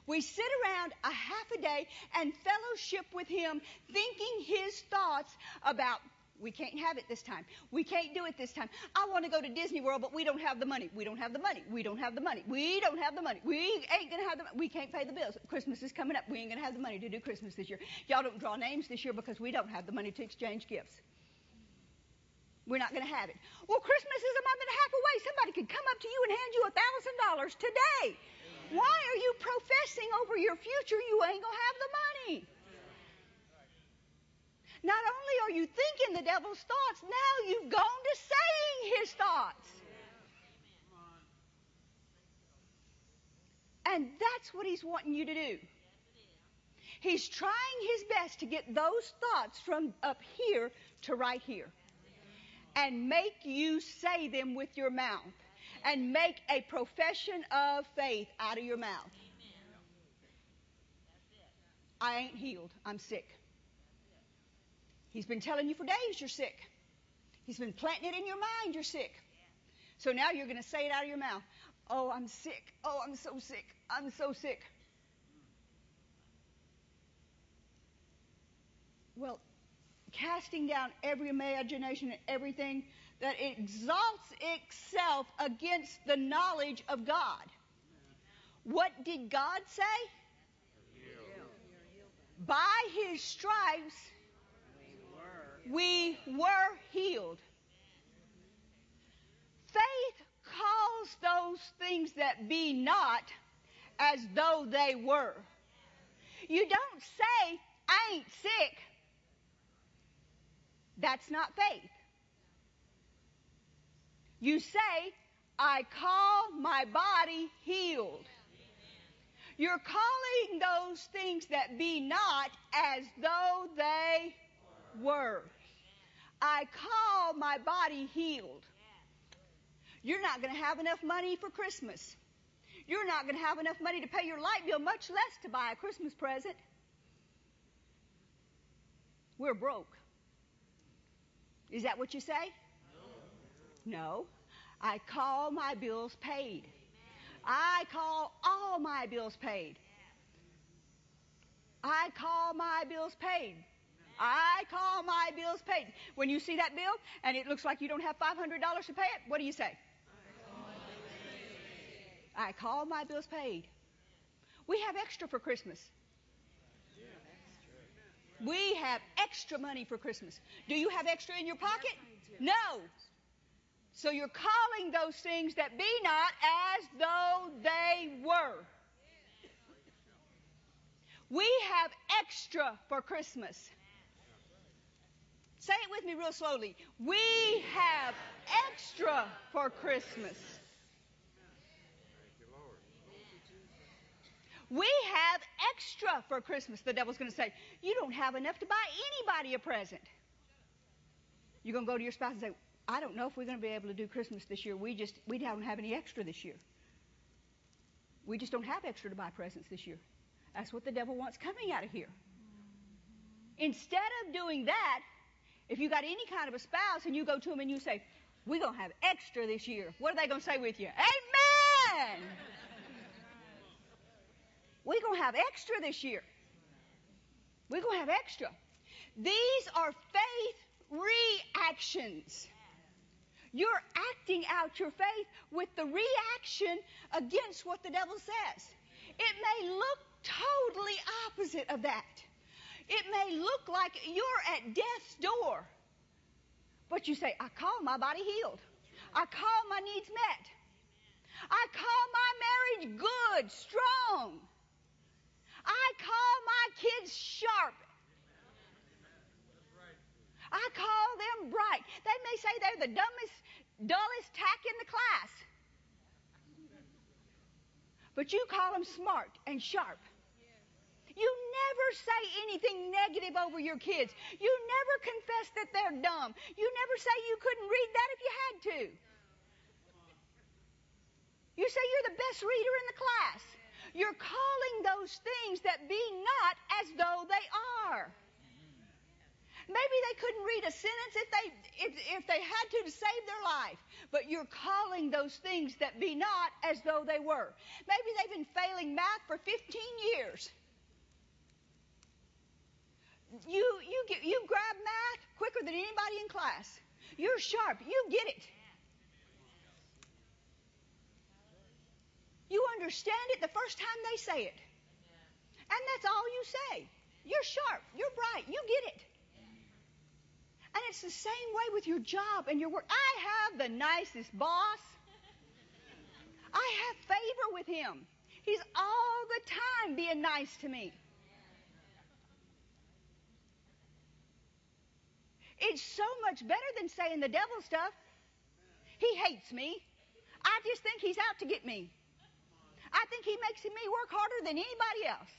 We 0.06 0.22
sit 0.22 0.46
around 0.64 0.94
a 1.04 1.12
half 1.12 1.52
a 1.58 1.62
day 1.62 1.88
and 2.20 2.34
fellowship 2.34 3.06
with 3.14 3.28
him, 3.28 3.62
thinking 3.92 4.46
his 4.46 4.82
thoughts 4.92 5.34
about 5.66 6.00
we 6.44 6.52
can't 6.52 6.78
have 6.78 6.98
it 6.98 7.06
this 7.08 7.24
time. 7.24 7.46
We 7.72 7.84
can't 7.84 8.14
do 8.14 8.26
it 8.26 8.38
this 8.38 8.52
time. 8.52 8.70
I 8.96 9.08
want 9.10 9.24
to 9.24 9.32
go 9.32 9.42
to 9.42 9.50
Disney 9.50 9.80
World, 9.80 10.02
but 10.02 10.14
we 10.14 10.24
don't 10.24 10.42
have 10.42 10.60
the 10.60 10.66
money. 10.66 10.90
We 10.94 11.04
don't 11.06 11.18
have 11.18 11.32
the 11.32 11.40
money. 11.40 11.64
We 11.72 11.82
don't 11.82 11.98
have 11.98 12.14
the 12.14 12.22
money. 12.22 12.44
We 12.48 12.82
don't 12.82 13.00
have 13.00 13.16
the 13.16 13.22
money. 13.22 13.42
We 13.44 13.88
ain't 13.90 14.12
going 14.12 14.22
to 14.22 14.30
have 14.30 14.38
the. 14.38 14.46
We 14.56 14.68
can't 14.68 14.92
pay 14.92 15.06
the 15.06 15.14
bills. 15.14 15.38
Christmas 15.48 15.82
is 15.82 15.92
coming 15.92 16.18
up. 16.18 16.26
We 16.30 16.40
ain't 16.40 16.50
going 16.50 16.60
to 16.60 16.66
have 16.66 16.76
the 16.76 16.84
money 16.84 17.00
to 17.00 17.08
do 17.08 17.20
Christmas 17.20 17.56
this 17.56 17.70
year. 17.70 17.80
Y'all 18.08 18.22
don't 18.22 18.38
draw 18.38 18.56
names 18.56 18.88
this 18.88 19.06
year 19.06 19.14
because 19.14 19.40
we 19.40 19.52
don't 19.52 19.70
have 19.70 19.86
the 19.86 19.94
money 19.94 20.12
to 20.12 20.22
exchange 20.24 20.68
gifts. 20.68 21.02
We're 22.68 22.80
not 22.80 22.92
going 22.92 23.04
to 23.04 23.14
have 23.14 23.28
it. 23.30 23.36
Well, 23.68 23.80
Christmas 23.80 24.20
is 24.20 24.36
a 24.40 24.44
month 24.44 24.60
and 24.64 24.72
a 24.72 24.78
half 24.84 24.92
away. 24.92 25.16
Somebody 25.24 25.52
could 25.52 25.70
come 25.72 25.84
up 25.92 26.00
to 26.00 26.08
you 26.08 26.20
and 26.28 26.32
hand 26.32 26.52
you 26.56 26.64
a 26.68 26.74
thousand 26.76 27.16
dollars 27.28 27.54
today. 27.56 28.16
Why 28.72 28.96
are 29.12 29.20
you 29.20 29.32
professing 29.40 30.10
over 30.24 30.38
your 30.40 30.56
future 30.56 31.00
you 31.00 31.18
ain't 31.28 31.44
going 31.44 31.56
to 31.56 31.64
have 31.68 31.78
the 31.80 31.92
money? 31.92 32.36
Not 34.84 34.98
only 34.98 35.36
are 35.44 35.60
you 35.60 35.66
thinking 35.66 36.16
the 36.16 36.24
devil's 36.24 36.60
thoughts, 36.60 37.02
now 37.04 37.50
you've 37.50 37.72
gone 37.72 37.82
to 37.82 38.16
saying 38.18 38.94
his 39.00 39.12
thoughts. 39.14 39.70
And 43.86 44.08
that's 44.20 44.54
what 44.54 44.66
he's 44.66 44.84
wanting 44.84 45.14
you 45.14 45.26
to 45.26 45.34
do. 45.34 45.58
He's 47.00 47.28
trying 47.28 47.80
his 47.96 48.06
best 48.10 48.40
to 48.40 48.46
get 48.46 48.74
those 48.74 49.14
thoughts 49.20 49.60
from 49.60 49.94
up 50.04 50.18
here 50.38 50.72
to 51.04 51.16
right 51.16 51.42
here 51.46 51.68
and 52.76 53.08
make 53.08 53.36
you 53.44 53.82
say 53.82 54.28
them 54.30 54.56
with 54.56 54.70
your 54.76 54.90
mouth 54.90 55.34
and 55.86 56.12
make 56.12 56.42
a 56.50 56.62
profession 56.62 57.44
of 57.52 57.86
faith 57.96 58.28
out 58.40 58.58
of 58.58 58.64
your 58.64 58.78
mouth. 58.78 59.12
I 62.00 62.18
ain't 62.18 62.36
healed. 62.36 62.70
I'm 62.86 63.00
sick. 63.00 63.28
He's 65.14 65.26
been 65.26 65.40
telling 65.40 65.70
you 65.70 65.76
for 65.76 65.86
days 65.86 66.20
you're 66.20 66.28
sick. 66.28 66.58
He's 67.46 67.60
been 67.60 67.74
planting 67.74 68.10
it 68.10 68.16
in 68.16 68.26
your 68.26 68.36
mind 68.36 68.74
you're 68.74 68.84
sick. 68.84 69.12
So 70.00 70.12
now 70.12 70.32
you're 70.32 70.48
going 70.48 70.62
to 70.62 70.68
say 70.68 70.88
it 70.88 70.92
out 70.92 71.04
of 71.04 71.08
your 71.08 71.18
mouth. 71.18 71.44
Oh, 71.90 72.12
I'm 72.14 72.28
sick. 72.28 72.64
Oh, 72.84 73.00
I'm 73.06 73.16
so 73.16 73.38
sick. 73.40 73.66
I'm 73.90 74.10
so 74.12 74.34
sick. 74.34 74.62
Well, 79.16 79.40
casting 80.12 80.66
down 80.68 80.90
every 81.04 81.30
imagination 81.30 82.10
and 82.10 82.20
everything 82.28 82.84
that 83.22 83.36
exalts 83.40 84.30
itself 84.42 85.28
against 85.40 86.00
the 86.08 86.18
knowledge 86.18 86.84
of 86.90 87.06
God. 87.06 87.46
What 88.64 88.92
did 89.06 89.30
God 89.30 89.62
say? 89.68 89.84
By 92.46 92.58
his 92.96 93.22
stripes 93.22 93.96
we 95.70 96.18
were 96.28 96.78
healed. 96.92 97.38
Faith 99.68 100.28
calls 100.44 101.18
those 101.22 101.60
things 101.80 102.12
that 102.14 102.48
be 102.48 102.74
not 102.74 103.24
as 104.00 104.20
though 104.36 104.66
they 104.70 104.96
were. 104.96 105.36
You 106.48 106.68
don't 106.68 107.02
say, 107.02 107.60
I 107.88 108.16
ain't 108.16 108.26
sick. 108.42 108.78
That's 110.98 111.32
not 111.32 111.54
faith. 111.56 111.90
You 114.40 114.60
say, 114.60 115.14
I 115.58 115.84
call 116.00 116.60
my 116.60 116.86
body 116.86 117.50
healed. 117.64 118.26
You're 119.58 119.80
calling 119.80 120.60
those 120.60 121.00
things 121.14 121.46
that 121.48 121.78
be 121.78 122.02
not 122.02 122.50
as 122.74 123.06
though 123.22 123.68
they 123.78 124.36
were. 125.02 125.44
I 126.42 126.66
call 126.74 127.34
my 127.34 127.58
body 127.60 128.10
healed. 128.14 128.64
You're 130.04 130.22
not 130.22 130.42
going 130.42 130.54
to 130.54 130.60
have 130.60 130.80
enough 130.80 131.02
money 131.04 131.38
for 131.38 131.50
Christmas. 131.50 132.16
You're 132.88 133.08
not 133.08 133.24
going 133.24 133.36
to 133.36 133.46
have 133.46 133.60
enough 133.60 133.78
money 133.82 134.02
to 134.02 134.08
pay 134.08 134.28
your 134.28 134.40
light 134.40 134.66
bill, 134.68 134.80
much 134.80 135.10
less 135.10 135.38
to 135.44 135.50
buy 135.50 135.72
a 135.72 135.76
Christmas 135.76 136.14
present. 136.14 136.56
We're 139.38 139.54
broke. 139.54 139.98
Is 141.72 141.84
that 141.84 141.98
what 141.98 142.14
you 142.14 142.20
say? 142.20 142.52
No. 143.86 143.98
no. 143.98 144.26
I 144.82 145.00
call 145.08 145.50
my 145.52 145.76
bills 145.76 146.16
paid. 146.20 146.64
I 147.46 147.86
call 147.92 148.34
all 148.44 148.80
my 148.80 149.08
bills 149.10 149.38
paid. 149.38 149.78
I 151.84 152.10
call 152.18 152.54
my 152.54 152.84
bills 152.90 153.16
paid. 153.20 153.56
I 154.20 154.64
call 154.70 155.04
my 155.04 155.32
bills 155.36 155.62
paid. 155.66 155.88
When 156.16 156.30
you 156.30 156.40
see 156.40 156.56
that 156.58 156.76
bill 156.76 156.94
and 157.24 157.36
it 157.36 157.48
looks 157.48 157.66
like 157.66 157.82
you 157.82 157.88
don't 157.88 158.02
have 158.02 158.18
$500 158.20 158.86
to 158.86 158.94
pay 158.94 159.02
it, 159.02 159.22
what 159.28 159.40
do 159.40 159.44
you 159.44 159.52
say? 159.52 159.78
I 162.36 162.52
call 162.52 162.86
my 162.86 163.04
bills 163.04 163.28
paid. 163.28 163.68
We 164.68 164.80
have 164.82 164.96
extra 164.96 165.28
for 165.28 165.40
Christmas. 165.40 165.80
We 168.46 168.74
have 168.76 169.02
extra 169.18 169.58
money 169.58 169.86
for 169.86 169.98
Christmas. 169.98 170.40
Do 170.68 170.76
you 170.76 170.90
have 170.90 171.08
extra 171.08 171.36
in 171.40 171.48
your 171.48 171.56
pocket? 171.56 171.96
No. 172.40 172.82
So 173.94 174.10
you're 174.10 174.28
calling 174.28 174.92
those 174.92 175.16
things 175.16 175.54
that 175.56 175.78
be 175.78 175.86
not 176.04 176.34
as 176.42 176.86
though 177.00 177.52
they 177.62 178.26
were. 178.26 178.66
We 181.30 181.50
have 181.72 181.92
extra 182.20 182.78
for 182.90 183.02
Christmas. 183.02 183.70
Say 185.64 185.74
it 185.74 185.90
with 185.90 186.04
me 186.04 186.14
real 186.14 186.34
slowly. 186.34 186.76
We 187.00 187.64
have 187.74 188.16
extra 188.68 189.24
for 189.54 189.70
Christmas. 189.70 190.36
We 194.70 194.90
have 195.14 195.40
extra 195.72 196.22
for 196.28 196.42
Christmas. 196.42 196.82
The 196.82 196.92
devil's 196.92 197.18
going 197.18 197.32
to 197.32 197.36
say, 197.36 197.54
You 197.82 197.96
don't 197.98 198.12
have 198.12 198.36
enough 198.36 198.60
to 198.60 198.66
buy 198.66 198.76
anybody 199.32 199.54
a 199.54 199.60
present. 199.60 200.02
You're 201.64 201.74
going 201.74 201.86
to 201.86 201.92
go 201.92 201.98
to 201.98 202.04
your 202.04 202.12
spouse 202.12 202.34
and 202.34 202.42
say, 202.42 202.52
I 202.90 203.00
don't 203.00 203.16
know 203.16 203.28
if 203.28 203.38
we're 203.38 203.46
going 203.46 203.58
to 203.58 203.62
be 203.62 203.70
able 203.70 203.88
to 203.88 203.94
do 203.94 204.06
Christmas 204.06 204.44
this 204.44 204.66
year. 204.66 204.76
We 204.76 204.94
just, 204.94 205.16
we 205.28 205.38
don't 205.38 205.62
have 205.62 205.80
any 205.80 205.94
extra 205.94 206.26
this 206.26 206.44
year. 206.44 206.56
We 208.26 208.38
just 208.38 208.52
don't 208.52 208.66
have 208.66 208.84
extra 208.84 209.10
to 209.10 209.16
buy 209.16 209.30
presents 209.30 209.70
this 209.70 209.88
year. 209.88 209.98
That's 210.54 210.74
what 210.74 210.84
the 210.84 210.92
devil 210.92 211.16
wants 211.16 211.38
coming 211.38 211.72
out 211.72 211.86
of 211.86 211.92
here. 211.92 212.10
Instead 213.60 214.12
of 214.26 214.34
doing 214.34 214.66
that, 214.66 215.00
if 215.70 215.80
you 215.80 215.90
got 215.90 216.04
any 216.04 216.26
kind 216.30 216.48
of 216.48 216.54
a 216.54 216.60
spouse 216.60 217.06
and 217.06 217.16
you 217.16 217.26
go 217.26 217.40
to 217.40 217.50
them 217.50 217.60
and 217.60 217.70
you 217.70 217.80
say, 217.80 218.02
We're 218.46 218.60
going 218.60 218.74
to 218.74 218.82
have 218.82 218.92
extra 219.02 219.48
this 219.48 219.68
year, 219.68 219.94
what 220.00 220.14
are 220.14 220.18
they 220.18 220.28
going 220.28 220.42
to 220.42 220.46
say 220.46 220.58
with 220.58 220.80
you? 220.80 220.88
Amen! 220.88 222.22
We're 224.86 225.02
going 225.02 225.18
to 225.18 225.24
have 225.24 225.36
extra 225.36 225.76
this 225.82 226.04
year. 226.04 226.22
We're 227.70 227.82
going 227.82 227.96
to 227.96 228.00
have 228.00 228.10
extra. 228.10 228.50
These 229.18 229.66
are 229.76 229.92
faith 229.92 231.00
reactions. 231.02 232.48
You're 233.54 233.82
acting 234.12 234.44
out 234.50 234.80
your 234.80 234.92
faith 234.92 235.28
with 235.52 235.70
the 235.76 235.86
reaction 235.86 236.80
against 237.14 237.66
what 237.66 237.84
the 237.84 237.92
devil 237.92 238.16
says. 238.18 238.66
It 239.08 239.36
may 239.42 239.70
look 239.70 240.00
totally 240.24 240.98
opposite 241.28 241.70
of 241.70 241.84
that. 241.84 242.24
It 242.90 243.06
may 243.12 243.38
look 243.38 243.68
like 243.68 243.94
you're 244.06 244.42
at 244.56 244.74
death's 244.74 245.16
door. 245.22 245.64
But 246.90 247.08
you 247.08 247.16
say, 247.16 247.36
I 247.40 247.48
call 247.50 247.82
my 247.82 247.98
body 247.98 248.22
healed. 248.24 248.60
I 249.16 249.26
call 249.26 249.60
my 249.70 249.80
needs 249.80 250.10
met. 250.10 250.44
I 251.50 251.66
call 251.74 252.02
my 252.14 252.30
marriage 252.46 253.00
good, 253.00 253.52
strong. 253.52 254.40
I 255.66 255.88
call 256.00 256.34
my 256.46 256.66
kids 256.78 257.16
sharp. 257.16 257.74
I 260.52 260.70
call 260.76 261.08
them 261.18 261.50
bright. 261.50 261.82
They 262.06 262.18
may 262.22 262.38
say 262.38 262.50
they're 262.62 262.88
the 262.88 262.94
dumbest, 262.94 263.38
dullest 263.88 264.34
tack 264.36 264.60
in 264.70 264.76
the 264.78 264.86
class. 264.86 265.32
But 268.16 268.32
you 268.32 268.46
call 268.48 268.74
them 268.74 268.84
smart 268.84 269.32
and 269.48 269.60
sharp. 269.60 269.98
Never 271.64 271.88
say 271.96 272.22
anything 272.48 272.92
negative 272.92 273.36
over 273.38 273.60
your 273.60 273.78
kids. 273.78 274.12
You 274.40 274.52
never 274.52 274.96
confess 275.04 275.48
that 275.56 275.70
they're 275.72 275.98
dumb. 276.02 276.36
You 276.58 276.68
never 276.68 276.96
say 276.98 277.16
you 277.30 277.38
couldn't 277.40 277.70
read 277.70 277.90
that 277.94 278.10
if 278.16 278.20
you 278.20 278.32
had 278.34 278.56
to. 278.74 278.80
You 281.56 281.68
say 281.70 281.84
you're 281.86 282.08
the 282.10 282.18
best 282.18 282.42
reader 282.42 282.74
in 282.82 282.86
the 282.90 283.00
class. 283.00 283.42
You're 283.94 284.18
calling 284.18 284.76
those 284.82 285.22
things 285.22 285.62
that 285.62 285.86
be 285.88 286.02
not 286.26 286.56
as 286.82 286.88
though 286.98 287.30
they 287.30 287.46
are. 287.94 288.10
Maybe 289.70 289.98
they 290.10 290.16
couldn't 290.20 290.44
read 290.44 290.64
a 290.68 290.74
sentence 290.74 291.14
if 291.16 291.30
they 291.32 291.46
if, 291.88 291.94
if 292.20 292.24
they 292.28 292.42
had 292.42 292.66
to 292.72 292.84
to 292.84 292.92
save 292.92 293.24
their 293.26 293.44
life, 293.46 293.80
but 294.12 294.30
you're 294.30 294.50
calling 294.52 295.10
those 295.10 295.38
things 295.38 295.76
that 295.80 296.00
be 296.00 296.16
not 296.16 296.52
as 296.64 296.82
though 296.84 297.04
they 297.08 297.20
were. 297.20 297.54
Maybe 297.88 298.10
they've 298.18 298.34
been 298.34 298.50
failing 298.52 298.96
math 298.96 299.24
for 299.26 299.38
15 299.38 299.56
years. 300.16 300.50
You 303.50 303.66
you 303.82 304.06
get, 304.08 304.24
you 304.24 304.40
grab 304.48 304.76
math 304.78 305.22
quicker 305.38 305.66
than 305.66 305.74
anybody 305.74 306.22
in 306.22 306.28
class. 306.30 306.70
You're 307.18 307.40
sharp. 307.40 307.82
You 307.82 308.00
get 308.10 308.28
it. 308.28 308.44
You 312.50 312.64
understand 312.78 313.26
it 313.34 313.42
the 313.42 313.50
first 313.50 313.80
time 313.80 314.00
they 314.12 314.18
say 314.18 314.40
it. 314.46 314.58
And 315.74 315.82
that's 315.90 316.06
all 316.06 316.26
you 316.30 316.44
say. 316.46 316.88
You're 317.26 317.44
sharp. 317.44 317.82
You're 317.98 318.14
bright. 318.14 318.46
You 318.48 318.62
get 318.68 318.94
it. 318.94 319.02
And 320.76 320.84
it's 320.90 321.02
the 321.02 321.10
same 321.10 321.50
way 321.54 321.68
with 321.74 321.88
your 321.88 322.00
job 322.00 322.48
and 322.48 322.60
your 322.60 322.70
work. 322.70 322.86
I 322.90 323.10
have 323.30 323.58
the 323.58 323.70
nicest 323.76 324.38
boss. 324.38 324.82
I 326.54 326.68
have 326.86 326.96
favor 327.10 327.48
with 327.54 327.66
him. 327.66 328.06
He's 328.44 328.62
all 328.76 329.18
the 329.30 329.42
time 329.50 329.96
being 329.96 330.22
nice 330.22 330.56
to 330.62 330.70
me. 330.70 330.92
It's 335.64 335.82
so 335.82 336.04
much 336.28 336.46
better 336.46 336.72
than 336.78 336.90
saying 336.90 337.22
the 337.22 337.30
devil 337.30 337.62
stuff. 337.66 337.96
He 338.98 339.16
hates 339.16 339.52
me. 339.52 339.82
I 340.44 340.60
just 340.66 340.82
think 340.84 341.00
he's 341.00 341.18
out 341.18 341.40
to 341.40 341.46
get 341.46 341.66
me. 341.66 341.90
I 342.92 343.06
think 343.10 343.24
he 343.26 343.38
makes 343.48 343.64
me 343.64 343.84
work 343.88 344.12
harder 344.12 344.40
than 344.44 344.58
anybody 344.58 345.08
else. 345.08 345.32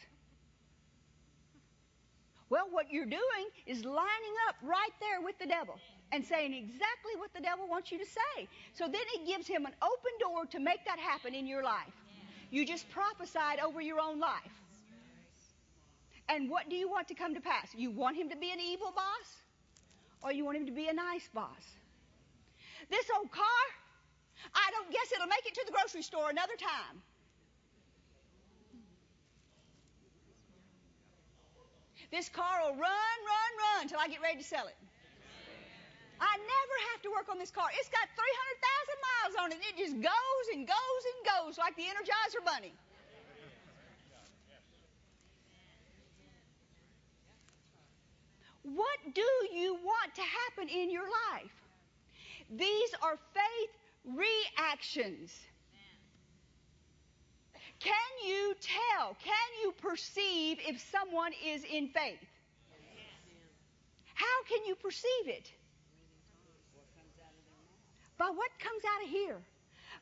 Well, 2.48 2.68
what 2.70 2.90
you're 2.90 3.06
doing 3.06 3.46
is 3.66 3.84
lining 3.84 4.36
up 4.48 4.56
right 4.62 4.94
there 5.00 5.20
with 5.20 5.38
the 5.38 5.46
devil 5.46 5.78
and 6.12 6.24
saying 6.24 6.54
exactly 6.54 7.16
what 7.18 7.32
the 7.34 7.40
devil 7.40 7.68
wants 7.68 7.92
you 7.92 7.98
to 7.98 8.06
say. 8.06 8.48
So 8.74 8.84
then 8.84 9.02
it 9.14 9.26
gives 9.26 9.46
him 9.46 9.66
an 9.66 9.72
open 9.82 10.12
door 10.20 10.46
to 10.46 10.58
make 10.58 10.84
that 10.86 10.98
happen 10.98 11.34
in 11.34 11.46
your 11.46 11.62
life. 11.62 11.92
You 12.50 12.64
just 12.66 12.88
prophesied 12.90 13.58
over 13.60 13.80
your 13.80 14.00
own 14.00 14.20
life. 14.20 14.54
And 16.28 16.48
what 16.48 16.70
do 16.70 16.76
you 16.76 16.88
want 16.88 17.08
to 17.08 17.14
come 17.14 17.34
to 17.34 17.40
pass? 17.40 17.68
You 17.74 17.90
want 17.90 18.16
him 18.16 18.30
to 18.30 18.36
be 18.36 18.50
an 18.52 18.60
evil 18.60 18.92
boss? 18.94 19.43
Or 20.24 20.32
you 20.32 20.44
want 20.44 20.56
him 20.56 20.64
to 20.66 20.72
be 20.72 20.88
a 20.88 20.96
nice 20.96 21.28
boss? 21.34 21.64
This 22.88 23.04
old 23.14 23.30
car, 23.30 23.64
I 24.54 24.72
don't 24.72 24.90
guess 24.90 25.12
it'll 25.12 25.28
make 25.28 25.44
it 25.44 25.52
to 25.54 25.62
the 25.66 25.72
grocery 25.72 26.00
store 26.00 26.30
another 26.30 26.56
time. 26.56 26.96
This 32.10 32.30
car 32.30 32.64
will 32.64 32.76
run, 32.80 33.16
run, 33.28 33.52
run 33.60 33.88
till 33.88 34.00
I 34.00 34.08
get 34.08 34.22
ready 34.22 34.38
to 34.38 34.44
sell 34.44 34.66
it. 34.66 34.76
I 36.20 36.36
never 36.38 36.76
have 36.92 37.02
to 37.02 37.10
work 37.10 37.28
on 37.28 37.38
this 37.38 37.50
car. 37.50 37.68
It's 37.76 37.90
got 37.90 38.08
300,000 38.16 38.24
miles 39.04 39.34
on 39.44 39.46
it. 39.52 39.60
And 39.60 39.64
it 39.66 39.76
just 39.76 39.96
goes 40.00 40.46
and 40.54 40.64
goes 40.64 41.02
and 41.12 41.18
goes 41.26 41.58
like 41.58 41.76
the 41.76 41.84
Energizer 41.84 42.40
Bunny. 42.44 42.72
What 48.64 48.98
do 49.14 49.26
you 49.52 49.74
want 49.74 50.14
to 50.14 50.22
happen 50.22 50.68
in 50.68 50.90
your 50.90 51.04
life? 51.04 51.52
These 52.50 52.94
are 53.02 53.18
faith 53.34 54.16
reactions. 54.16 55.32
Can 57.80 57.92
you 58.26 58.54
tell? 58.60 59.16
Can 59.22 59.48
you 59.62 59.72
perceive 59.72 60.58
if 60.66 60.80
someone 60.90 61.32
is 61.44 61.62
in 61.64 61.88
faith? 61.88 62.18
How 64.14 64.44
can 64.48 64.64
you 64.64 64.74
perceive 64.76 65.26
it? 65.26 65.50
By 68.16 68.26
what 68.26 68.50
comes 68.58 68.82
out 68.96 69.04
of 69.04 69.10
here. 69.10 69.42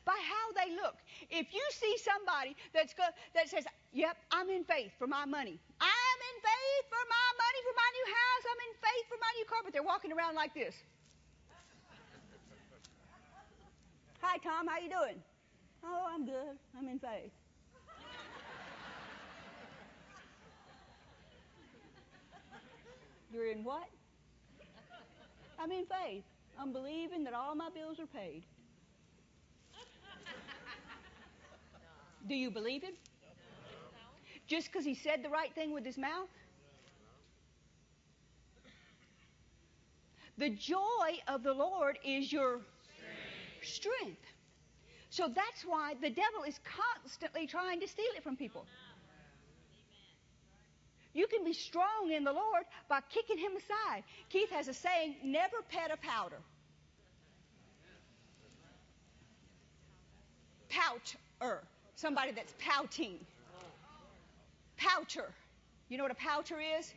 By 0.05 0.15
how 0.15 0.65
they 0.65 0.75
look. 0.75 0.95
If 1.29 1.53
you 1.53 1.63
see 1.71 1.97
somebody 1.97 2.55
that's 2.73 2.93
go, 2.93 3.03
that 3.33 3.49
says, 3.49 3.65
"Yep, 3.91 4.17
I'm 4.31 4.49
in 4.49 4.63
faith 4.63 4.91
for 4.97 5.07
my 5.07 5.25
money. 5.25 5.59
I'm 5.81 6.02
in 6.29 6.37
faith 6.41 6.85
for 6.89 7.03
my 7.09 7.27
money 7.43 7.59
for 7.67 7.75
my 7.75 7.89
new 7.97 8.07
house. 8.19 8.43
I'm 8.51 8.61
in 8.67 8.73
faith 8.79 9.05
for 9.11 9.19
my 9.19 9.31
new 9.37 9.45
car," 9.45 9.61
but 9.63 9.71
they're 9.73 9.89
walking 9.93 10.11
around 10.11 10.35
like 10.35 10.53
this. 10.53 10.75
Hi, 14.21 14.37
Tom. 14.39 14.67
How 14.67 14.79
you 14.79 14.89
doing? 14.89 15.19
Oh, 15.83 16.05
I'm 16.07 16.25
good. 16.25 16.55
I'm 16.77 16.87
in 16.87 16.99
faith. 16.99 17.31
You're 23.33 23.51
in 23.51 23.63
what? 23.63 23.89
I'm 25.59 25.71
in 25.71 25.85
faith. 25.85 26.23
I'm 26.59 26.71
believing 26.71 27.23
that 27.23 27.33
all 27.33 27.55
my 27.55 27.69
bills 27.69 27.99
are 27.99 28.05
paid. 28.05 28.43
Do 32.27 32.35
you 32.35 32.51
believe 32.51 32.83
him? 32.83 32.93
Just 34.53 34.71
because 34.71 34.85
he 34.85 34.93
said 34.93 35.23
the 35.23 35.29
right 35.29 35.51
thing 35.55 35.73
with 35.73 35.83
his 35.83 35.97
mouth? 35.97 36.29
The 40.37 40.51
joy 40.51 41.09
of 41.27 41.41
the 41.41 41.53
Lord 41.53 41.97
is 42.05 42.31
your 42.31 42.61
strength. 43.63 43.97
strength. 43.97 44.21
So 45.09 45.23
that's 45.27 45.63
why 45.65 45.95
the 45.99 46.11
devil 46.11 46.43
is 46.47 46.59
constantly 46.63 47.47
trying 47.47 47.79
to 47.79 47.87
steal 47.87 48.13
it 48.15 48.21
from 48.21 48.37
people. 48.37 48.67
You 51.15 51.25
can 51.25 51.43
be 51.43 51.53
strong 51.53 52.11
in 52.15 52.23
the 52.23 52.33
Lord 52.33 52.65
by 52.87 52.99
kicking 53.09 53.39
him 53.39 53.53
aside. 53.57 54.03
Keith 54.29 54.51
has 54.51 54.67
a 54.67 54.73
saying 54.75 55.15
never 55.23 55.63
pet 55.67 55.89
a 55.91 55.97
powder. 55.97 56.41
Pouter. 60.69 61.63
Somebody 61.95 62.33
that's 62.33 62.53
pouting. 62.59 63.17
Pouter. 64.83 65.31
You 65.89 65.97
know 65.97 66.03
what 66.03 66.11
a 66.11 66.15
pouter 66.15 66.59
is? 66.59 66.93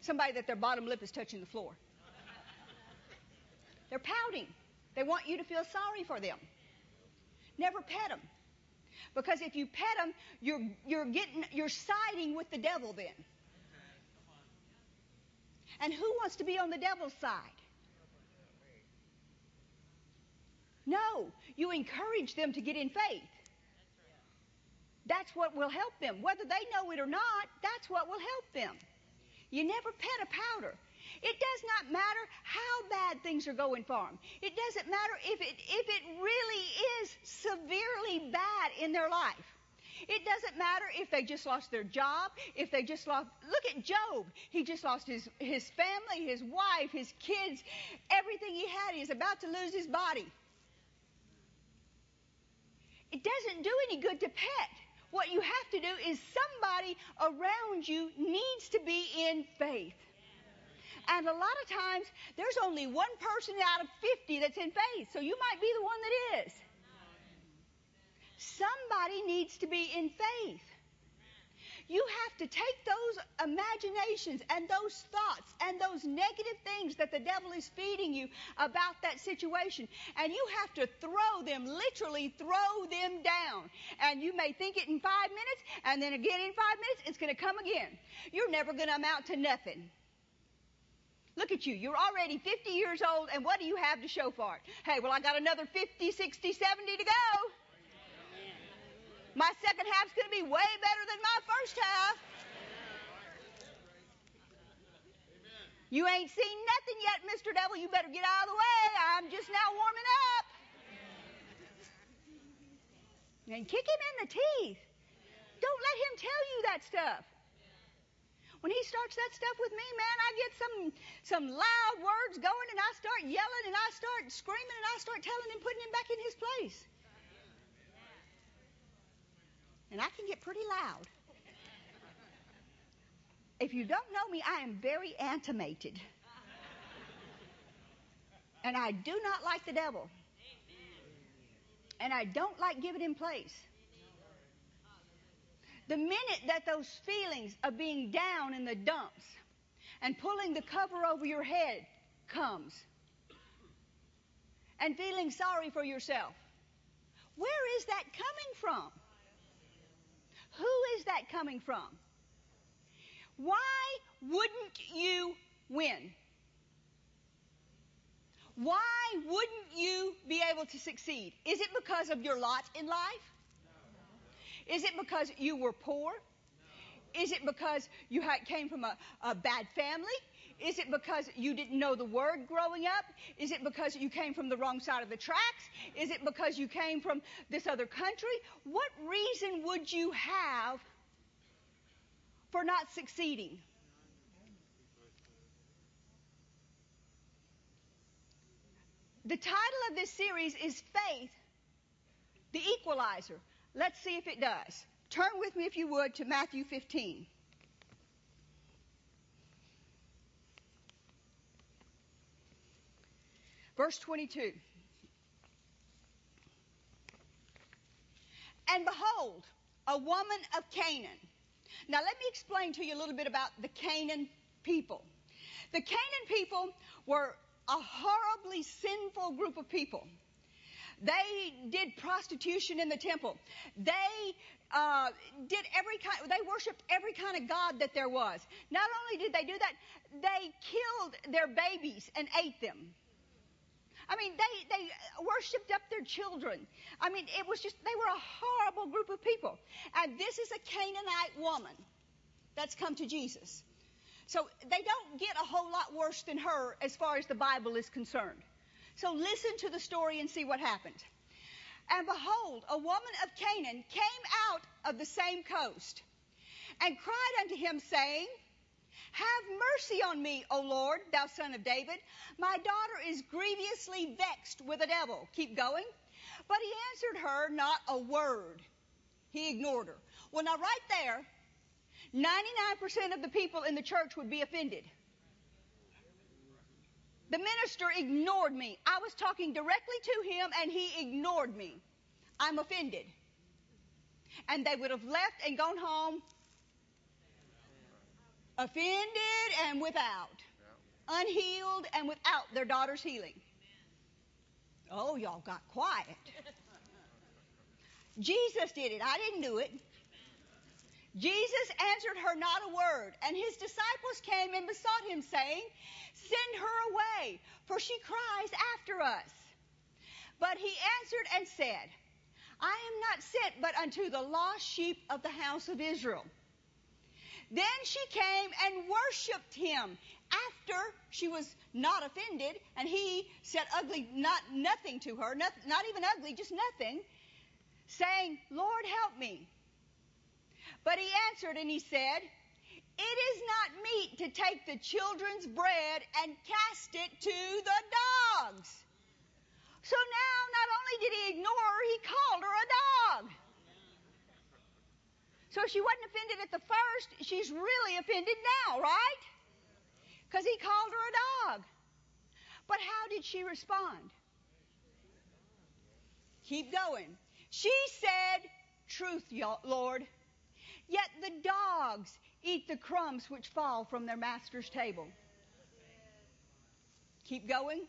Somebody 0.00 0.32
that 0.32 0.46
their 0.46 0.56
bottom 0.56 0.86
lip 0.86 1.02
is 1.02 1.10
touching 1.10 1.40
the 1.40 1.46
floor. 1.46 1.72
They're 3.90 3.98
pouting. 3.98 4.46
They 4.94 5.02
want 5.02 5.26
you 5.26 5.38
to 5.38 5.44
feel 5.44 5.62
sorry 5.72 6.04
for 6.04 6.20
them. 6.20 6.38
Never 7.56 7.80
pet 7.80 8.10
them. 8.10 8.20
Because 9.14 9.40
if 9.40 9.56
you 9.56 9.66
pet 9.66 9.96
them, 9.96 10.12
you're, 10.40 10.60
you're 10.86 11.06
getting, 11.06 11.44
you're 11.50 11.68
siding 11.68 12.36
with 12.36 12.50
the 12.50 12.58
devil 12.58 12.92
then. 12.92 13.14
And 15.80 15.92
who 15.92 16.14
wants 16.20 16.36
to 16.36 16.44
be 16.44 16.58
on 16.58 16.70
the 16.70 16.78
devil's 16.78 17.14
side? 17.20 17.40
No, 20.86 21.26
you 21.56 21.70
encourage 21.70 22.34
them 22.34 22.52
to 22.52 22.60
get 22.60 22.76
in 22.76 22.88
faith. 22.88 23.22
That's 25.08 25.34
what 25.34 25.56
will 25.56 25.70
help 25.70 25.92
them. 26.00 26.20
Whether 26.22 26.44
they 26.44 26.62
know 26.72 26.90
it 26.92 27.00
or 27.00 27.06
not, 27.06 27.48
that's 27.62 27.88
what 27.88 28.06
will 28.06 28.20
help 28.20 28.46
them. 28.54 28.76
You 29.50 29.64
never 29.64 29.90
pet 29.92 30.20
a 30.22 30.26
powder. 30.26 30.74
It 31.22 31.36
does 31.40 31.62
not 31.64 31.92
matter 31.92 32.24
how 32.44 32.88
bad 32.90 33.22
things 33.22 33.48
are 33.48 33.54
going 33.54 33.84
for 33.84 34.06
them. 34.06 34.18
It 34.42 34.52
doesn't 34.54 34.90
matter 34.90 35.14
if 35.24 35.40
it, 35.40 35.56
if 35.56 35.86
it 35.88 36.02
really 36.20 36.64
is 37.00 37.16
severely 37.22 38.30
bad 38.30 38.70
in 38.80 38.92
their 38.92 39.08
life. 39.08 39.48
It 40.06 40.22
doesn't 40.24 40.56
matter 40.58 40.84
if 40.94 41.10
they 41.10 41.22
just 41.22 41.44
lost 41.46 41.70
their 41.70 41.82
job, 41.82 42.30
if 42.54 42.70
they 42.70 42.82
just 42.82 43.06
lost. 43.06 43.26
Look 43.50 43.76
at 43.76 43.82
Job. 43.82 44.26
He 44.50 44.62
just 44.62 44.84
lost 44.84 45.06
his, 45.06 45.28
his 45.40 45.70
family, 45.70 46.26
his 46.30 46.42
wife, 46.42 46.92
his 46.92 47.12
kids, 47.18 47.64
everything 48.10 48.54
he 48.54 48.68
had. 48.68 48.94
He's 48.94 49.10
about 49.10 49.40
to 49.40 49.46
lose 49.48 49.74
his 49.74 49.86
body. 49.86 50.26
It 53.10 53.22
doesn't 53.24 53.62
do 53.62 53.70
any 53.90 54.00
good 54.00 54.20
to 54.20 54.28
pet. 54.28 54.70
What 55.10 55.32
you 55.32 55.40
have 55.40 55.70
to 55.72 55.80
do 55.80 56.10
is 56.10 56.18
somebody 56.36 56.96
around 57.20 57.88
you 57.88 58.10
needs 58.18 58.68
to 58.70 58.80
be 58.84 59.06
in 59.16 59.44
faith. 59.58 59.94
And 61.08 61.26
a 61.26 61.32
lot 61.32 61.56
of 61.62 61.68
times, 61.70 62.06
there's 62.36 62.58
only 62.62 62.86
one 62.86 63.08
person 63.18 63.54
out 63.74 63.82
of 63.82 63.88
50 64.20 64.40
that's 64.40 64.58
in 64.58 64.70
faith. 64.70 65.08
So 65.12 65.20
you 65.20 65.36
might 65.40 65.60
be 65.60 65.72
the 65.78 65.84
one 65.84 65.96
that 66.04 66.46
is. 66.46 66.52
Somebody 68.36 69.22
needs 69.26 69.56
to 69.58 69.66
be 69.66 69.90
in 69.96 70.10
faith. 70.10 70.67
You 71.88 72.04
have 72.24 72.36
to 72.38 72.46
take 72.46 72.78
those 72.84 73.24
imaginations 73.42 74.42
and 74.50 74.68
those 74.68 75.04
thoughts 75.08 75.54
and 75.62 75.80
those 75.80 76.04
negative 76.04 76.58
things 76.62 76.96
that 76.96 77.10
the 77.10 77.18
devil 77.18 77.52
is 77.52 77.68
feeding 77.74 78.12
you 78.12 78.28
about 78.58 79.00
that 79.02 79.18
situation, 79.20 79.88
and 80.20 80.30
you 80.30 80.46
have 80.60 80.74
to 80.74 80.86
throw 81.00 81.42
them, 81.46 81.64
literally 81.64 82.34
throw 82.36 82.84
them 82.90 83.22
down. 83.22 83.70
And 84.02 84.22
you 84.22 84.36
may 84.36 84.52
think 84.52 84.76
it 84.76 84.88
in 84.88 85.00
five 85.00 85.30
minutes, 85.30 85.62
and 85.84 86.02
then 86.02 86.12
again 86.12 86.40
in 86.40 86.52
five 86.52 86.76
minutes, 86.76 87.02
it's 87.06 87.18
going 87.18 87.34
to 87.34 87.40
come 87.40 87.58
again. 87.58 87.96
You're 88.32 88.50
never 88.50 88.74
going 88.74 88.88
to 88.88 88.94
amount 88.94 89.26
to 89.26 89.36
nothing. 89.36 89.88
Look 91.36 91.52
at 91.52 91.64
you. 91.64 91.74
You're 91.74 91.96
already 91.96 92.36
50 92.36 92.70
years 92.70 93.00
old, 93.00 93.30
and 93.32 93.44
what 93.44 93.60
do 93.60 93.64
you 93.64 93.76
have 93.76 94.02
to 94.02 94.08
show 94.08 94.30
for 94.30 94.56
it? 94.56 94.60
Hey, 94.84 94.98
well, 95.00 95.12
I 95.12 95.20
got 95.20 95.40
another 95.40 95.64
50, 95.64 96.10
60, 96.10 96.52
70 96.52 96.96
to 96.98 97.04
go. 97.04 97.57
My 99.38 99.54
second 99.62 99.86
half's 99.86 100.10
going 100.18 100.26
to 100.26 100.34
be 100.34 100.42
way 100.42 100.70
better 100.82 101.04
than 101.06 101.22
my 101.22 101.38
first 101.46 101.78
half. 101.78 102.18
You 105.94 106.10
ain't 106.10 106.26
seen 106.26 106.56
nothing 106.66 106.98
yet, 107.06 107.18
Mr. 107.22 107.54
Devil. 107.54 107.78
You 107.78 107.86
better 107.86 108.10
get 108.10 108.26
out 108.26 108.44
of 108.44 108.48
the 108.50 108.58
way. 108.58 108.82
I'm 109.14 109.30
just 109.30 109.46
now 109.46 109.78
warming 109.78 110.08
up. 110.34 110.46
And 113.54 113.62
kick 113.62 113.86
him 113.86 114.00
in 114.10 114.14
the 114.26 114.28
teeth. 114.34 114.82
Don't 115.62 115.82
let 115.86 115.96
him 116.02 116.12
tell 116.18 116.42
you 116.50 116.58
that 116.74 116.80
stuff. 116.82 117.22
When 118.58 118.74
he 118.74 118.82
starts 118.82 119.14
that 119.14 119.32
stuff 119.38 119.56
with 119.62 119.70
me, 119.70 119.86
man, 119.94 120.16
I 120.18 120.30
get 120.34 120.50
some 120.58 120.76
some 121.22 121.46
loud 121.46 121.96
words 122.02 122.42
going 122.42 122.68
and 122.74 122.80
I 122.82 122.90
start 122.98 123.22
yelling 123.22 123.64
and 123.70 123.76
I 123.78 123.88
start 123.94 124.26
screaming 124.34 124.78
and 124.82 124.88
I 124.92 124.96
start 124.98 125.22
telling 125.22 125.48
him 125.54 125.62
putting 125.62 125.78
him 125.78 125.94
back 125.94 126.10
in 126.10 126.18
his 126.26 126.34
place. 126.34 126.90
And 129.90 130.00
I 130.00 130.08
can 130.16 130.26
get 130.26 130.40
pretty 130.40 130.60
loud. 130.68 131.06
If 133.60 133.74
you 133.74 133.84
don't 133.84 134.12
know 134.12 134.30
me, 134.30 134.42
I 134.46 134.60
am 134.60 134.78
very 134.80 135.16
animated. 135.18 135.98
And 138.64 138.76
I 138.76 138.92
do 138.92 139.18
not 139.22 139.42
like 139.44 139.64
the 139.64 139.72
devil. 139.72 140.08
And 142.00 142.12
I 142.12 142.24
don't 142.24 142.58
like 142.60 142.80
giving 142.80 143.00
him 143.00 143.14
place. 143.14 143.54
The 145.88 145.96
minute 145.96 146.42
that 146.46 146.66
those 146.66 146.86
feelings 147.06 147.56
of 147.64 147.78
being 147.78 148.10
down 148.10 148.52
in 148.54 148.64
the 148.64 148.74
dumps 148.74 149.24
and 150.02 150.16
pulling 150.18 150.52
the 150.52 150.62
cover 150.62 151.06
over 151.10 151.24
your 151.24 151.42
head 151.42 151.86
comes 152.28 152.74
and 154.80 154.96
feeling 154.96 155.30
sorry 155.30 155.70
for 155.70 155.82
yourself, 155.82 156.34
where 157.36 157.78
is 157.78 157.86
that 157.86 158.04
coming 158.12 158.52
from? 158.60 158.90
Who 160.58 160.98
is 160.98 161.04
that 161.04 161.22
coming 161.30 161.60
from? 161.60 161.96
Why 163.36 163.98
wouldn't 164.22 164.78
you 164.94 165.34
win? 165.68 166.12
Why 168.56 169.14
wouldn't 169.24 169.76
you 169.76 170.14
be 170.28 170.42
able 170.52 170.66
to 170.66 170.78
succeed? 170.78 171.32
Is 171.44 171.60
it 171.60 171.68
because 171.76 172.10
of 172.10 172.22
your 172.22 172.38
lot 172.38 172.64
in 172.74 172.86
life? 172.86 173.34
Is 174.66 174.82
it 174.82 174.90
because 174.98 175.30
you 175.38 175.56
were 175.56 175.72
poor? 175.72 176.12
Is 177.14 177.30
it 177.30 177.46
because 177.46 177.88
you 178.08 178.22
came 178.44 178.68
from 178.68 178.82
a, 178.84 178.96
a 179.22 179.34
bad 179.34 179.66
family? 179.76 180.18
Is 180.60 180.78
it 180.78 180.90
because 180.90 181.28
you 181.36 181.54
didn't 181.54 181.78
know 181.78 181.94
the 181.94 182.04
word 182.04 182.46
growing 182.48 182.86
up? 182.86 183.04
Is 183.38 183.52
it 183.52 183.62
because 183.62 183.94
you 183.94 184.10
came 184.10 184.34
from 184.34 184.48
the 184.48 184.56
wrong 184.56 184.80
side 184.80 185.02
of 185.02 185.08
the 185.08 185.16
tracks? 185.16 185.70
Is 185.94 186.10
it 186.10 186.24
because 186.24 186.58
you 186.58 186.66
came 186.66 187.00
from 187.00 187.22
this 187.48 187.66
other 187.66 187.86
country? 187.86 188.28
What 188.64 188.90
reason 189.06 189.62
would 189.64 189.90
you 189.90 190.10
have 190.12 190.80
for 192.50 192.64
not 192.64 192.90
succeeding? 192.92 193.58
The 199.24 199.36
title 199.36 199.82
of 199.90 199.96
this 199.96 200.10
series 200.10 200.54
is 200.54 200.82
Faith, 200.94 201.30
the 202.52 202.62
Equalizer. 202.80 203.38
Let's 203.74 204.00
see 204.00 204.16
if 204.16 204.26
it 204.26 204.40
does. 204.40 204.86
Turn 205.10 205.28
with 205.36 205.54
me, 205.54 205.64
if 205.64 205.76
you 205.76 205.86
would, 205.88 206.14
to 206.14 206.24
Matthew 206.24 206.64
15. 206.64 207.26
Verse 213.78 213.98
22. 214.00 214.52
And 218.74 218.84
behold, 218.84 219.44
a 219.86 219.96
woman 219.96 220.40
of 220.58 220.68
Canaan. 220.72 221.16
Now, 221.88 221.98
let 221.98 222.18
me 222.18 222.24
explain 222.28 222.72
to 222.72 222.84
you 222.84 222.96
a 222.96 222.98
little 222.98 223.14
bit 223.14 223.28
about 223.28 223.50
the 223.62 223.68
Canaan 223.68 224.28
people. 224.64 225.04
The 225.72 225.80
Canaan 225.80 226.26
people 226.26 226.70
were 227.06 227.36
a 227.68 227.76
horribly 227.80 228.64
sinful 228.64 229.36
group 229.38 229.56
of 229.56 229.68
people. 229.68 230.08
They 231.00 231.68
did 231.70 231.96
prostitution 231.98 232.80
in 232.80 232.88
the 232.88 232.96
temple. 232.96 233.36
They 233.76 234.34
uh, 234.74 235.10
did 235.46 235.64
every 235.78 235.98
kind. 235.98 236.28
They 236.28 236.44
worshipped 236.50 236.82
every 236.90 237.12
kind 237.12 237.40
of 237.40 237.48
god 237.48 237.78
that 237.78 237.94
there 237.94 238.08
was. 238.08 238.40
Not 238.72 238.88
only 239.00 239.24
did 239.24 239.32
they 239.32 239.46
do 239.46 239.56
that, 239.56 239.72
they 240.20 240.50
killed 240.66 241.14
their 241.32 241.46
babies 241.46 242.10
and 242.16 242.26
ate 242.42 242.60
them. 242.60 242.92
I 244.08 244.16
mean, 244.16 244.32
they 244.36 244.54
they 244.68 244.88
worshipped 245.20 245.70
up 245.70 245.82
their 245.90 246.02
children. 246.02 246.66
I 247.00 247.10
mean, 247.10 247.26
it 247.38 247.46
was 247.46 247.60
just 247.60 247.76
they 247.84 247.94
were 247.98 248.12
a 248.14 248.22
horrible 248.40 248.90
group 248.90 249.10
of 249.10 249.22
people. 249.22 249.58
And 250.02 250.18
this 250.18 250.38
is 250.38 250.50
a 250.50 250.58
Canaanite 250.64 251.38
woman 251.38 251.76
that's 252.56 252.74
come 252.74 252.94
to 252.96 253.06
Jesus. 253.06 253.62
So 254.26 254.48
they 254.62 254.82
don't 254.84 255.18
get 255.18 255.36
a 255.36 255.46
whole 255.46 255.70
lot 255.70 255.94
worse 255.96 256.22
than 256.22 256.38
her 256.38 256.76
as 256.82 256.96
far 256.96 257.16
as 257.16 257.26
the 257.26 257.34
Bible 257.34 257.76
is 257.76 257.88
concerned. 257.88 258.42
So 258.96 259.12
listen 259.12 259.56
to 259.58 259.70
the 259.70 259.80
story 259.80 260.20
and 260.20 260.28
see 260.28 260.44
what 260.44 260.60
happened. 260.60 261.02
And 261.90 262.06
behold, 262.06 262.64
a 262.68 262.76
woman 262.76 263.14
of 263.24 263.30
Canaan 263.36 263.84
came 263.88 264.24
out 264.50 264.62
of 264.84 264.98
the 264.98 265.06
same 265.06 265.42
coast 265.44 266.02
and 266.82 266.98
cried 266.98 267.34
unto 267.40 267.56
him, 267.56 267.80
saying, 267.80 268.26
Have 269.12 269.26
mercy 269.74 270.02
on 270.02 270.22
me, 270.22 270.44
O 270.50 270.60
Lord, 270.60 271.00
thou 271.12 271.26
son 271.26 271.54
of 271.54 271.64
David. 271.64 271.96
My 272.38 272.56
daughter 272.58 273.08
is 273.08 273.22
grievously 273.30 274.16
vexed 274.16 274.62
with 274.66 274.80
a 274.82 274.86
devil. 274.86 275.28
Keep 275.34 275.56
going. 275.56 275.84
But 276.46 276.58
he 276.62 276.72
answered 276.92 277.28
her 277.28 277.50
not 277.50 277.80
a 277.88 277.98
word. 277.98 278.62
He 279.30 279.50
ignored 279.50 279.88
her. 279.88 279.98
Well, 280.32 280.44
now, 280.44 280.56
right 280.56 280.86
there, 281.02 281.26
99% 282.14 283.14
of 283.14 283.22
the 283.22 283.28
people 283.28 283.62
in 283.62 283.74
the 283.74 283.82
church 283.82 284.16
would 284.16 284.30
be 284.30 284.42
offended. 284.42 284.84
The 287.30 287.38
minister 287.38 287.86
ignored 287.94 288.54
me. 288.54 288.78
I 288.86 288.98
was 289.02 289.12
talking 289.14 289.52
directly 289.52 289.96
to 290.02 290.30
him 290.30 290.50
and 290.62 290.72
he 290.72 290.90
ignored 290.98 291.54
me. 291.54 291.82
I'm 292.40 292.58
offended. 292.58 293.04
And 294.48 294.64
they 294.64 294.76
would 294.76 294.90
have 294.90 295.04
left 295.04 295.42
and 295.46 295.58
gone 295.58 295.76
home 295.78 296.22
offended 298.58 299.50
and 299.68 299.80
without, 299.80 300.42
unhealed 301.08 301.86
and 301.94 302.08
without 302.08 302.52
their 302.52 302.64
daughter's 302.64 303.02
healing. 303.02 303.34
Oh, 304.90 305.16
y'all 305.16 305.42
got 305.46 305.60
quiet. 305.68 306.16
Jesus 308.18 308.72
did 308.74 308.90
it. 308.90 309.00
I 309.02 309.16
didn't 309.18 309.42
do 309.42 309.58
it. 309.58 309.70
Jesus 311.16 311.68
answered 311.94 312.18
her 312.24 312.36
not 312.38 312.62
a 312.68 312.74
word, 312.74 313.12
and 313.26 313.36
his 313.36 313.56
disciples 313.56 314.22
came 314.22 314.54
and 314.54 314.66
besought 314.66 315.02
him, 315.08 315.22
saying, 315.22 315.62
Send 316.14 316.62
her 316.62 316.76
away, 316.92 317.40
for 317.66 317.80
she 317.80 317.96
cries 318.04 318.50
after 318.74 319.00
us. 319.00 319.30
But 320.38 320.58
he 320.58 320.70
answered 321.00 321.26
and 321.36 321.48
said, 321.48 321.90
I 322.60 322.70
am 322.70 323.00
not 323.10 323.22
sent 323.22 323.60
but 323.60 323.74
unto 323.76 324.10
the 324.10 324.22
lost 324.22 324.64
sheep 324.66 324.98
of 325.10 325.22
the 325.22 325.30
house 325.30 325.68
of 325.68 325.80
Israel. 325.80 326.24
Then 327.50 327.64
she 327.84 328.00
came 328.10 328.50
and 328.66 328.84
worshiped 328.88 329.54
him 329.54 329.96
after 330.30 330.78
she 331.10 331.28
was 331.28 331.56
not 331.72 332.04
offended, 332.04 332.60
and 332.76 332.86
he 332.88 333.26
said 333.42 333.64
ugly, 333.74 334.08
not 334.12 334.42
nothing 334.52 335.00
to 335.00 335.16
her, 335.16 335.34
not, 335.34 335.52
not 335.66 335.84
even 335.88 336.02
ugly, 336.16 336.34
just 336.34 336.52
nothing, 336.52 337.00
saying, 337.86 338.38
Lord, 338.50 338.84
help 339.02 339.18
me. 339.18 339.48
But 340.84 340.98
he 340.98 341.08
answered 341.30 341.56
and 341.56 341.70
he 341.70 341.78
said, 341.78 342.20
It 342.98 343.18
is 343.32 343.42
not 343.48 343.82
meet 343.82 344.18
to 344.18 344.28
take 344.28 344.66
the 344.66 344.76
children's 344.76 345.46
bread 345.46 346.02
and 346.22 346.36
cast 346.44 346.94
it 346.94 347.20
to 347.20 347.62
the 347.64 347.80
dogs. 348.44 348.84
So 349.82 349.96
now, 349.96 350.38
not 350.52 350.68
only 350.76 350.96
did 351.00 351.12
he 351.16 351.30
ignore 351.38 351.64
her, 351.72 351.82
he 351.88 351.98
called 352.04 352.42
her 352.42 352.56
a 352.56 352.68
dog. 352.76 353.30
So 355.58 355.66
she 355.66 355.80
wasn't 355.80 356.06
offended 356.06 356.38
at 356.40 356.52
the 356.52 356.64
first, 356.68 357.28
she's 357.28 357.50
really 357.50 357.96
offended 357.98 358.36
now, 358.68 358.80
right? 358.80 359.22
Because 360.30 360.46
he 360.46 360.56
called 360.58 360.92
her 360.92 361.08
a 361.08 361.56
dog. 361.56 361.64
But 362.68 362.76
how 362.78 363.08
did 363.10 363.24
she 363.24 363.42
respond? 363.42 363.98
Keep 366.44 366.72
going. 366.72 367.08
She 367.50 367.72
said, 368.00 368.48
Truth, 368.86 369.24
Lord. 369.64 370.06
Yet 370.88 371.08
the 371.22 371.32
dogs 371.42 372.16
eat 372.44 372.68
the 372.68 372.76
crumbs 372.76 373.28
which 373.28 373.48
fall 373.48 373.84
from 373.84 374.06
their 374.06 374.16
master's 374.16 374.70
table. 374.70 375.08
Keep 377.24 377.48
going. 377.48 377.80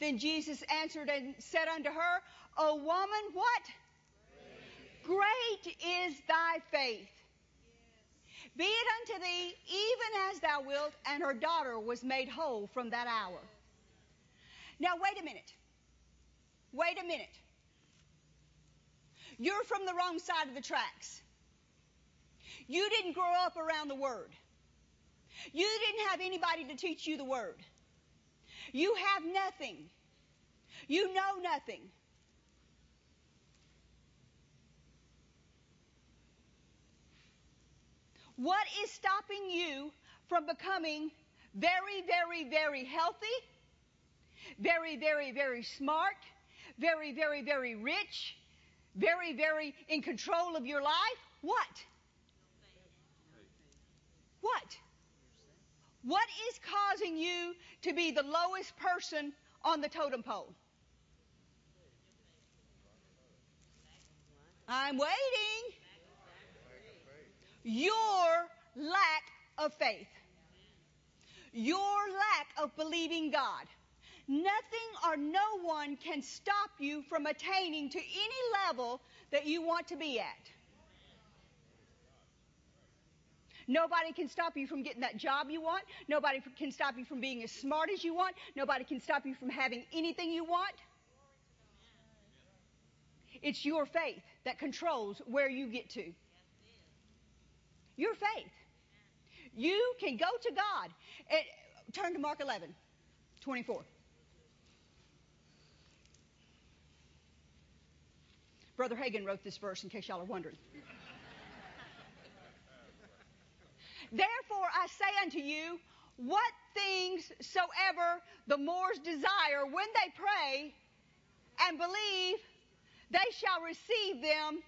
Then 0.00 0.16
Jesus 0.16 0.64
answered 0.80 1.10
and 1.10 1.34
said 1.38 1.68
unto 1.68 1.90
her, 1.90 2.22
O 2.56 2.76
woman, 2.76 3.34
what? 3.34 3.62
Great, 5.04 5.66
is 5.66 6.14
thy 6.28 6.58
faith. 6.70 7.08
Be 8.56 8.64
it 8.64 8.86
unto 9.00 9.22
thee 9.22 9.54
even 9.68 10.30
as 10.30 10.40
thou 10.40 10.62
wilt. 10.66 10.92
And 11.06 11.22
her 11.22 11.34
daughter 11.34 11.78
was 11.78 12.04
made 12.04 12.28
whole 12.28 12.68
from 12.72 12.90
that 12.90 13.06
hour. 13.06 13.38
Now, 14.78 14.94
wait 15.00 15.20
a 15.20 15.24
minute. 15.24 15.52
Wait 16.72 16.98
a 17.02 17.06
minute. 17.06 17.38
You're 19.38 19.64
from 19.64 19.86
the 19.86 19.94
wrong 19.94 20.18
side 20.18 20.48
of 20.48 20.54
the 20.54 20.60
tracks. 20.60 21.22
You 22.66 22.88
didn't 22.90 23.12
grow 23.12 23.32
up 23.44 23.56
around 23.56 23.88
the 23.88 23.94
Word. 23.94 24.30
You 25.52 25.68
didn't 25.86 26.08
have 26.10 26.20
anybody 26.20 26.64
to 26.64 26.76
teach 26.76 27.06
you 27.06 27.16
the 27.16 27.24
Word. 27.24 27.56
You 28.72 28.94
have 28.94 29.24
nothing. 29.24 29.76
You 30.88 31.12
know 31.12 31.40
nothing. 31.42 31.80
What 38.36 38.66
is 38.82 38.90
stopping 38.90 39.50
you 39.50 39.92
from 40.28 40.46
becoming 40.46 41.10
very, 41.54 42.02
very, 42.06 42.48
very 42.48 42.84
healthy, 42.84 43.26
very, 44.58 44.96
very, 44.96 45.32
very 45.32 45.62
smart, 45.62 46.16
very, 46.78 47.12
very, 47.12 47.42
very 47.42 47.74
rich, 47.74 48.36
very, 48.96 49.34
very 49.34 49.74
in 49.88 50.02
control 50.02 50.56
of 50.56 50.66
your 50.66 50.82
life? 50.82 51.22
What? 51.42 51.84
What? 54.40 54.76
What 56.04 56.26
is 56.48 56.58
causing 56.58 57.16
you 57.16 57.54
to 57.82 57.92
be 57.92 58.10
the 58.10 58.22
lowest 58.22 58.76
person 58.76 59.32
on 59.62 59.80
the 59.80 59.88
totem 59.88 60.22
pole? 60.22 60.52
I'm 64.66 64.96
waiting. 64.96 65.81
Your 67.62 68.48
lack 68.76 69.24
of 69.58 69.72
faith. 69.74 70.08
Your 71.52 71.76
lack 71.76 72.48
of 72.62 72.74
believing 72.76 73.30
God. 73.30 73.66
Nothing 74.28 74.88
or 75.06 75.16
no 75.16 75.60
one 75.62 75.96
can 75.96 76.22
stop 76.22 76.70
you 76.78 77.02
from 77.02 77.26
attaining 77.26 77.90
to 77.90 77.98
any 77.98 78.66
level 78.66 79.00
that 79.30 79.46
you 79.46 79.62
want 79.62 79.88
to 79.88 79.96
be 79.96 80.18
at. 80.18 80.50
Nobody 83.68 84.12
can 84.12 84.28
stop 84.28 84.56
you 84.56 84.66
from 84.66 84.82
getting 84.82 85.02
that 85.02 85.16
job 85.16 85.48
you 85.50 85.60
want. 85.60 85.84
Nobody 86.08 86.42
can 86.58 86.72
stop 86.72 86.96
you 86.96 87.04
from 87.04 87.20
being 87.20 87.42
as 87.42 87.50
smart 87.50 87.90
as 87.92 88.02
you 88.02 88.14
want. 88.14 88.34
Nobody 88.56 88.84
can 88.84 89.00
stop 89.00 89.24
you 89.24 89.34
from 89.34 89.48
having 89.48 89.84
anything 89.92 90.32
you 90.32 90.44
want. 90.44 90.74
It's 93.40 93.64
your 93.64 93.86
faith 93.86 94.22
that 94.44 94.58
controls 94.58 95.20
where 95.26 95.48
you 95.48 95.66
get 95.68 95.90
to. 95.90 96.12
Your 97.96 98.14
faith. 98.14 98.52
You 99.54 99.94
can 100.00 100.16
go 100.16 100.26
to 100.42 100.50
God. 100.50 100.90
And 101.30 101.42
turn 101.92 102.14
to 102.14 102.18
Mark 102.18 102.40
11, 102.40 102.74
24. 103.40 103.84
Brother 108.76 108.96
Hagin 108.96 109.24
wrote 109.26 109.44
this 109.44 109.58
verse 109.58 109.84
in 109.84 109.90
case 109.90 110.08
y'all 110.08 110.20
are 110.20 110.24
wondering. 110.24 110.56
Therefore 114.10 114.66
I 114.74 114.86
say 114.86 115.04
unto 115.22 115.38
you, 115.38 115.78
what 116.16 116.52
things 116.74 117.30
soever 117.40 118.20
the 118.46 118.58
Moors 118.58 118.98
desire 118.98 119.64
when 119.70 119.86
they 119.94 120.10
pray 120.16 120.74
and 121.68 121.78
believe, 121.78 122.38
they 123.10 123.30
shall 123.36 123.60
receive 123.62 124.20
them. 124.22 124.62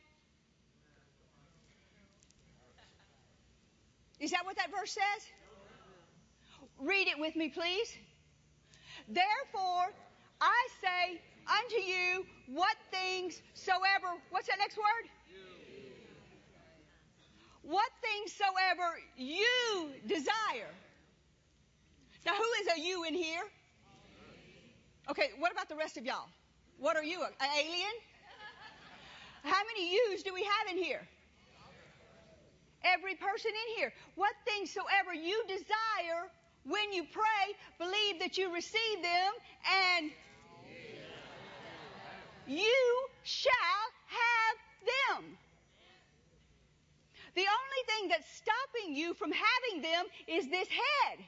Is 4.21 4.31
that 4.31 4.45
what 4.45 4.57
that 4.57 4.71
verse 4.71 4.93
says? 4.93 5.27
Read 6.81 7.09
it 7.09 7.19
with 7.19 7.37
me, 7.37 7.49
please. 7.49 7.97
Therefore, 9.09 9.93
I 10.41 10.69
say 10.81 11.21
unto 11.47 11.77
you, 11.77 12.27
what 12.47 12.77
things 12.91 13.43
soever, 13.55 14.17
what's 14.31 14.49
that 14.49 14.59
next 14.59 14.77
word? 14.77 15.11
what 17.65 17.91
things 18.03 18.33
soever 18.33 19.01
you 19.17 19.89
desire. 20.07 20.71
Now, 22.27 22.33
who 22.35 22.49
is 22.63 22.69
a 22.77 22.81
you 22.81 23.05
in 23.05 23.15
here? 23.15 23.43
Okay, 25.11 25.31
what 25.39 25.53
about 25.53 25.69
the 25.69 25.77
rest 25.77 25.97
of 25.97 26.05
y'all? 26.05 26.29
What 26.79 26.97
are 26.97 27.05
you, 27.05 27.23
an 27.23 27.31
alien? 27.41 27.95
How 29.43 29.63
many 29.65 29.93
yous 29.93 30.23
do 30.23 30.33
we 30.33 30.43
have 30.43 30.77
in 30.77 30.83
here? 30.83 31.07
Every 32.85 33.15
person 33.15 33.51
in 33.51 33.77
here. 33.77 33.93
What 34.15 34.33
things 34.45 34.71
soever 34.71 35.15
you 35.15 35.43
desire 35.49 36.29
when 36.65 36.93
you 36.93 37.05
pray, 37.05 37.55
believe 37.79 38.21
that 38.21 38.39
you 38.39 38.53
receive 38.53 39.03
them, 39.03 39.33
and 39.99 40.11
you 42.47 43.07
shall 43.23 43.53
have 44.07 44.57
them. 45.19 45.37
The 47.35 47.43
only 47.43 47.83
thing 47.89 48.09
that's 48.09 48.31
stopping 48.31 48.95
you 48.95 49.15
from 49.15 49.33
having 49.33 49.83
them 49.83 50.07
is 50.29 50.49
this 50.49 50.69
head. 50.69 51.19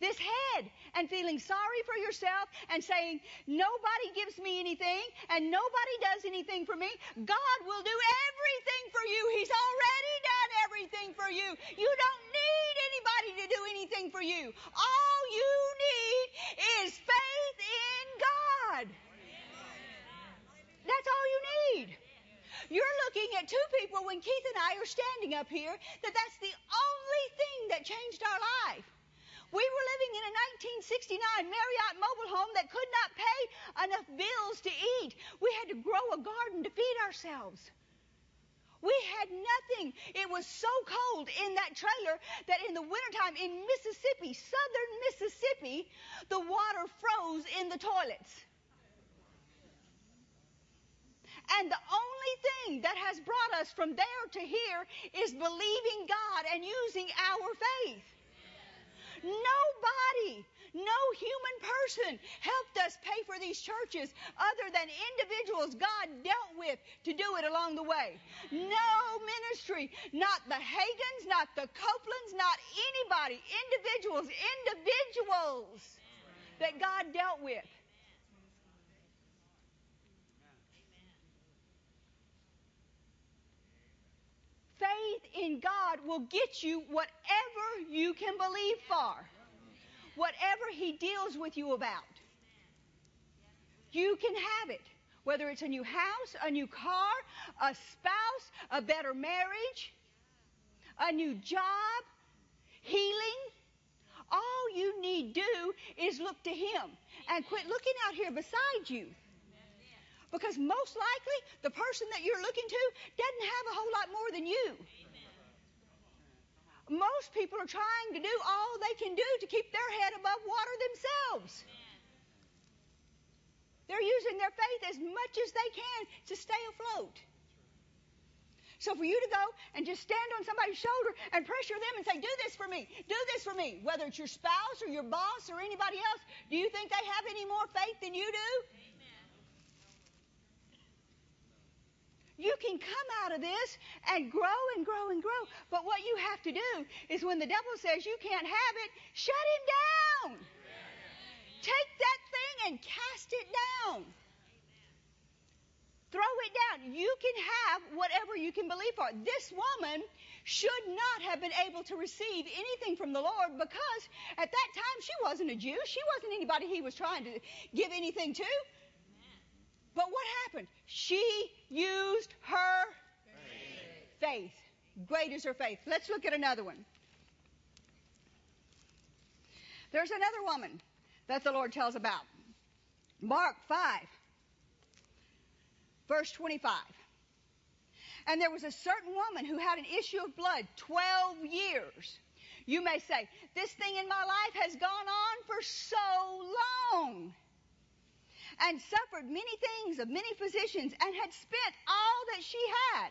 This 0.00 0.16
head 0.16 0.64
and 0.96 1.12
feeling 1.12 1.38
sorry 1.38 1.80
for 1.84 1.92
yourself 2.00 2.48
and 2.72 2.80
saying, 2.80 3.20
nobody 3.46 4.08
gives 4.16 4.40
me 4.40 4.58
anything 4.58 5.04
and 5.28 5.52
nobody 5.52 5.96
does 6.00 6.24
anything 6.24 6.64
for 6.64 6.74
me. 6.74 6.88
God 7.20 7.58
will 7.68 7.84
do 7.84 7.98
everything 8.32 8.84
for 8.96 9.04
you. 9.04 9.20
He's 9.36 9.52
already 9.52 10.16
done 10.24 10.50
everything 10.64 11.08
for 11.12 11.28
you. 11.28 11.48
You 11.76 11.90
don't 12.00 12.24
need 12.32 12.74
anybody 12.88 13.30
to 13.44 13.46
do 13.52 13.60
anything 13.76 14.06
for 14.08 14.24
you. 14.24 14.56
All 14.72 15.20
you 15.36 15.52
need 15.84 16.26
is 16.80 16.96
faith 16.96 17.58
in 17.60 18.04
God. 18.16 18.84
That's 20.88 21.08
all 21.12 21.26
you 21.28 21.40
need. 21.44 21.88
You're 22.72 22.96
looking 23.04 23.28
at 23.36 23.48
two 23.52 23.66
people 23.76 24.00
when 24.08 24.20
Keith 24.24 24.46
and 24.48 24.58
I 24.64 24.80
are 24.80 24.88
standing 24.88 25.36
up 25.36 25.48
here 25.48 25.76
that 25.76 26.12
that's 26.16 26.38
the 26.40 26.54
only 26.56 27.26
thing 27.36 27.58
that 27.68 27.84
changed 27.84 28.22
our 28.24 28.40
life. 28.72 28.88
We 29.50 29.64
were 29.66 29.86
living 29.98 30.12
in 30.14 30.24
a 30.30 30.36
1969 30.86 31.50
Marlette 31.50 31.98
mobile 31.98 32.30
home 32.30 32.50
that 32.54 32.70
could 32.70 32.90
not 33.02 33.18
pay 33.18 33.40
enough 33.90 34.06
bills 34.14 34.62
to 34.62 34.72
eat. 35.02 35.18
We 35.42 35.50
had 35.58 35.74
to 35.74 35.82
grow 35.82 36.04
a 36.14 36.22
garden 36.22 36.62
to 36.62 36.70
feed 36.70 36.96
ourselves. 37.02 37.58
We 38.80 38.94
had 39.18 39.28
nothing. 39.28 39.92
It 40.14 40.30
was 40.30 40.46
so 40.46 40.70
cold 40.86 41.28
in 41.44 41.54
that 41.54 41.76
trailer 41.76 42.16
that 42.48 42.64
in 42.66 42.74
the 42.74 42.82
wintertime 42.82 43.36
in 43.36 43.66
Mississippi, 43.66 44.32
southern 44.32 44.90
Mississippi, 45.10 45.90
the 46.30 46.40
water 46.40 46.84
froze 47.02 47.44
in 47.60 47.68
the 47.68 47.76
toilets. 47.76 48.32
And 51.58 51.70
the 51.70 51.82
only 51.90 52.34
thing 52.46 52.82
that 52.82 52.96
has 52.96 53.18
brought 53.20 53.60
us 53.60 53.70
from 53.72 53.96
there 53.96 54.24
to 54.32 54.40
here 54.40 54.86
is 55.12 55.32
believing 55.32 56.06
God 56.06 56.42
and 56.54 56.64
using 56.64 57.08
our 57.18 57.48
faith. 57.58 58.19
Nobody, 59.22 60.44
no 60.74 61.00
human 61.18 61.56
person 61.60 62.18
helped 62.40 62.76
us 62.86 62.96
pay 63.02 63.20
for 63.26 63.38
these 63.38 63.60
churches 63.60 64.14
other 64.38 64.66
than 64.72 64.86
individuals 64.88 65.74
God 65.74 66.06
dealt 66.24 66.52
with 66.56 66.78
to 67.04 67.12
do 67.12 67.36
it 67.36 67.44
along 67.44 67.76
the 67.76 67.82
way. 67.82 68.18
No 68.50 68.90
ministry, 69.20 69.90
not 70.12 70.40
the 70.48 70.60
Hagins, 70.60 71.24
not 71.28 71.48
the 71.56 71.68
Copelands, 71.74 72.32
not 72.36 72.56
anybody, 72.92 73.42
individuals, 73.42 74.28
individuals 74.28 75.98
that 76.60 76.78
God 76.78 77.12
dealt 77.12 77.42
with. 77.42 77.64
Faith 84.80 85.44
in 85.44 85.60
God 85.60 85.98
will 86.06 86.20
get 86.20 86.62
you 86.62 86.82
whatever 86.90 87.90
you 87.90 88.14
can 88.14 88.34
believe 88.36 88.76
for, 88.88 89.14
whatever 90.16 90.64
He 90.72 90.92
deals 90.92 91.36
with 91.38 91.56
you 91.56 91.74
about. 91.74 92.02
You 93.92 94.16
can 94.20 94.34
have 94.34 94.70
it. 94.70 94.80
Whether 95.24 95.50
it's 95.50 95.62
a 95.62 95.68
new 95.68 95.84
house, 95.84 96.34
a 96.42 96.50
new 96.50 96.66
car, 96.66 97.12
a 97.62 97.74
spouse, 97.74 98.50
a 98.70 98.80
better 98.80 99.12
marriage, 99.12 99.92
a 100.98 101.12
new 101.12 101.34
job, 101.34 102.02
healing. 102.82 103.40
All 104.32 104.76
you 104.76 105.00
need 105.00 105.34
do 105.34 105.74
is 105.98 106.20
look 106.20 106.42
to 106.44 106.50
Him 106.50 106.90
and 107.30 107.46
quit 107.46 107.66
looking 107.68 107.92
out 108.06 108.14
here 108.14 108.30
beside 108.30 108.88
you. 108.88 109.06
Because 110.30 110.56
most 110.58 110.94
likely, 110.94 111.38
the 111.62 111.74
person 111.74 112.06
that 112.14 112.22
you're 112.22 112.40
looking 112.40 112.66
to 112.66 112.82
doesn't 113.18 113.46
have 113.50 113.64
a 113.66 113.74
whole 113.74 113.92
lot 113.98 114.08
more 114.14 114.30
than 114.30 114.46
you. 114.46 114.66
Most 116.90 117.34
people 117.34 117.58
are 117.58 117.70
trying 117.70 118.10
to 118.14 118.20
do 118.22 118.34
all 118.46 118.72
they 118.82 118.94
can 118.98 119.14
do 119.14 119.28
to 119.42 119.46
keep 119.46 119.70
their 119.70 119.90
head 120.02 120.12
above 120.18 120.40
water 120.46 120.74
themselves. 120.86 121.64
They're 123.86 124.02
using 124.02 124.38
their 124.38 124.54
faith 124.54 124.82
as 124.94 124.98
much 125.02 125.34
as 125.38 125.50
they 125.50 125.70
can 125.74 126.00
to 126.30 126.34
stay 126.38 126.62
afloat. 126.74 127.18
So 128.80 128.94
for 128.96 129.04
you 129.04 129.18
to 129.18 129.30
go 129.34 129.44
and 129.74 129.84
just 129.84 130.00
stand 130.00 130.30
on 130.38 130.46
somebody's 130.46 130.78
shoulder 130.78 131.12
and 131.34 131.44
pressure 131.44 131.76
them 131.76 131.94
and 132.00 132.04
say, 132.06 132.16
do 132.16 132.32
this 132.46 132.56
for 132.56 132.66
me, 132.66 132.88
do 133.10 133.18
this 133.34 133.44
for 133.44 133.52
me, 133.52 133.78
whether 133.84 134.06
it's 134.06 134.16
your 134.16 134.30
spouse 134.30 134.80
or 134.80 134.88
your 134.88 135.02
boss 135.02 135.50
or 135.52 135.60
anybody 135.60 136.00
else, 136.00 136.22
do 136.48 136.56
you 136.56 136.70
think 136.70 136.88
they 136.88 137.06
have 137.12 137.24
any 137.28 137.44
more 137.44 137.66
faith 137.76 137.98
than 138.00 138.14
you 138.14 138.24
do? 138.24 138.50
You 142.40 142.56
can 142.56 142.78
come 142.80 143.08
out 143.22 143.36
of 143.36 143.40
this 143.44 143.76
and 144.08 144.32
grow 144.32 144.60
and 144.76 144.86
grow 144.86 145.10
and 145.12 145.22
grow. 145.22 145.42
But 145.70 145.84
what 145.84 146.00
you 146.00 146.16
have 146.32 146.40
to 146.48 146.52
do 146.52 146.70
is 147.12 147.22
when 147.22 147.38
the 147.38 147.46
devil 147.46 147.76
says 147.76 148.06
you 148.06 148.16
can't 148.16 148.46
have 148.46 148.74
it, 148.84 148.90
shut 149.12 149.44
him 149.52 149.62
down. 149.76 150.46
Take 151.60 151.90
that 152.00 152.20
thing 152.32 152.56
and 152.72 152.74
cast 152.80 153.28
it 153.36 153.46
down. 153.52 154.04
Throw 156.12 156.32
it 156.48 156.52
down. 156.56 156.94
You 156.94 157.14
can 157.20 157.36
have 157.44 157.80
whatever 157.94 158.34
you 158.34 158.52
can 158.52 158.66
believe 158.66 158.94
for. 158.96 159.06
This 159.22 159.52
woman 159.52 160.02
should 160.44 160.84
not 160.88 161.30
have 161.30 161.40
been 161.40 161.54
able 161.68 161.84
to 161.84 161.96
receive 161.96 162.46
anything 162.48 162.96
from 162.96 163.12
the 163.12 163.20
Lord 163.20 163.60
because 163.60 164.02
at 164.38 164.50
that 164.50 164.68
time 164.74 164.98
she 165.04 165.12
wasn't 165.22 165.50
a 165.50 165.56
Jew. 165.56 165.76
She 165.84 166.00
wasn't 166.16 166.32
anybody 166.34 166.66
he 166.66 166.80
was 166.80 166.94
trying 166.94 167.24
to 167.24 167.38
give 167.76 167.92
anything 167.94 168.32
to. 168.34 168.48
But 169.94 170.06
what 170.10 170.24
happened? 170.44 170.68
She 170.86 171.50
used 171.68 172.34
her 172.42 172.84
faith. 174.20 174.20
faith. 174.20 175.06
Great 175.08 175.32
is 175.32 175.44
her 175.44 175.54
faith. 175.54 175.78
Let's 175.86 176.08
look 176.08 176.24
at 176.24 176.32
another 176.32 176.64
one. 176.64 176.84
There's 179.92 180.10
another 180.10 180.42
woman 180.44 180.80
that 181.26 181.42
the 181.42 181.52
Lord 181.52 181.72
tells 181.72 181.94
about. 181.94 182.22
Mark 183.20 183.56
5, 183.68 184.00
verse 186.08 186.30
25. 186.32 186.72
And 188.26 188.40
there 188.40 188.50
was 188.50 188.64
a 188.64 188.70
certain 188.70 189.12
woman 189.12 189.44
who 189.44 189.58
had 189.58 189.78
an 189.78 189.84
issue 189.98 190.18
of 190.24 190.36
blood 190.36 190.66
12 190.76 191.44
years. 191.50 192.18
You 192.66 192.84
may 192.84 192.98
say, 192.98 193.28
This 193.54 193.72
thing 193.72 193.96
in 193.96 194.08
my 194.08 194.22
life 194.24 194.62
has 194.62 194.76
gone 194.76 194.88
on 194.88 195.36
for 195.46 195.62
so 195.62 195.96
long 197.02 197.34
and 198.68 198.80
suffered 198.80 199.24
many 199.24 199.54
things 199.56 199.98
of 199.98 200.08
many 200.12 200.28
physicians 200.36 200.92
and 200.92 201.10
had 201.16 201.32
spent 201.32 201.74
all 201.88 202.18
that 202.34 202.42
she 202.44 202.60
had. 202.92 203.10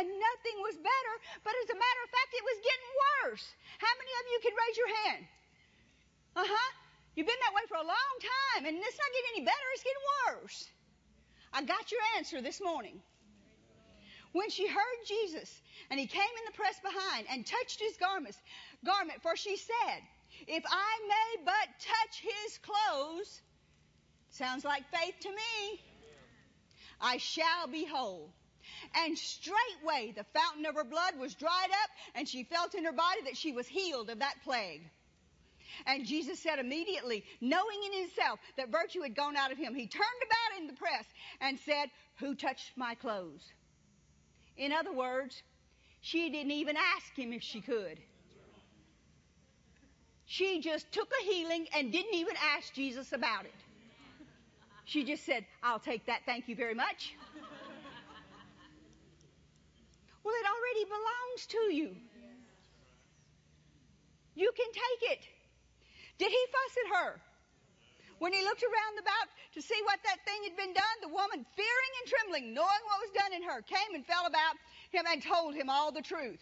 And 0.00 0.06
nothing 0.08 0.56
was 0.64 0.76
better 0.80 1.14
but 1.44 1.54
as 1.64 1.68
a 1.70 1.76
matter 1.76 2.02
of 2.04 2.10
fact 2.10 2.30
it 2.32 2.44
was 2.44 2.58
getting 2.64 2.92
worse. 3.12 3.46
How 3.78 3.94
many 4.00 4.12
of 4.16 4.24
you 4.32 4.38
can 4.40 4.54
raise 4.56 4.76
your 4.76 4.92
hand? 5.04 5.22
Uh-huh. 6.36 6.70
You've 7.14 7.28
been 7.28 7.42
that 7.44 7.56
way 7.56 7.64
for 7.68 7.80
a 7.80 7.86
long 7.86 8.14
time 8.20 8.62
and 8.68 8.76
it's 8.76 9.00
not 9.00 9.12
getting 9.12 9.32
any 9.36 9.44
better 9.44 9.66
it's 9.76 9.84
getting 9.84 10.06
worse. 10.28 10.58
I 11.52 11.64
got 11.64 11.92
your 11.92 12.04
answer 12.16 12.40
this 12.40 12.60
morning. 12.60 13.00
When 14.32 14.50
she 14.50 14.68
heard 14.68 15.00
jesus 15.08 15.48
and 15.90 15.98
he 15.98 16.06
came 16.06 16.34
in 16.40 16.44
the 16.44 16.56
press 16.56 16.76
behind 16.80 17.26
and 17.30 17.46
touched 17.46 17.80
his 17.80 17.96
garments 17.96 18.36
garment 18.84 19.22
for 19.22 19.34
she 19.34 19.56
said 19.56 20.00
if 20.46 20.62
i 20.68 20.92
may 21.08 21.44
but 21.44 21.68
touch 21.80 22.20
his 22.20 22.58
clothes 22.58 23.25
Sounds 24.36 24.64
like 24.64 24.84
faith 24.90 25.14
to 25.20 25.30
me. 25.30 25.80
I 27.00 27.16
shall 27.16 27.68
be 27.70 27.86
whole. 27.86 28.30
And 28.94 29.16
straightway 29.16 30.12
the 30.14 30.26
fountain 30.38 30.66
of 30.66 30.74
her 30.74 30.84
blood 30.84 31.18
was 31.18 31.34
dried 31.34 31.70
up, 31.70 31.90
and 32.14 32.28
she 32.28 32.44
felt 32.44 32.74
in 32.74 32.84
her 32.84 32.92
body 32.92 33.22
that 33.24 33.36
she 33.36 33.52
was 33.52 33.66
healed 33.66 34.10
of 34.10 34.18
that 34.18 34.34
plague. 34.44 34.82
And 35.86 36.04
Jesus 36.04 36.38
said 36.38 36.58
immediately, 36.58 37.24
knowing 37.40 37.78
in 37.86 38.00
himself 38.02 38.38
that 38.56 38.70
virtue 38.70 39.00
had 39.02 39.16
gone 39.16 39.36
out 39.36 39.52
of 39.52 39.58
him, 39.58 39.74
he 39.74 39.86
turned 39.86 40.04
about 40.26 40.60
in 40.60 40.66
the 40.66 40.74
press 40.74 41.04
and 41.40 41.58
said, 41.60 41.88
Who 42.18 42.34
touched 42.34 42.72
my 42.76 42.94
clothes? 42.94 43.42
In 44.58 44.72
other 44.72 44.92
words, 44.92 45.42
she 46.02 46.30
didn't 46.30 46.52
even 46.52 46.76
ask 46.76 47.14
him 47.14 47.32
if 47.32 47.42
she 47.42 47.60
could. 47.62 47.98
She 50.26 50.60
just 50.60 50.90
took 50.92 51.08
a 51.20 51.24
healing 51.24 51.66
and 51.74 51.92
didn't 51.92 52.14
even 52.14 52.34
ask 52.56 52.74
Jesus 52.74 53.12
about 53.12 53.44
it. 53.44 53.65
She 54.86 55.02
just 55.02 55.26
said, 55.26 55.44
I'll 55.62 55.80
take 55.80 56.06
that, 56.06 56.20
thank 56.26 56.48
you 56.48 56.54
very 56.54 56.74
much. 56.74 57.14
well, 60.24 60.34
it 60.34 60.46
already 60.46 60.84
belongs 60.84 61.46
to 61.48 61.74
you. 61.74 61.96
You 64.36 64.52
can 64.54 64.66
take 64.72 65.10
it. 65.18 65.26
Did 66.18 66.30
he 66.30 66.46
fuss 66.52 66.76
at 66.84 66.96
her? 66.96 67.20
When 68.18 68.32
he 68.32 68.42
looked 68.44 68.62
around 68.62 68.98
about 69.00 69.28
to 69.54 69.60
see 69.60 69.78
what 69.84 69.98
that 70.04 70.24
thing 70.24 70.44
had 70.44 70.56
been 70.56 70.72
done, 70.72 70.96
the 71.02 71.08
woman, 71.08 71.44
fearing 71.56 71.92
and 72.00 72.08
trembling, 72.08 72.54
knowing 72.54 72.82
what 72.86 73.00
was 73.02 73.10
done 73.10 73.34
in 73.34 73.42
her, 73.42 73.60
came 73.62 73.94
and 73.94 74.06
fell 74.06 74.26
about 74.26 74.54
him 74.92 75.04
and 75.10 75.20
told 75.20 75.54
him 75.54 75.68
all 75.68 75.90
the 75.90 76.00
truth. 76.00 76.40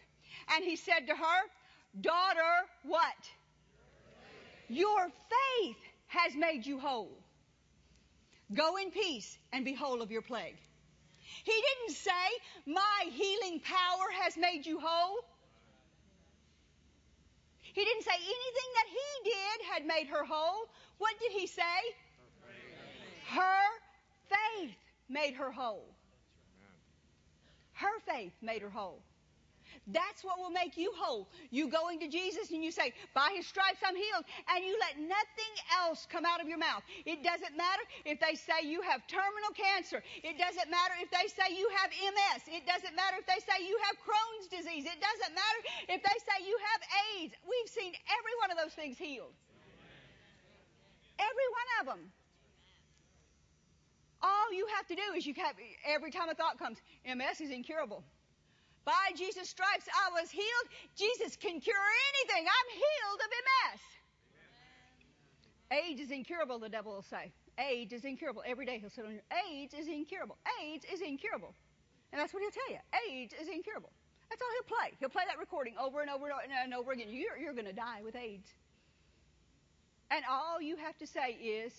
And 0.54 0.62
he 0.62 0.76
said 0.76 1.06
to 1.08 1.14
her, 1.16 1.40
Daughter, 2.00 2.68
what? 2.82 3.30
Your 4.68 5.08
faith 5.08 5.76
has 6.08 6.36
made 6.36 6.66
you 6.66 6.78
whole. 6.78 7.23
Go 8.54 8.76
in 8.76 8.90
peace 8.90 9.38
and 9.52 9.64
be 9.64 9.74
whole 9.74 10.00
of 10.02 10.10
your 10.10 10.22
plague. 10.22 10.56
He 11.44 11.52
didn't 11.52 11.96
say, 11.96 12.12
My 12.66 13.10
healing 13.10 13.60
power 13.60 14.06
has 14.22 14.36
made 14.36 14.64
you 14.64 14.78
whole. 14.80 15.18
He 17.60 17.84
didn't 17.84 18.04
say 18.04 18.14
anything 18.14 18.70
that 18.74 18.86
he 18.88 19.30
did 19.30 19.66
had 19.72 19.86
made 19.86 20.06
her 20.06 20.24
whole. 20.24 20.68
What 20.98 21.14
did 21.18 21.32
he 21.32 21.46
say? 21.48 21.62
Her 21.62 22.46
faith, 22.46 23.34
her 23.34 24.60
faith 24.60 24.76
made 25.08 25.34
her 25.34 25.50
whole. 25.50 25.84
Her 27.72 27.98
faith 28.06 28.32
made 28.40 28.62
her 28.62 28.70
whole. 28.70 29.02
That's 29.86 30.24
what 30.24 30.40
will 30.40 30.50
make 30.50 30.80
you 30.80 30.92
whole. 30.96 31.28
You 31.52 31.68
going 31.68 32.00
to 32.00 32.08
Jesus 32.08 32.48
and 32.50 32.64
you 32.64 32.72
say, 32.72 32.96
by 33.12 33.36
his 33.36 33.44
stripes 33.44 33.84
I'm 33.84 33.96
healed, 33.96 34.24
and 34.48 34.64
you 34.64 34.72
let 34.80 34.96
nothing 34.96 35.54
else 35.76 36.08
come 36.08 36.24
out 36.24 36.40
of 36.40 36.48
your 36.48 36.56
mouth. 36.56 36.80
It 37.04 37.20
doesn't 37.20 37.52
matter 37.52 37.84
if 38.08 38.16
they 38.16 38.32
say 38.32 38.64
you 38.64 38.80
have 38.80 39.04
terminal 39.06 39.52
cancer. 39.52 40.00
It 40.24 40.40
doesn't 40.40 40.72
matter 40.72 40.96
if 41.04 41.12
they 41.12 41.28
say 41.28 41.52
you 41.52 41.68
have 41.76 41.92
MS. 41.92 42.48
It 42.48 42.64
doesn't 42.64 42.96
matter 42.96 43.20
if 43.20 43.28
they 43.28 43.44
say 43.44 43.60
you 43.60 43.76
have 43.84 44.00
Crohn's 44.00 44.48
disease. 44.48 44.88
It 44.88 45.00
doesn't 45.04 45.34
matter 45.36 45.60
if 45.92 46.00
they 46.00 46.18
say 46.24 46.48
you 46.48 46.56
have 46.72 46.80
AIDS. 47.20 47.36
We've 47.44 47.68
seen 47.68 47.92
every 48.08 48.34
one 48.40 48.48
of 48.48 48.56
those 48.56 48.72
things 48.72 48.96
healed. 48.96 49.36
Every 51.20 51.48
one 51.52 51.68
of 51.80 51.84
them. 51.92 52.02
All 54.24 54.48
you 54.48 54.66
have 54.80 54.86
to 54.88 54.96
do 54.96 55.12
is 55.12 55.26
you 55.26 55.34
have, 55.36 55.56
every 55.84 56.10
time 56.10 56.30
a 56.30 56.34
thought 56.34 56.58
comes, 56.58 56.78
MS 57.04 57.44
is 57.44 57.50
incurable. 57.50 58.02
By 58.84 59.16
Jesus' 59.16 59.48
stripes 59.48 59.88
I 59.88 60.20
was 60.20 60.30
healed. 60.30 60.66
Jesus 60.96 61.36
can 61.36 61.60
cure 61.60 61.86
anything. 62.12 62.44
I'm 62.46 62.70
healed 62.72 63.20
of 63.24 63.30
MS. 63.48 63.80
AIDS 65.72 66.00
is 66.00 66.10
incurable, 66.10 66.58
the 66.58 66.68
devil 66.68 66.92
will 66.92 67.02
say. 67.02 67.32
AIDS 67.58 67.92
is 67.92 68.04
incurable. 68.04 68.42
Every 68.46 68.66
day 68.66 68.78
he'll 68.78 68.90
sit 68.90 69.04
on 69.04 69.12
your 69.12 69.26
AIDS 69.48 69.74
is 69.74 69.88
incurable. 69.88 70.36
AIDS 70.62 70.84
is 70.92 71.00
incurable. 71.00 71.54
And 72.12 72.20
that's 72.20 72.32
what 72.34 72.42
he'll 72.42 72.50
tell 72.50 72.70
you. 72.70 72.78
AIDS 73.10 73.34
is 73.40 73.48
incurable. 73.48 73.90
That's 74.28 74.40
all 74.42 74.48
he'll 74.54 74.76
play. 74.76 74.96
He'll 75.00 75.08
play 75.08 75.24
that 75.28 75.38
recording 75.38 75.74
over 75.80 76.00
and 76.00 76.10
over 76.10 76.26
and 76.26 76.74
over, 76.74 76.92
again. 76.92 77.08
You're, 77.10 77.38
you're 77.38 77.54
going 77.54 77.66
to 77.66 77.72
die 77.72 78.02
with 78.02 78.16
AIDS. 78.16 78.48
And 80.10 80.24
all 80.30 80.60
you 80.60 80.76
have 80.76 80.96
to 80.98 81.06
say 81.06 81.32
is, 81.32 81.72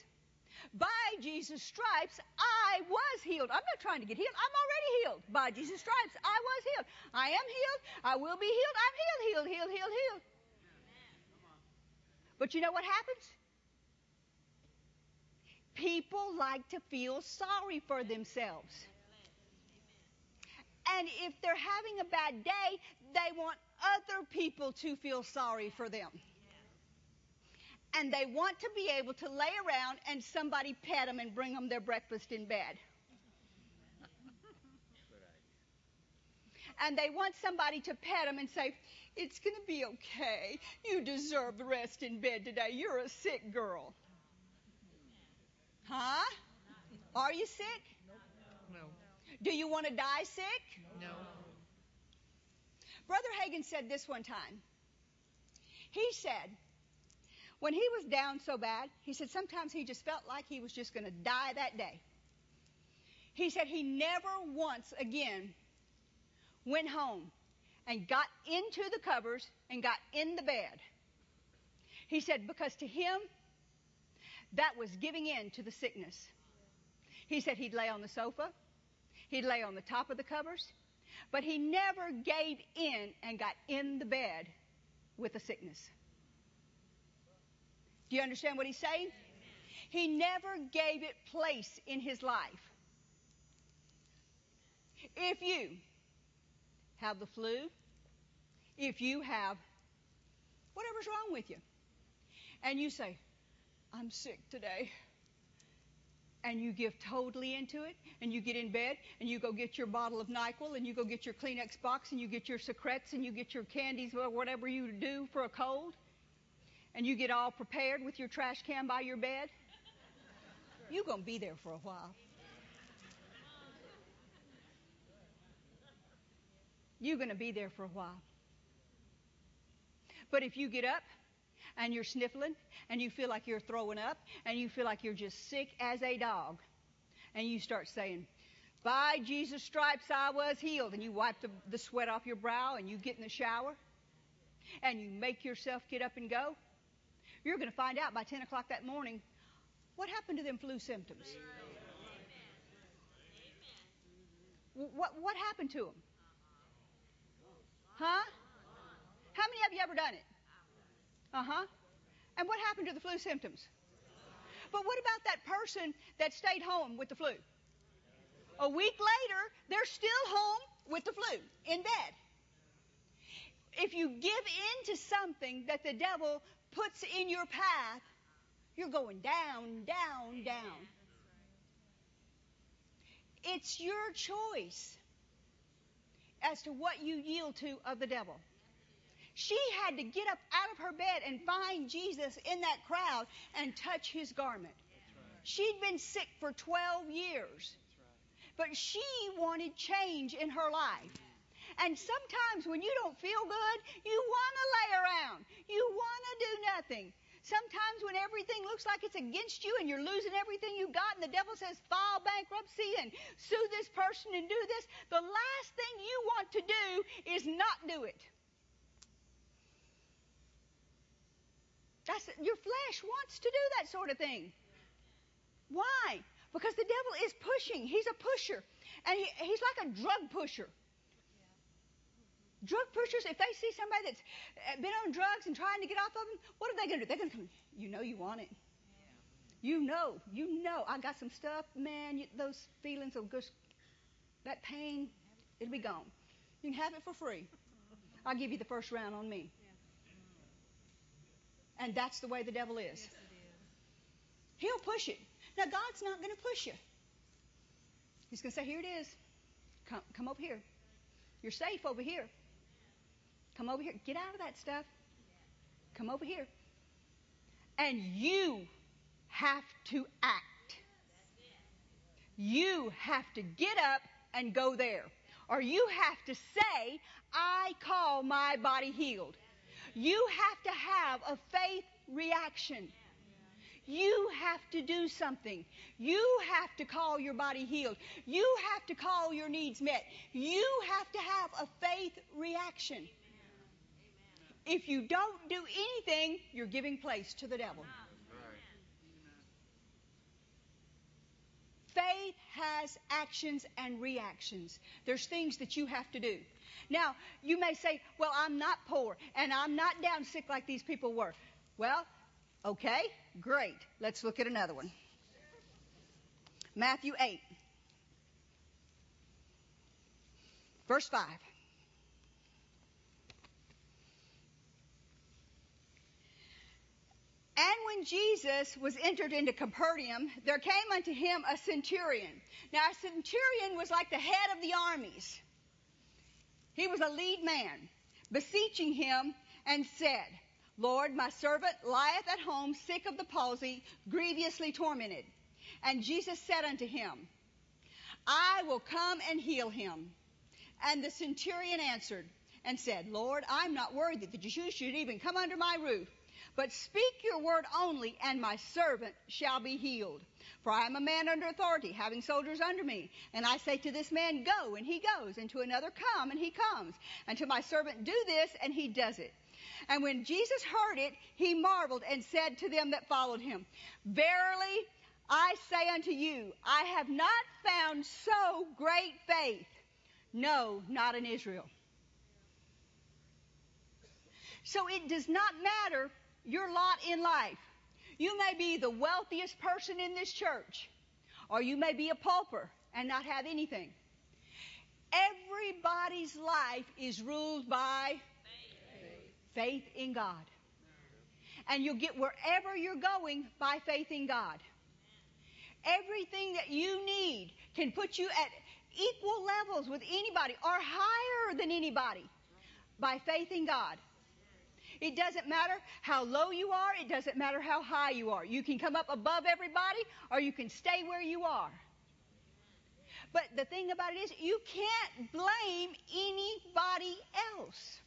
by 0.77 1.07
Jesus' 1.21 1.63
stripes, 1.63 2.19
I 2.37 2.81
was 2.89 3.17
healed. 3.23 3.49
I'm 3.49 3.63
not 3.63 3.79
trying 3.79 3.99
to 4.01 4.05
get 4.05 4.17
healed. 4.17 4.35
I'm 4.35 4.55
already 4.55 4.89
healed. 5.01 5.21
By 5.31 5.51
Jesus' 5.51 5.79
stripes, 5.79 6.15
I 6.23 6.37
was 6.39 6.61
healed. 6.73 6.85
I 7.13 7.27
am 7.29 7.47
healed. 7.47 7.81
I 8.03 8.15
will 8.15 8.37
be 8.37 8.47
healed. 8.47 8.77
I'm 8.85 8.95
healed, 8.99 9.21
healed, 9.27 9.47
healed, 9.47 9.71
healed, 9.71 9.93
healed. 9.93 10.21
But 12.39 12.53
you 12.53 12.61
know 12.61 12.71
what 12.71 12.83
happens? 12.83 13.25
People 15.75 16.35
like 16.37 16.67
to 16.69 16.79
feel 16.91 17.21
sorry 17.21 17.81
for 17.87 18.03
themselves. 18.03 18.87
And 20.97 21.07
if 21.25 21.33
they're 21.41 21.55
having 21.55 21.99
a 22.01 22.05
bad 22.05 22.43
day, 22.43 22.79
they 23.13 23.37
want 23.37 23.57
other 23.81 24.25
people 24.29 24.71
to 24.73 24.95
feel 24.97 25.23
sorry 25.23 25.73
for 25.75 25.89
them 25.89 26.09
and 27.97 28.11
they 28.11 28.25
want 28.33 28.59
to 28.59 28.69
be 28.75 28.89
able 28.99 29.13
to 29.13 29.29
lay 29.29 29.53
around 29.65 29.97
and 30.09 30.23
somebody 30.23 30.75
pet 30.83 31.07
them 31.07 31.19
and 31.19 31.33
bring 31.33 31.53
them 31.53 31.69
their 31.69 31.79
breakfast 31.79 32.31
in 32.31 32.45
bed. 32.45 32.77
and 36.83 36.97
they 36.97 37.09
want 37.15 37.35
somebody 37.41 37.79
to 37.81 37.93
pet 37.95 38.25
them 38.25 38.37
and 38.37 38.49
say, 38.49 38.73
It's 39.15 39.39
going 39.39 39.55
to 39.55 39.61
be 39.67 39.85
okay. 39.85 40.59
You 40.89 41.03
deserve 41.03 41.57
the 41.57 41.65
rest 41.65 42.03
in 42.03 42.19
bed 42.19 42.43
today. 42.45 42.69
You're 42.73 42.97
a 42.99 43.09
sick 43.09 43.53
girl. 43.53 43.93
Huh? 45.87 46.23
Are 47.15 47.31
you 47.31 47.45
sick? 47.45 47.83
No. 48.73 48.79
Do 49.43 49.55
you 49.55 49.67
want 49.67 49.85
to 49.87 49.93
die 49.93 50.23
sick? 50.23 50.83
No. 50.99 51.07
Brother 53.07 53.27
Hagin 53.39 53.63
said 53.63 53.89
this 53.89 54.07
one 54.07 54.23
time. 54.23 54.61
He 55.91 56.05
said, 56.11 56.49
when 57.59 57.73
he 57.73 57.83
was 57.97 58.05
down 58.05 58.39
so 58.45 58.57
bad, 58.57 58.89
he 59.01 59.13
said 59.13 59.29
sometimes 59.29 59.71
he 59.71 59.85
just 59.85 60.03
felt 60.05 60.21
like 60.27 60.45
he 60.47 60.61
was 60.61 60.71
just 60.71 60.93
going 60.93 61.05
to 61.05 61.11
die 61.11 61.53
that 61.55 61.77
day. 61.77 61.99
He 63.33 63.49
said 63.49 63.67
he 63.67 63.83
never 63.83 64.29
once 64.53 64.93
again 64.99 65.53
went 66.65 66.89
home 66.89 67.31
and 67.87 68.07
got 68.07 68.25
into 68.45 68.81
the 68.91 68.99
covers 68.99 69.49
and 69.69 69.83
got 69.83 69.97
in 70.13 70.35
the 70.35 70.41
bed. 70.41 70.79
He 72.07 72.19
said 72.19 72.47
because 72.47 72.75
to 72.75 72.87
him, 72.87 73.19
that 74.53 74.71
was 74.77 74.89
giving 75.01 75.27
in 75.27 75.49
to 75.51 75.63
the 75.63 75.71
sickness. 75.71 76.27
He 77.27 77.41
said 77.41 77.57
he'd 77.57 77.73
lay 77.73 77.89
on 77.89 78.01
the 78.01 78.07
sofa. 78.07 78.49
He'd 79.29 79.45
lay 79.45 79.63
on 79.63 79.75
the 79.75 79.81
top 79.81 80.09
of 80.09 80.17
the 80.17 80.23
covers, 80.23 80.71
but 81.31 81.43
he 81.43 81.57
never 81.57 82.11
gave 82.23 82.57
in 82.75 83.09
and 83.23 83.39
got 83.39 83.53
in 83.67 83.99
the 83.99 84.05
bed 84.05 84.47
with 85.17 85.33
the 85.33 85.39
sickness. 85.39 85.89
Do 88.09 88.15
you 88.15 88.21
understand 88.21 88.57
what 88.57 88.65
he's 88.65 88.77
saying? 88.77 89.09
He 89.89 90.07
never 90.07 90.57
gave 90.71 91.03
it 91.03 91.15
place 91.31 91.79
in 91.87 91.99
his 91.99 92.21
life. 92.21 92.69
If 95.15 95.41
you 95.41 95.69
have 96.97 97.19
the 97.19 97.25
flu, 97.25 97.69
if 98.77 99.01
you 99.01 99.21
have 99.21 99.57
whatever's 100.73 101.07
wrong 101.07 101.31
with 101.31 101.49
you, 101.49 101.57
and 102.63 102.79
you 102.79 102.89
say, 102.89 103.17
I'm 103.93 104.11
sick 104.11 104.39
today, 104.49 104.91
and 106.43 106.59
you 106.59 106.71
give 106.73 106.93
totally 106.99 107.55
into 107.55 107.83
it, 107.83 107.95
and 108.21 108.33
you 108.33 108.41
get 108.41 108.55
in 108.55 108.71
bed, 108.71 108.97
and 109.19 109.29
you 109.29 109.39
go 109.39 109.51
get 109.51 109.77
your 109.77 109.87
bottle 109.87 110.19
of 110.19 110.27
NyQuil, 110.27 110.75
and 110.75 110.85
you 110.85 110.93
go 110.93 111.03
get 111.03 111.25
your 111.25 111.33
Kleenex 111.33 111.81
box, 111.81 112.11
and 112.11 112.19
you 112.19 112.27
get 112.27 112.49
your 112.49 112.59
secrets, 112.59 113.13
and 113.13 113.23
you 113.23 113.31
get 113.31 113.53
your 113.53 113.63
candies, 113.63 114.13
or 114.13 114.29
whatever 114.29 114.67
you 114.67 114.91
do 114.91 115.27
for 115.31 115.43
a 115.45 115.49
cold, 115.49 115.93
and 116.95 117.05
you 117.05 117.15
get 117.15 117.29
all 117.29 117.51
prepared 117.51 118.03
with 118.03 118.17
your 118.17 118.27
trash 118.27 118.63
can 118.65 118.87
by 118.87 119.01
your 119.01 119.17
bed, 119.17 119.49
you're 120.89 121.03
going 121.03 121.19
to 121.19 121.25
be 121.25 121.37
there 121.37 121.55
for 121.61 121.73
a 121.73 121.79
while. 121.83 122.15
You're 127.01 127.17
going 127.17 127.29
to 127.29 127.35
be 127.35 127.51
there 127.51 127.69
for 127.75 127.83
a 127.83 127.89
while. 127.89 128.21
But 130.31 130.43
if 130.43 130.57
you 130.57 130.69
get 130.69 130.85
up 130.85 131.03
and 131.77 131.93
you're 131.93 132.03
sniffling 132.03 132.55
and 132.89 133.01
you 133.01 133.09
feel 133.09 133.29
like 133.29 133.45
you're 133.45 133.59
throwing 133.59 133.99
up 133.99 134.17
and 134.45 134.57
you 134.57 134.69
feel 134.69 134.85
like 134.85 135.03
you're 135.03 135.13
just 135.13 135.49
sick 135.49 135.69
as 135.79 136.01
a 136.01 136.17
dog 136.17 136.57
and 137.35 137.47
you 137.47 137.59
start 137.59 137.89
saying, 137.89 138.25
by 138.83 139.17
Jesus' 139.23 139.63
stripes 139.63 140.05
I 140.13 140.29
was 140.29 140.57
healed, 140.59 140.93
and 140.93 141.01
you 141.01 141.11
wipe 141.11 141.41
the, 141.41 141.49
the 141.71 141.77
sweat 141.77 142.07
off 142.07 142.25
your 142.25 142.35
brow 142.35 142.75
and 142.75 142.87
you 142.87 142.97
get 142.97 143.17
in 143.17 143.23
the 143.23 143.29
shower 143.29 143.73
and 144.83 145.01
you 145.01 145.09
make 145.09 145.43
yourself 145.43 145.81
get 145.89 146.01
up 146.03 146.11
and 146.17 146.29
go, 146.29 146.55
you're 147.45 147.57
going 147.57 147.69
to 147.69 147.75
find 147.75 147.97
out 147.97 148.13
by 148.13 148.23
10 148.23 148.41
o'clock 148.41 148.65
that 148.69 148.85
morning 148.85 149.21
what 149.95 150.09
happened 150.09 150.39
to 150.39 150.43
them 150.43 150.57
flu 150.57 150.79
symptoms. 150.79 151.23
What, 154.73 155.11
what 155.21 155.37
happened 155.37 155.69
to 155.71 155.85
them? 155.85 155.95
Huh? 157.97 158.25
How 159.31 159.43
many 159.47 159.61
of 159.67 159.71
you 159.71 159.79
ever 159.81 159.95
done 159.95 160.13
it? 160.13 160.25
Uh 161.33 161.43
huh. 161.47 161.65
And 162.37 162.47
what 162.47 162.59
happened 162.67 162.87
to 162.87 162.93
the 162.93 162.99
flu 162.99 163.17
symptoms? 163.17 163.69
But 164.71 164.81
what 164.83 164.99
about 164.99 165.23
that 165.23 165.39
person 165.45 165.93
that 166.19 166.33
stayed 166.33 166.61
home 166.61 166.97
with 166.97 167.07
the 167.07 167.15
flu? 167.15 167.31
A 168.59 168.69
week 168.69 168.97
later, 168.99 169.41
they're 169.69 169.85
still 169.85 170.23
home 170.27 170.61
with 170.89 171.05
the 171.05 171.13
flu 171.13 171.39
in 171.65 171.81
bed. 171.81 172.11
If 173.77 173.93
you 173.93 174.09
give 174.09 174.31
in 174.31 174.95
to 174.95 174.97
something 174.97 175.65
that 175.67 175.83
the 175.83 175.93
devil 175.93 176.41
puts 176.75 177.03
in 177.19 177.29
your 177.29 177.45
path, 177.45 178.01
you're 178.77 178.89
going 178.89 179.19
down, 179.19 179.85
down, 179.85 180.43
down. 180.43 180.77
It's 183.43 183.79
your 183.79 184.11
choice 184.13 184.97
as 186.41 186.61
to 186.63 186.71
what 186.71 187.01
you 187.01 187.15
yield 187.15 187.55
to 187.57 187.75
of 187.85 187.99
the 187.99 188.07
devil. 188.07 188.35
She 189.33 189.57
had 189.83 189.97
to 189.97 190.03
get 190.03 190.27
up 190.31 190.39
out 190.53 190.71
of 190.71 190.77
her 190.85 190.91
bed 190.93 191.21
and 191.27 191.41
find 191.41 191.89
Jesus 191.89 192.37
in 192.51 192.61
that 192.61 192.77
crowd 192.87 193.27
and 193.59 193.75
touch 193.75 194.11
his 194.11 194.31
garment. 194.31 194.73
She'd 195.43 195.79
been 195.81 195.99
sick 195.99 196.27
for 196.39 196.53
12 196.53 197.09
years, 197.09 197.75
but 198.57 198.75
she 198.75 199.03
wanted 199.37 199.75
change 199.75 200.33
in 200.33 200.49
her 200.49 200.71
life. 200.71 201.11
And 201.83 201.91
sometimes 201.97 202.63
when 202.63 202.79
you 202.81 202.91
don't 203.03 203.17
feel 203.19 203.43
good, 203.43 203.77
you 204.07 204.15
want 204.15 204.53
to 204.55 204.65
lay 204.71 204.89
around. 204.95 205.39
You 205.67 205.83
want 205.91 206.21
to 206.23 206.35
do 206.39 206.51
nothing. 206.75 207.05
Sometimes 207.45 208.01
when 208.01 208.17
everything 208.17 208.63
looks 208.65 208.87
like 208.89 209.05
it's 209.05 209.13
against 209.13 209.61
you 209.61 209.75
and 209.77 209.85
you're 209.85 210.01
losing 210.01 210.33
everything 210.33 210.73
you 210.73 210.89
got 210.89 211.13
and 211.13 211.21
the 211.21 211.29
devil 211.29 211.53
says 211.53 211.77
file 211.91 212.23
bankruptcy 212.25 212.89
and 213.03 213.13
sue 213.37 213.65
this 213.69 213.85
person 213.93 214.33
and 214.33 214.49
do 214.49 214.61
this, 214.71 214.89
the 215.13 215.21
last 215.21 215.69
thing 215.77 215.93
you 216.01 216.17
want 216.33 216.47
to 216.57 216.61
do 216.65 216.85
is 217.37 217.45
not 217.45 217.77
do 217.85 218.09
it. 218.09 218.17
That's 222.07 222.25
your 222.41 222.57
flesh 222.57 222.97
wants 223.03 223.37
to 223.39 223.49
do 223.49 223.63
that 223.77 223.91
sort 223.91 224.09
of 224.09 224.17
thing. 224.17 224.51
Why? 225.69 226.21
Because 226.53 226.73
the 226.75 226.85
devil 226.85 227.13
is 227.25 227.33
pushing. 227.41 227.85
He's 227.85 228.05
a 228.07 228.17
pusher. 228.17 228.63
And 229.05 229.19
he, 229.19 229.27
he's 229.43 229.61
like 229.61 229.85
a 229.85 229.89
drug 229.93 230.31
pusher. 230.31 230.69
Drug 232.63 232.87
pushers, 232.93 233.25
if 233.29 233.37
they 233.37 233.51
see 233.59 233.71
somebody 233.75 234.05
that's 234.05 234.21
uh, 234.55 234.81
been 234.81 234.95
on 235.05 235.11
drugs 235.11 235.45
and 235.45 235.55
trying 235.55 235.81
to 235.81 235.87
get 235.87 235.97
off 235.97 236.15
of 236.15 236.25
them, 236.25 236.39
what 236.57 236.71
are 236.71 236.77
they 236.79 236.87
going 236.87 236.99
to 236.99 237.05
do? 237.05 237.09
They're 237.09 237.17
going 237.17 237.29
to 237.29 237.35
come, 237.35 237.49
you 237.77 237.89
know 237.89 238.01
you 238.01 238.17
want 238.17 238.41
it. 238.41 238.49
You 239.61 239.81
know, 239.81 240.21
you 240.31 240.63
know, 240.63 240.83
I 240.87 240.99
got 240.99 241.19
some 241.19 241.29
stuff, 241.29 241.65
man, 241.75 242.17
you, 242.17 242.25
those 242.37 242.67
feelings 242.83 243.15
of 243.15 243.31
just, 243.31 243.51
that 244.45 244.61
pain, 244.63 245.09
it'll 245.59 245.71
be 245.71 245.79
gone. 245.79 246.05
You 246.61 246.71
can 246.71 246.79
have 246.81 246.93
it 246.93 247.03
for 247.03 247.13
free. 247.13 247.47
I'll 248.25 248.35
give 248.35 248.51
you 248.51 248.57
the 248.57 248.65
first 248.65 248.91
round 248.91 249.15
on 249.15 249.29
me. 249.29 249.49
And 251.79 251.93
that's 251.93 252.19
the 252.19 252.27
way 252.27 252.43
the 252.43 252.51
devil 252.51 252.77
is. 252.77 253.01
Yes, 253.01 253.09
He'll 254.57 254.79
push 254.79 255.09
it. 255.09 255.19
Now, 255.57 255.65
God's 255.65 256.01
not 256.01 256.21
going 256.21 256.33
to 256.33 256.41
push 256.41 256.67
you. 256.67 256.73
He's 258.29 258.41
going 258.41 258.51
to 258.51 258.55
say, 258.55 258.65
Here 258.65 258.79
it 258.79 258.85
is. 258.85 259.07
Come, 259.87 260.01
come 260.15 260.27
over 260.27 260.41
here. 260.41 260.59
You're 261.41 261.51
safe 261.51 261.85
over 261.85 262.01
here. 262.01 262.25
Come 263.57 263.69
over 263.69 263.81
here. 263.81 263.93
Get 264.05 264.17
out 264.17 264.33
of 264.33 264.39
that 264.39 264.57
stuff. 264.57 264.85
Come 265.95 266.09
over 266.09 266.25
here. 266.25 266.47
And 267.77 268.01
you 268.01 268.67
have 269.27 269.63
to 269.85 270.05
act. 270.23 270.43
You 272.37 272.91
have 272.97 273.25
to 273.35 273.41
get 273.41 273.77
up 273.77 274.01
and 274.33 274.53
go 274.53 274.75
there. 274.75 275.05
Or 275.47 275.61
you 275.61 275.87
have 276.01 276.17
to 276.25 276.35
say, 276.35 276.99
I 277.33 277.71
call 277.79 278.23
my 278.23 278.57
body 278.61 278.91
healed. 278.91 279.35
You 279.93 280.27
have 280.29 280.63
to 280.63 280.79
have 280.79 281.21
a 281.29 281.37
faith 281.51 281.85
reaction. 282.13 282.89
You 283.87 284.29
have 284.41 284.59
to 284.71 284.81
do 284.81 285.07
something. 285.07 285.63
You 285.99 286.39
have 286.51 286.75
to 286.77 286.85
call 286.85 287.19
your 287.19 287.35
body 287.35 287.65
healed. 287.65 287.95
You 288.25 288.45
have 288.73 288.85
to 288.87 288.95
call 288.95 289.31
your 289.31 289.47
needs 289.47 289.79
met. 289.79 290.03
You 290.33 290.65
have 290.89 291.11
to 291.11 291.19
have 291.19 291.51
a 291.61 291.85
faith 291.85 292.17
reaction. 292.35 293.07
If 294.65 294.87
you 294.87 295.07
don't 295.07 295.49
do 295.49 295.61
anything, 295.77 296.39
you're 296.51 296.65
giving 296.65 296.97
place 296.97 297.33
to 297.35 297.47
the 297.47 297.57
devil. 297.57 297.85
Faith 301.93 302.35
has 302.53 302.97
actions 303.09 303.65
and 303.77 304.01
reactions. 304.01 304.79
There's 305.05 305.25
things 305.27 305.57
that 305.57 305.77
you 305.77 305.85
have 305.85 306.11
to 306.11 306.19
do. 306.19 306.39
Now, 306.89 307.15
you 307.41 307.59
may 307.59 307.73
say, 307.73 308.01
well, 308.19 308.31
I'm 308.35 308.57
not 308.57 308.77
poor 308.87 309.15
and 309.35 309.53
I'm 309.53 309.75
not 309.75 310.01
down 310.01 310.25
sick 310.25 310.45
like 310.49 310.67
these 310.67 310.83
people 310.83 311.13
were. 311.13 311.33
Well, 311.77 312.05
okay, 312.65 313.03
great. 313.39 313.77
Let's 314.01 314.23
look 314.23 314.39
at 314.39 314.47
another 314.47 314.73
one. 314.73 314.91
Matthew 316.75 317.13
8, 317.17 317.39
verse 320.89 321.07
5. 321.07 321.21
And 327.57 327.75
when 327.87 328.05
Jesus 328.05 328.75
was 328.77 328.97
entered 329.01 329.31
into 329.31 329.53
Capernaum, 329.53 330.29
there 330.45 330.59
came 330.59 330.91
unto 330.93 331.13
him 331.13 331.43
a 331.49 331.57
centurion. 331.57 332.41
Now, 332.73 332.81
a 332.91 332.95
centurion 332.95 333.77
was 333.77 333.89
like 333.89 334.09
the 334.09 334.17
head 334.17 334.55
of 334.55 334.61
the 334.61 334.73
armies. 334.91 335.39
He 336.73 336.87
was 336.87 336.99
a 336.99 337.09
lead 337.09 337.43
man, 337.45 337.87
beseeching 338.31 338.93
him 338.93 339.33
and 339.65 339.85
said, 339.97 340.27
Lord, 340.77 341.15
my 341.15 341.29
servant 341.29 341.73
lieth 341.85 342.27
at 342.27 342.41
home, 342.41 342.73
sick 342.73 343.05
of 343.05 343.17
the 343.17 343.23
palsy, 343.23 343.83
grievously 344.09 344.73
tormented. 344.73 345.23
And 345.83 346.03
Jesus 346.03 346.39
said 346.39 346.65
unto 346.65 346.85
him, 346.85 347.27
I 348.27 348.63
will 348.67 348.81
come 348.81 349.19
and 349.29 349.39
heal 349.39 349.69
him. 349.69 350.11
And 350.83 351.01
the 351.01 351.11
centurion 351.11 351.79
answered 351.79 352.25
and 352.65 352.77
said, 352.77 353.07
Lord, 353.09 353.45
I'm 353.47 353.73
not 353.73 353.93
worthy 353.93 354.25
that 354.25 354.43
you 354.43 354.71
should 354.71 354.95
even 354.95 355.19
come 355.19 355.37
under 355.37 355.55
my 355.55 355.77
roof. 355.81 356.09
But 356.55 356.71
speak 356.71 357.23
your 357.23 357.41
word 357.41 357.65
only, 357.81 358.17
and 358.23 358.39
my 358.39 358.55
servant 358.73 359.13
shall 359.27 359.59
be 359.59 359.75
healed. 359.75 360.21
For 360.63 360.71
I 360.71 360.85
am 360.85 360.95
a 360.95 361.01
man 361.01 361.27
under 361.27 361.47
authority, 361.47 361.91
having 361.91 362.21
soldiers 362.21 362.61
under 362.61 362.83
me. 362.83 363.11
And 363.33 363.45
I 363.45 363.57
say 363.57 363.77
to 363.77 363.91
this 363.91 364.11
man, 364.11 364.45
Go, 364.45 364.75
and 364.75 364.85
he 364.85 365.01
goes, 365.01 365.37
and 365.37 365.49
to 365.49 365.59
another, 365.59 365.91
Come, 365.91 366.31
and 366.31 366.39
he 366.39 366.51
comes. 366.51 366.95
And 367.27 367.37
to 367.39 367.45
my 367.45 367.61
servant, 367.61 368.05
Do 368.05 368.15
this, 368.25 368.49
and 368.63 368.73
he 368.73 368.87
does 368.87 369.19
it. 369.19 369.33
And 369.89 370.01
when 370.01 370.23
Jesus 370.23 370.63
heard 370.63 370.97
it, 370.97 371.13
he 371.35 371.53
marveled 371.55 372.03
and 372.09 372.23
said 372.23 372.57
to 372.59 372.69
them 372.69 372.91
that 372.91 373.07
followed 373.07 373.41
him, 373.41 373.65
Verily, 374.05 374.87
I 375.29 375.55
say 375.69 375.89
unto 375.93 376.11
you, 376.11 376.53
I 376.63 376.83
have 376.97 377.09
not 377.09 377.29
found 377.65 378.05
so 378.05 378.67
great 378.77 379.13
faith. 379.27 379.67
No, 380.31 380.83
not 380.87 381.15
in 381.15 381.25
Israel. 381.25 381.65
So 384.63 384.87
it 384.87 385.07
does 385.09 385.29
not 385.29 385.53
matter 385.63 386.11
your 386.45 386.71
lot 386.71 386.97
in 387.09 387.21
life. 387.21 387.57
You 388.17 388.37
may 388.37 388.53
be 388.57 388.77
the 388.77 388.89
wealthiest 388.89 389.59
person 389.59 389.99
in 389.99 390.15
this 390.15 390.31
church, 390.31 390.89
or 391.49 391.61
you 391.61 391.77
may 391.77 391.93
be 391.93 392.09
a 392.09 392.15
pauper 392.15 392.69
and 392.93 393.07
not 393.07 393.25
have 393.25 393.45
anything. 393.45 393.89
Everybody's 395.11 396.35
life 396.35 396.85
is 396.97 397.21
ruled 397.21 397.69
by 397.69 398.15
faith, 399.53 399.83
in 399.95 400.13
God. 400.13 400.43
And 401.69 401.83
you'll 401.83 401.95
get 401.95 402.17
wherever 402.17 402.75
you're 402.75 402.95
going 402.95 403.45
by 403.59 403.79
faith 403.85 404.11
in 404.11 404.27
God. 404.27 404.59
Everything 405.85 406.53
that 406.53 406.69
you 406.69 407.05
need 407.05 407.51
can 407.75 407.91
put 407.91 408.17
you 408.17 408.27
at 408.27 408.49
equal 408.95 409.45
levels 409.45 409.89
with 409.89 410.01
anybody 410.01 410.55
or 410.63 410.71
higher 410.71 411.57
than 411.57 411.71
anybody 411.71 412.25
by 412.99 413.19
faith 413.25 413.51
in 413.51 413.65
God. 413.65 413.97
It 415.01 415.15
doesn't 415.15 415.47
matter 415.47 415.73
how 416.01 416.23
low 416.23 416.51
you 416.51 416.69
are. 416.69 416.91
It 416.99 417.09
doesn't 417.09 417.37
matter 417.37 417.61
how 417.61 417.81
high 417.81 418.11
you 418.11 418.29
are. 418.31 418.45
You 418.45 418.63
can 418.63 418.79
come 418.79 418.95
up 418.95 419.07
above 419.09 419.43
everybody 419.49 419.99
or 420.31 420.39
you 420.39 420.51
can 420.51 420.69
stay 420.69 421.03
where 421.07 421.21
you 421.21 421.43
are. 421.43 421.71
But 423.33 423.43
the 423.57 423.65
thing 423.65 423.91
about 423.91 424.13
it 424.13 424.17
is, 424.17 424.31
you 424.39 424.59
can't 424.65 425.31
blame 425.31 425.89
anybody 426.13 427.17
else. 427.57 427.99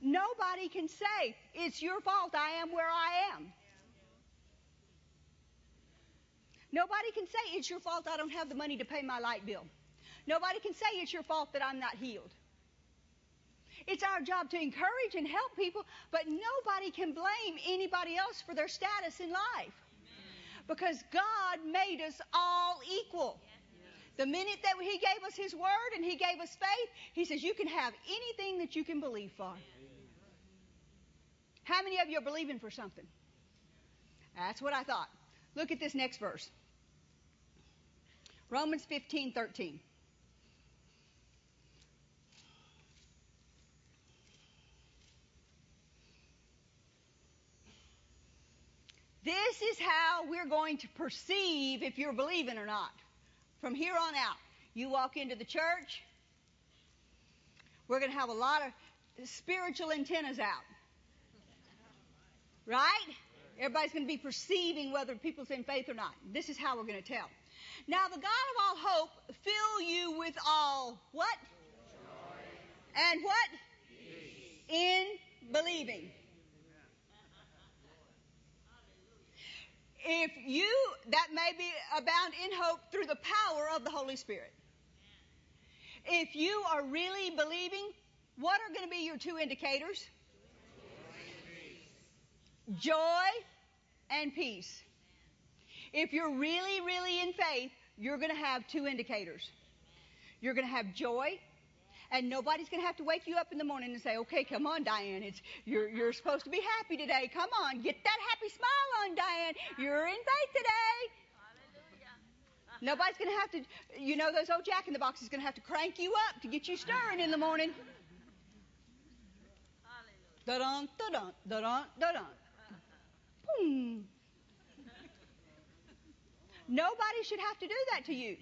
Nobody 0.00 0.68
can 0.68 0.88
say, 0.88 1.34
it's 1.54 1.82
your 1.82 2.00
fault 2.00 2.34
I 2.34 2.62
am 2.62 2.72
where 2.72 2.88
I 2.88 3.34
am. 3.34 3.52
Nobody 6.70 7.10
can 7.12 7.26
say 7.26 7.56
it's 7.56 7.68
your 7.68 7.80
fault 7.80 8.06
I 8.08 8.16
don't 8.16 8.30
have 8.30 8.48
the 8.48 8.54
money 8.54 8.76
to 8.76 8.84
pay 8.84 9.02
my 9.02 9.18
light 9.18 9.44
bill. 9.44 9.64
Nobody 10.26 10.60
can 10.60 10.74
say 10.74 10.86
it's 10.94 11.12
your 11.12 11.22
fault 11.22 11.52
that 11.54 11.64
I'm 11.64 11.80
not 11.80 11.96
healed. 11.96 12.30
It's 13.88 14.02
our 14.02 14.20
job 14.20 14.50
to 14.50 14.60
encourage 14.60 15.14
and 15.16 15.26
help 15.26 15.56
people, 15.56 15.86
but 16.12 16.26
nobody 16.26 16.90
can 16.90 17.12
blame 17.12 17.56
anybody 17.66 18.18
else 18.18 18.42
for 18.46 18.54
their 18.54 18.68
status 18.68 19.18
in 19.18 19.30
life. 19.30 19.72
Because 20.68 21.02
God 21.10 21.64
made 21.64 22.02
us 22.06 22.20
all 22.34 22.80
equal. 22.86 23.40
The 24.18 24.26
minute 24.26 24.58
that 24.62 24.74
He 24.82 24.98
gave 24.98 25.24
us 25.26 25.34
His 25.34 25.54
Word 25.54 25.90
and 25.96 26.04
He 26.04 26.16
gave 26.16 26.38
us 26.42 26.50
faith, 26.50 26.90
He 27.14 27.24
says, 27.24 27.42
You 27.42 27.54
can 27.54 27.66
have 27.66 27.94
anything 28.06 28.58
that 28.58 28.76
you 28.76 28.84
can 28.84 29.00
believe 29.00 29.32
for. 29.38 29.54
How 31.64 31.82
many 31.82 31.98
of 31.98 32.10
you 32.10 32.18
are 32.18 32.24
believing 32.24 32.58
for 32.58 32.70
something? 32.70 33.06
That's 34.36 34.60
what 34.60 34.74
I 34.74 34.82
thought. 34.82 35.08
Look 35.54 35.70
at 35.70 35.80
this 35.80 35.94
next 35.94 36.18
verse. 36.18 36.50
Romans 38.50 38.84
15, 38.84 39.32
13. 39.32 39.80
This 49.28 49.60
is 49.60 49.78
how 49.78 50.24
we're 50.26 50.46
going 50.48 50.78
to 50.78 50.88
perceive 50.96 51.82
if 51.82 51.98
you're 51.98 52.14
believing 52.14 52.56
or 52.56 52.64
not. 52.64 52.92
From 53.60 53.74
here 53.74 53.92
on 53.92 54.14
out, 54.14 54.38
you 54.72 54.88
walk 54.88 55.18
into 55.18 55.36
the 55.36 55.44
church, 55.44 56.02
we're 57.88 58.00
going 58.00 58.10
to 58.10 58.16
have 58.16 58.30
a 58.30 58.32
lot 58.32 58.62
of 58.62 59.28
spiritual 59.28 59.92
antennas 59.92 60.38
out. 60.38 60.64
Right? 62.64 63.08
Everybody's 63.58 63.92
going 63.92 64.04
to 64.04 64.08
be 64.08 64.16
perceiving 64.16 64.92
whether 64.92 65.14
people's 65.14 65.50
in 65.50 65.62
faith 65.62 65.90
or 65.90 65.94
not. 65.94 66.14
This 66.32 66.48
is 66.48 66.56
how 66.56 66.78
we're 66.78 66.84
going 66.84 67.02
to 67.02 67.06
tell. 67.06 67.28
Now, 67.86 68.08
the 68.08 68.18
God 68.18 68.24
of 68.24 68.56
all 68.62 68.76
hope 68.78 69.10
fill 69.44 69.86
you 69.86 70.18
with 70.18 70.36
all 70.46 70.98
what? 71.12 71.36
Joy. 72.02 73.02
And 73.10 73.22
what? 73.22 73.48
Peace. 73.90 74.74
In 74.74 75.52
believing. 75.52 76.12
If 80.04 80.30
you, 80.46 80.70
that 81.10 81.28
may 81.34 81.52
be 81.56 81.70
abound 81.96 82.32
in 82.44 82.50
hope 82.56 82.80
through 82.92 83.06
the 83.06 83.16
power 83.16 83.68
of 83.74 83.84
the 83.84 83.90
Holy 83.90 84.16
Spirit. 84.16 84.52
If 86.04 86.34
you 86.34 86.62
are 86.72 86.84
really 86.84 87.30
believing, 87.30 87.90
what 88.38 88.60
are 88.60 88.72
going 88.72 88.88
to 88.88 88.90
be 88.90 89.04
your 89.04 89.18
two 89.18 89.38
indicators? 89.38 90.04
Joy 92.78 93.26
and 94.10 94.34
peace. 94.34 94.82
If 95.92 96.12
you're 96.12 96.34
really, 96.36 96.80
really 96.82 97.20
in 97.20 97.32
faith, 97.32 97.72
you're 97.96 98.18
going 98.18 98.30
to 98.30 98.36
have 98.36 98.66
two 98.68 98.86
indicators. 98.86 99.50
You're 100.40 100.54
going 100.54 100.66
to 100.66 100.72
have 100.72 100.94
joy, 100.94 101.38
and 102.10 102.28
nobody's 102.28 102.68
going 102.68 102.80
to 102.80 102.86
have 102.86 102.96
to 102.96 103.04
wake 103.04 103.26
you 103.26 103.36
up 103.36 103.52
in 103.52 103.58
the 103.58 103.64
morning 103.64 103.92
and 103.92 104.02
say, 104.02 104.16
"Okay, 104.18 104.44
come 104.44 104.66
on, 104.66 104.84
Diane. 104.84 105.22
It's 105.22 105.42
you're 105.64 105.88
you're 105.88 106.12
supposed 106.12 106.44
to 106.44 106.50
be 106.50 106.60
happy 106.78 106.96
today. 106.96 107.30
Come 107.32 107.50
on, 107.64 107.82
get 107.82 107.96
that 108.04 108.18
happy 108.30 108.48
smile 108.48 108.90
on, 109.02 109.14
Diane. 109.14 109.54
You're 109.78 110.06
in 110.06 110.16
faith 110.16 110.52
today." 110.54 111.18
Nobody's 112.80 113.16
going 113.16 113.30
to 113.30 113.38
have 113.38 113.50
to, 113.50 114.00
you 114.00 114.16
know, 114.16 114.30
those 114.32 114.50
old 114.50 114.64
Jack 114.64 114.86
in 114.86 114.92
the 114.92 115.00
Box 115.00 115.20
is 115.20 115.28
going 115.28 115.40
to 115.40 115.44
have 115.44 115.54
to 115.56 115.60
crank 115.60 115.98
you 115.98 116.12
up 116.28 116.40
to 116.42 116.48
get 116.48 116.68
you 116.68 116.76
stirring 116.76 117.18
in 117.18 117.30
the 117.30 117.36
morning. 117.36 117.72
Da 120.46 120.58
dun 120.58 120.88
da 120.96 121.10
dun 121.10 121.32
da 121.48 121.60
dun 121.60 121.84
da 121.98 122.12
dun. 122.12 122.26
Boom. 123.58 124.04
Nobody 126.68 127.22
should 127.24 127.40
have 127.40 127.58
to 127.58 127.66
do 127.66 127.74
that 127.92 128.04
to 128.06 128.14
you. 128.14 128.36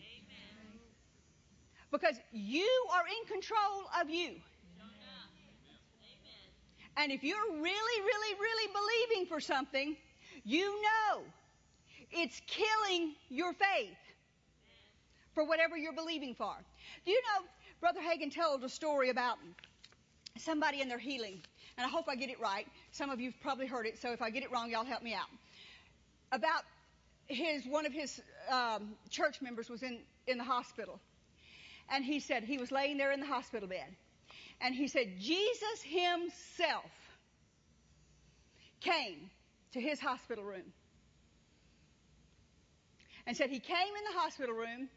Because 1.91 2.17
you 2.33 2.69
are 2.93 3.05
in 3.07 3.33
control 3.33 3.85
of 4.01 4.11
you. 4.11 4.35
And 6.99 7.13
if 7.13 7.23
you're 7.23 7.51
really, 7.53 7.63
really, 7.63 8.35
really 8.41 8.73
believing 8.73 9.27
for 9.27 9.39
something, 9.41 9.97
you 10.45 10.81
know 10.83 11.23
it's 12.11 12.41
killing 12.47 13.15
your 13.29 13.53
faith 13.53 13.97
for 15.35 15.45
whatever 15.45 15.77
you're 15.77 15.93
believing 15.93 16.35
for. 16.35 16.55
Do 17.05 17.13
you 17.13 17.21
know, 17.23 17.47
Brother 17.81 18.01
Hagin 18.01 18.35
told 18.35 18.65
a 18.65 18.69
story 18.69 19.11
about 19.11 19.39
somebody 20.39 20.81
in 20.81 20.89
their 20.89 20.99
healing, 20.99 21.41
and 21.77 21.87
I 21.87 21.89
hope 21.89 22.07
I 22.09 22.17
get 22.17 22.31
it 22.31 22.41
right. 22.41 22.67
Some 22.91 23.11
of 23.11 23.21
you've 23.21 23.39
probably 23.41 23.67
heard 23.67 23.87
it, 23.87 23.99
so 24.01 24.13
if 24.13 24.23
I 24.23 24.31
get 24.31 24.43
it 24.43 24.51
wrong, 24.51 24.71
y'all 24.71 24.85
help 24.85 25.03
me 25.03 25.15
out. 25.15 25.29
About 26.33 26.63
his 27.29 27.67
one 27.67 27.87
of 27.87 27.93
his 27.93 28.23
um, 28.51 28.95
church 29.11 29.43
members 29.43 29.69
was 29.69 29.83
in 29.83 29.99
in 30.27 30.39
the 30.39 30.45
hospital, 30.45 31.01
and 31.91 32.05
he 32.05 32.21
said 32.21 32.45
he 32.45 32.59
was 32.59 32.71
laying 32.71 32.99
there 32.99 33.13
in 33.13 33.21
the 33.21 33.27
hospital 33.27 33.69
bed, 33.69 33.97
and 34.61 34.75
he 34.75 34.89
said 34.89 35.19
Jesus 35.19 35.83
Himself 35.83 36.91
came 38.81 39.31
to 39.73 39.81
his 39.81 40.01
hospital 40.01 40.45
room, 40.45 40.73
and 43.27 43.37
said 43.37 43.51
he 43.51 43.61
came 43.61 43.77
in 43.77 44.15
the 44.15 44.19
hospital 44.21 44.55
room, 44.55 44.89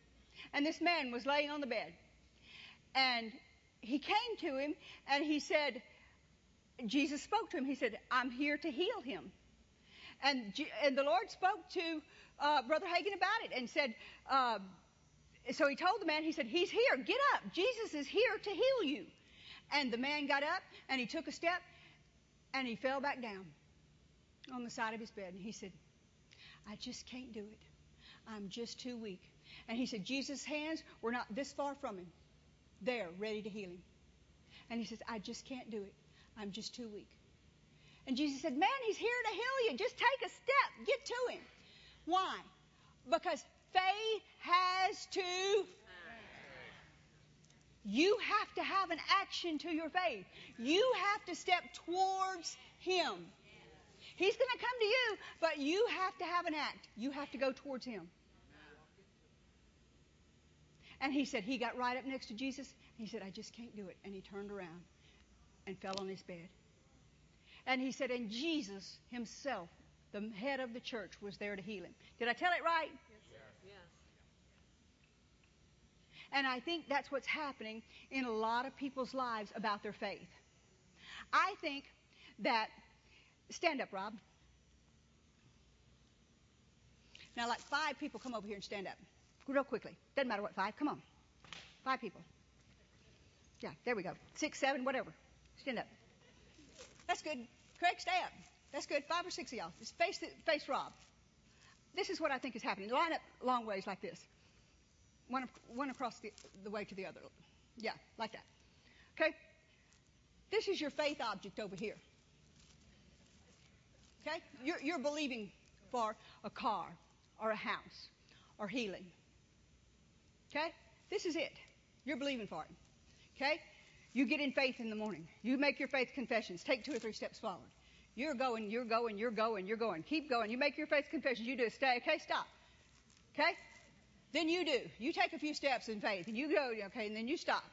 and 0.54 0.66
this 0.66 0.82
man 0.82 1.12
was 1.12 1.26
laying 1.26 1.50
on 1.50 1.62
the 1.62 1.68
bed, 1.68 1.94
and 2.96 3.32
he 3.82 4.00
came 4.00 4.38
to 4.40 4.58
him, 4.58 4.76
and 5.12 5.24
he 5.24 5.40
said. 5.40 5.82
Jesus 6.86 7.22
spoke 7.22 7.50
to 7.50 7.58
him. 7.58 7.66
He 7.66 7.76
said, 7.76 8.00
I'm 8.10 8.32
here 8.32 8.58
to 8.58 8.72
heal 8.72 9.02
him. 9.04 9.34
And, 10.24 10.54
and 10.86 10.98
the 10.98 11.04
Lord 11.04 11.30
spoke 11.30 11.70
to 11.74 12.02
uh, 12.40 12.62
Brother 12.64 12.86
Hagin 12.86 13.16
about 13.18 13.44
it 13.44 13.52
and 13.58 13.70
said, 13.70 13.94
uh, 14.32 14.60
so 15.52 15.68
he 15.68 15.76
told 15.76 16.02
the 16.02 16.06
man, 16.06 16.24
he 16.24 16.32
said, 16.32 16.46
He's 16.46 16.70
here, 16.70 16.98
get 17.06 17.18
up. 17.34 17.42
Jesus 17.54 17.94
is 17.94 18.08
here 18.08 18.38
to 18.44 18.50
heal 18.50 18.84
you. 18.84 19.06
And 19.72 19.92
the 19.92 19.98
man 19.98 20.28
got 20.28 20.44
up 20.44 20.62
and 20.90 21.00
he 21.00 21.06
took 21.06 21.28
a 21.28 21.32
step 21.32 21.62
and 22.54 22.68
he 22.68 22.76
fell 22.76 23.00
back 23.00 23.22
down 23.22 23.46
on 24.54 24.64
the 24.64 24.70
side 24.70 24.94
of 24.94 25.00
his 25.00 25.12
bed. 25.12 25.34
And 25.34 25.42
he 25.42 25.52
said, 25.52 25.72
I 26.70 26.76
just 26.76 27.06
can't 27.08 27.34
do 27.34 27.42
it. 27.42 27.60
I'm 28.28 28.50
just 28.50 28.80
too 28.80 28.98
weak. 28.98 29.22
And 29.68 29.78
he 29.78 29.86
said, 29.86 30.06
Jesus' 30.06 30.44
hands 30.44 30.84
were 31.02 31.12
not 31.12 31.26
this 31.36 31.52
far 31.52 31.76
from 31.76 31.98
him. 31.98 32.08
There, 32.82 33.10
ready 33.18 33.42
to 33.42 33.50
heal 33.50 33.70
him. 33.70 33.82
And 34.70 34.80
he 34.80 34.86
says, 34.86 35.00
I 35.08 35.20
just 35.20 35.46
can't 35.46 35.70
do 35.70 35.78
it. 35.78 35.94
I'm 36.40 36.52
just 36.52 36.76
too 36.76 36.90
weak. 36.94 37.10
And 38.08 38.16
Jesus 38.16 38.42
said, 38.42 38.58
Man, 38.58 38.70
he's 38.88 38.98
here 38.98 39.10
to 39.30 39.34
heal 39.34 39.72
you. 39.72 39.78
Just 39.78 39.98
take 39.98 40.26
a 40.26 40.30
step. 40.30 40.88
Get 40.88 41.06
to 41.06 41.34
him. 41.34 41.42
Why? 42.06 42.38
Because 43.10 43.44
faith 43.74 44.24
has 44.40 45.06
to. 45.12 45.66
You 47.86 48.18
have 48.22 48.54
to 48.56 48.64
have 48.64 48.92
an 48.92 49.00
action 49.22 49.58
to 49.60 49.70
your 49.70 49.90
faith. 49.90 50.26
You 50.58 50.94
have 51.12 51.26
to 51.26 51.36
step 51.36 51.64
towards 51.86 52.56
Him. 52.80 53.14
He's 54.16 54.36
going 54.36 54.50
to 54.54 54.60
come 54.60 54.80
to 54.80 54.86
you, 54.86 55.18
but 55.40 55.58
you 55.58 55.86
have 55.98 56.18
to 56.18 56.26
have 56.26 56.46
an 56.46 56.54
act. 56.54 56.88
You 56.98 57.12
have 57.12 57.32
to 57.32 57.38
go 57.38 57.52
towards 57.52 57.86
Him. 57.86 58.08
And 61.02 61.14
he 61.14 61.26
said, 61.26 61.44
he 61.44 61.58
got 61.58 61.78
right 61.78 61.98
up 61.98 62.06
next 62.06 62.28
to 62.28 62.34
Jesus. 62.34 62.74
He 62.98 63.08
said, 63.08 63.22
I 63.26 63.30
just 63.30 63.54
can't 63.54 63.74
do 63.76 63.88
it. 63.88 63.96
And 64.04 64.14
he 64.14 64.22
turned 64.22 64.52
around 64.52 64.82
and 65.66 65.78
fell 65.80 65.96
on 66.00 66.10
his 66.10 66.22
bed. 66.22 66.50
And 67.66 67.80
he 67.80 67.92
said, 67.92 68.12
and 68.12 68.30
Jesus 68.30 68.98
himself 69.10 69.70
The 70.12 70.30
head 70.36 70.60
of 70.60 70.74
the 70.74 70.80
church 70.80 71.14
was 71.22 71.38
there 71.38 71.56
to 71.56 71.62
heal 71.62 71.84
him. 71.84 71.94
Did 72.18 72.28
I 72.28 72.34
tell 72.34 72.52
it 72.52 72.64
right? 72.64 72.90
Yes. 73.64 73.78
And 76.32 76.46
I 76.46 76.60
think 76.60 76.86
that's 76.88 77.12
what's 77.12 77.28
happening 77.28 77.82
in 78.12 78.26
a 78.26 78.32
lot 78.32 78.66
of 78.66 78.76
people's 78.78 79.14
lives 79.14 79.52
about 79.56 79.82
their 79.82 79.94
faith. 79.94 80.28
I 81.34 81.54
think 81.62 81.86
that, 82.40 82.68
stand 83.50 83.82
up, 83.82 83.90
Rob. 83.92 84.14
Now, 87.36 87.48
like 87.48 87.60
five 87.60 87.98
people 88.00 88.20
come 88.20 88.36
over 88.36 88.46
here 88.46 88.56
and 88.56 88.64
stand 88.64 88.88
up. 88.88 88.98
Real 89.48 89.64
quickly. 89.64 89.96
Doesn't 90.16 90.28
matter 90.28 90.42
what, 90.42 90.54
five. 90.54 90.76
Come 90.78 90.90
on. 90.90 91.02
Five 91.84 92.02
people. 92.02 92.22
Yeah, 93.62 93.72
there 93.86 93.96
we 93.96 94.04
go. 94.04 94.12
Six, 94.36 94.60
seven, 94.60 94.86
whatever. 94.86 95.12
Stand 95.58 95.80
up. 95.80 95.88
That's 97.08 97.22
good. 97.22 97.38
Craig, 97.80 97.96
stay 97.98 98.12
up. 98.24 98.32
That's 98.72 98.86
good. 98.86 99.04
Five 99.10 99.26
or 99.26 99.32
six 99.32 99.52
of 99.52 99.58
y'all. 99.58 99.72
Just 99.80 99.98
face, 99.98 100.20
the, 100.20 100.28
face 100.46 100.68
Rob. 100.70 100.94
This 101.96 102.10
is 102.10 102.22
what 102.22 102.32
I 102.32 102.38
think 102.38 102.56
is 102.56 102.62
happening. 102.62 102.90
Line 102.90 103.14
up 103.14 103.22
long 103.44 103.66
ways 103.66 103.88
like 103.88 104.02
this. 104.02 104.20
One, 105.30 105.48
one 105.68 105.90
across 105.90 106.20
the, 106.20 106.34
the 106.64 106.70
way 106.70 106.84
to 106.84 106.96
the 106.96 107.06
other. 107.06 107.22
Yeah, 107.78 107.92
like 108.18 108.34
that. 108.34 108.44
Okay? 109.20 109.34
This 110.52 110.68
is 110.68 110.82
your 110.82 110.90
faith 110.90 111.22
object 111.22 111.60
over 111.60 111.76
here. 111.76 111.96
Okay? 114.26 114.42
You're, 114.64 114.82
you're 114.82 115.00
believing 115.00 115.52
for 115.92 116.16
a 116.44 116.50
car 116.50 116.88
or 117.42 117.52
a 117.52 117.56
house 117.56 118.10
or 118.58 118.68
healing. 118.68 119.06
Okay? 120.50 120.74
This 121.10 121.26
is 121.26 121.36
it. 121.36 121.54
You're 122.06 122.18
believing 122.18 122.48
for 122.48 122.64
it. 122.64 122.76
Okay? 123.36 123.60
You 124.14 124.26
get 124.26 124.40
in 124.40 124.52
faith 124.52 124.80
in 124.80 124.90
the 124.90 124.96
morning. 124.96 125.28
You 125.44 125.58
make 125.58 125.80
your 125.80 125.88
faith 125.88 126.10
confessions. 126.16 126.64
Take 126.64 126.84
two 126.84 126.94
or 126.94 127.00
three 127.00 127.14
steps 127.14 127.40
forward. 127.40 127.70
You're 128.16 128.34
going, 128.34 128.70
you're 128.70 128.86
going, 128.86 129.18
you're 129.18 129.32
going, 129.32 129.68
you're 129.68 129.78
going. 129.78 130.04
Keep 130.04 130.30
going. 130.30 130.50
You 130.50 130.58
make 130.58 130.78
your 130.78 130.88
faith 130.88 131.06
confessions. 131.12 131.48
You 131.48 131.56
do 131.56 131.66
it. 131.66 131.74
Stay. 131.74 132.02
Okay, 132.02 132.18
stop. 132.18 132.48
Okay? 133.34 133.52
Then 134.32 134.48
you 134.48 134.64
do. 134.66 134.80
You 135.00 135.12
take 135.12 135.34
a 135.34 135.40
few 135.40 135.54
steps 135.54 135.90
in 135.90 136.02
faith 136.02 136.28
and 136.28 136.38
you 136.38 136.54
go, 136.54 136.72
okay, 136.88 137.08
and 137.08 137.16
then 137.16 137.28
you 137.28 137.38
stop. 137.38 137.64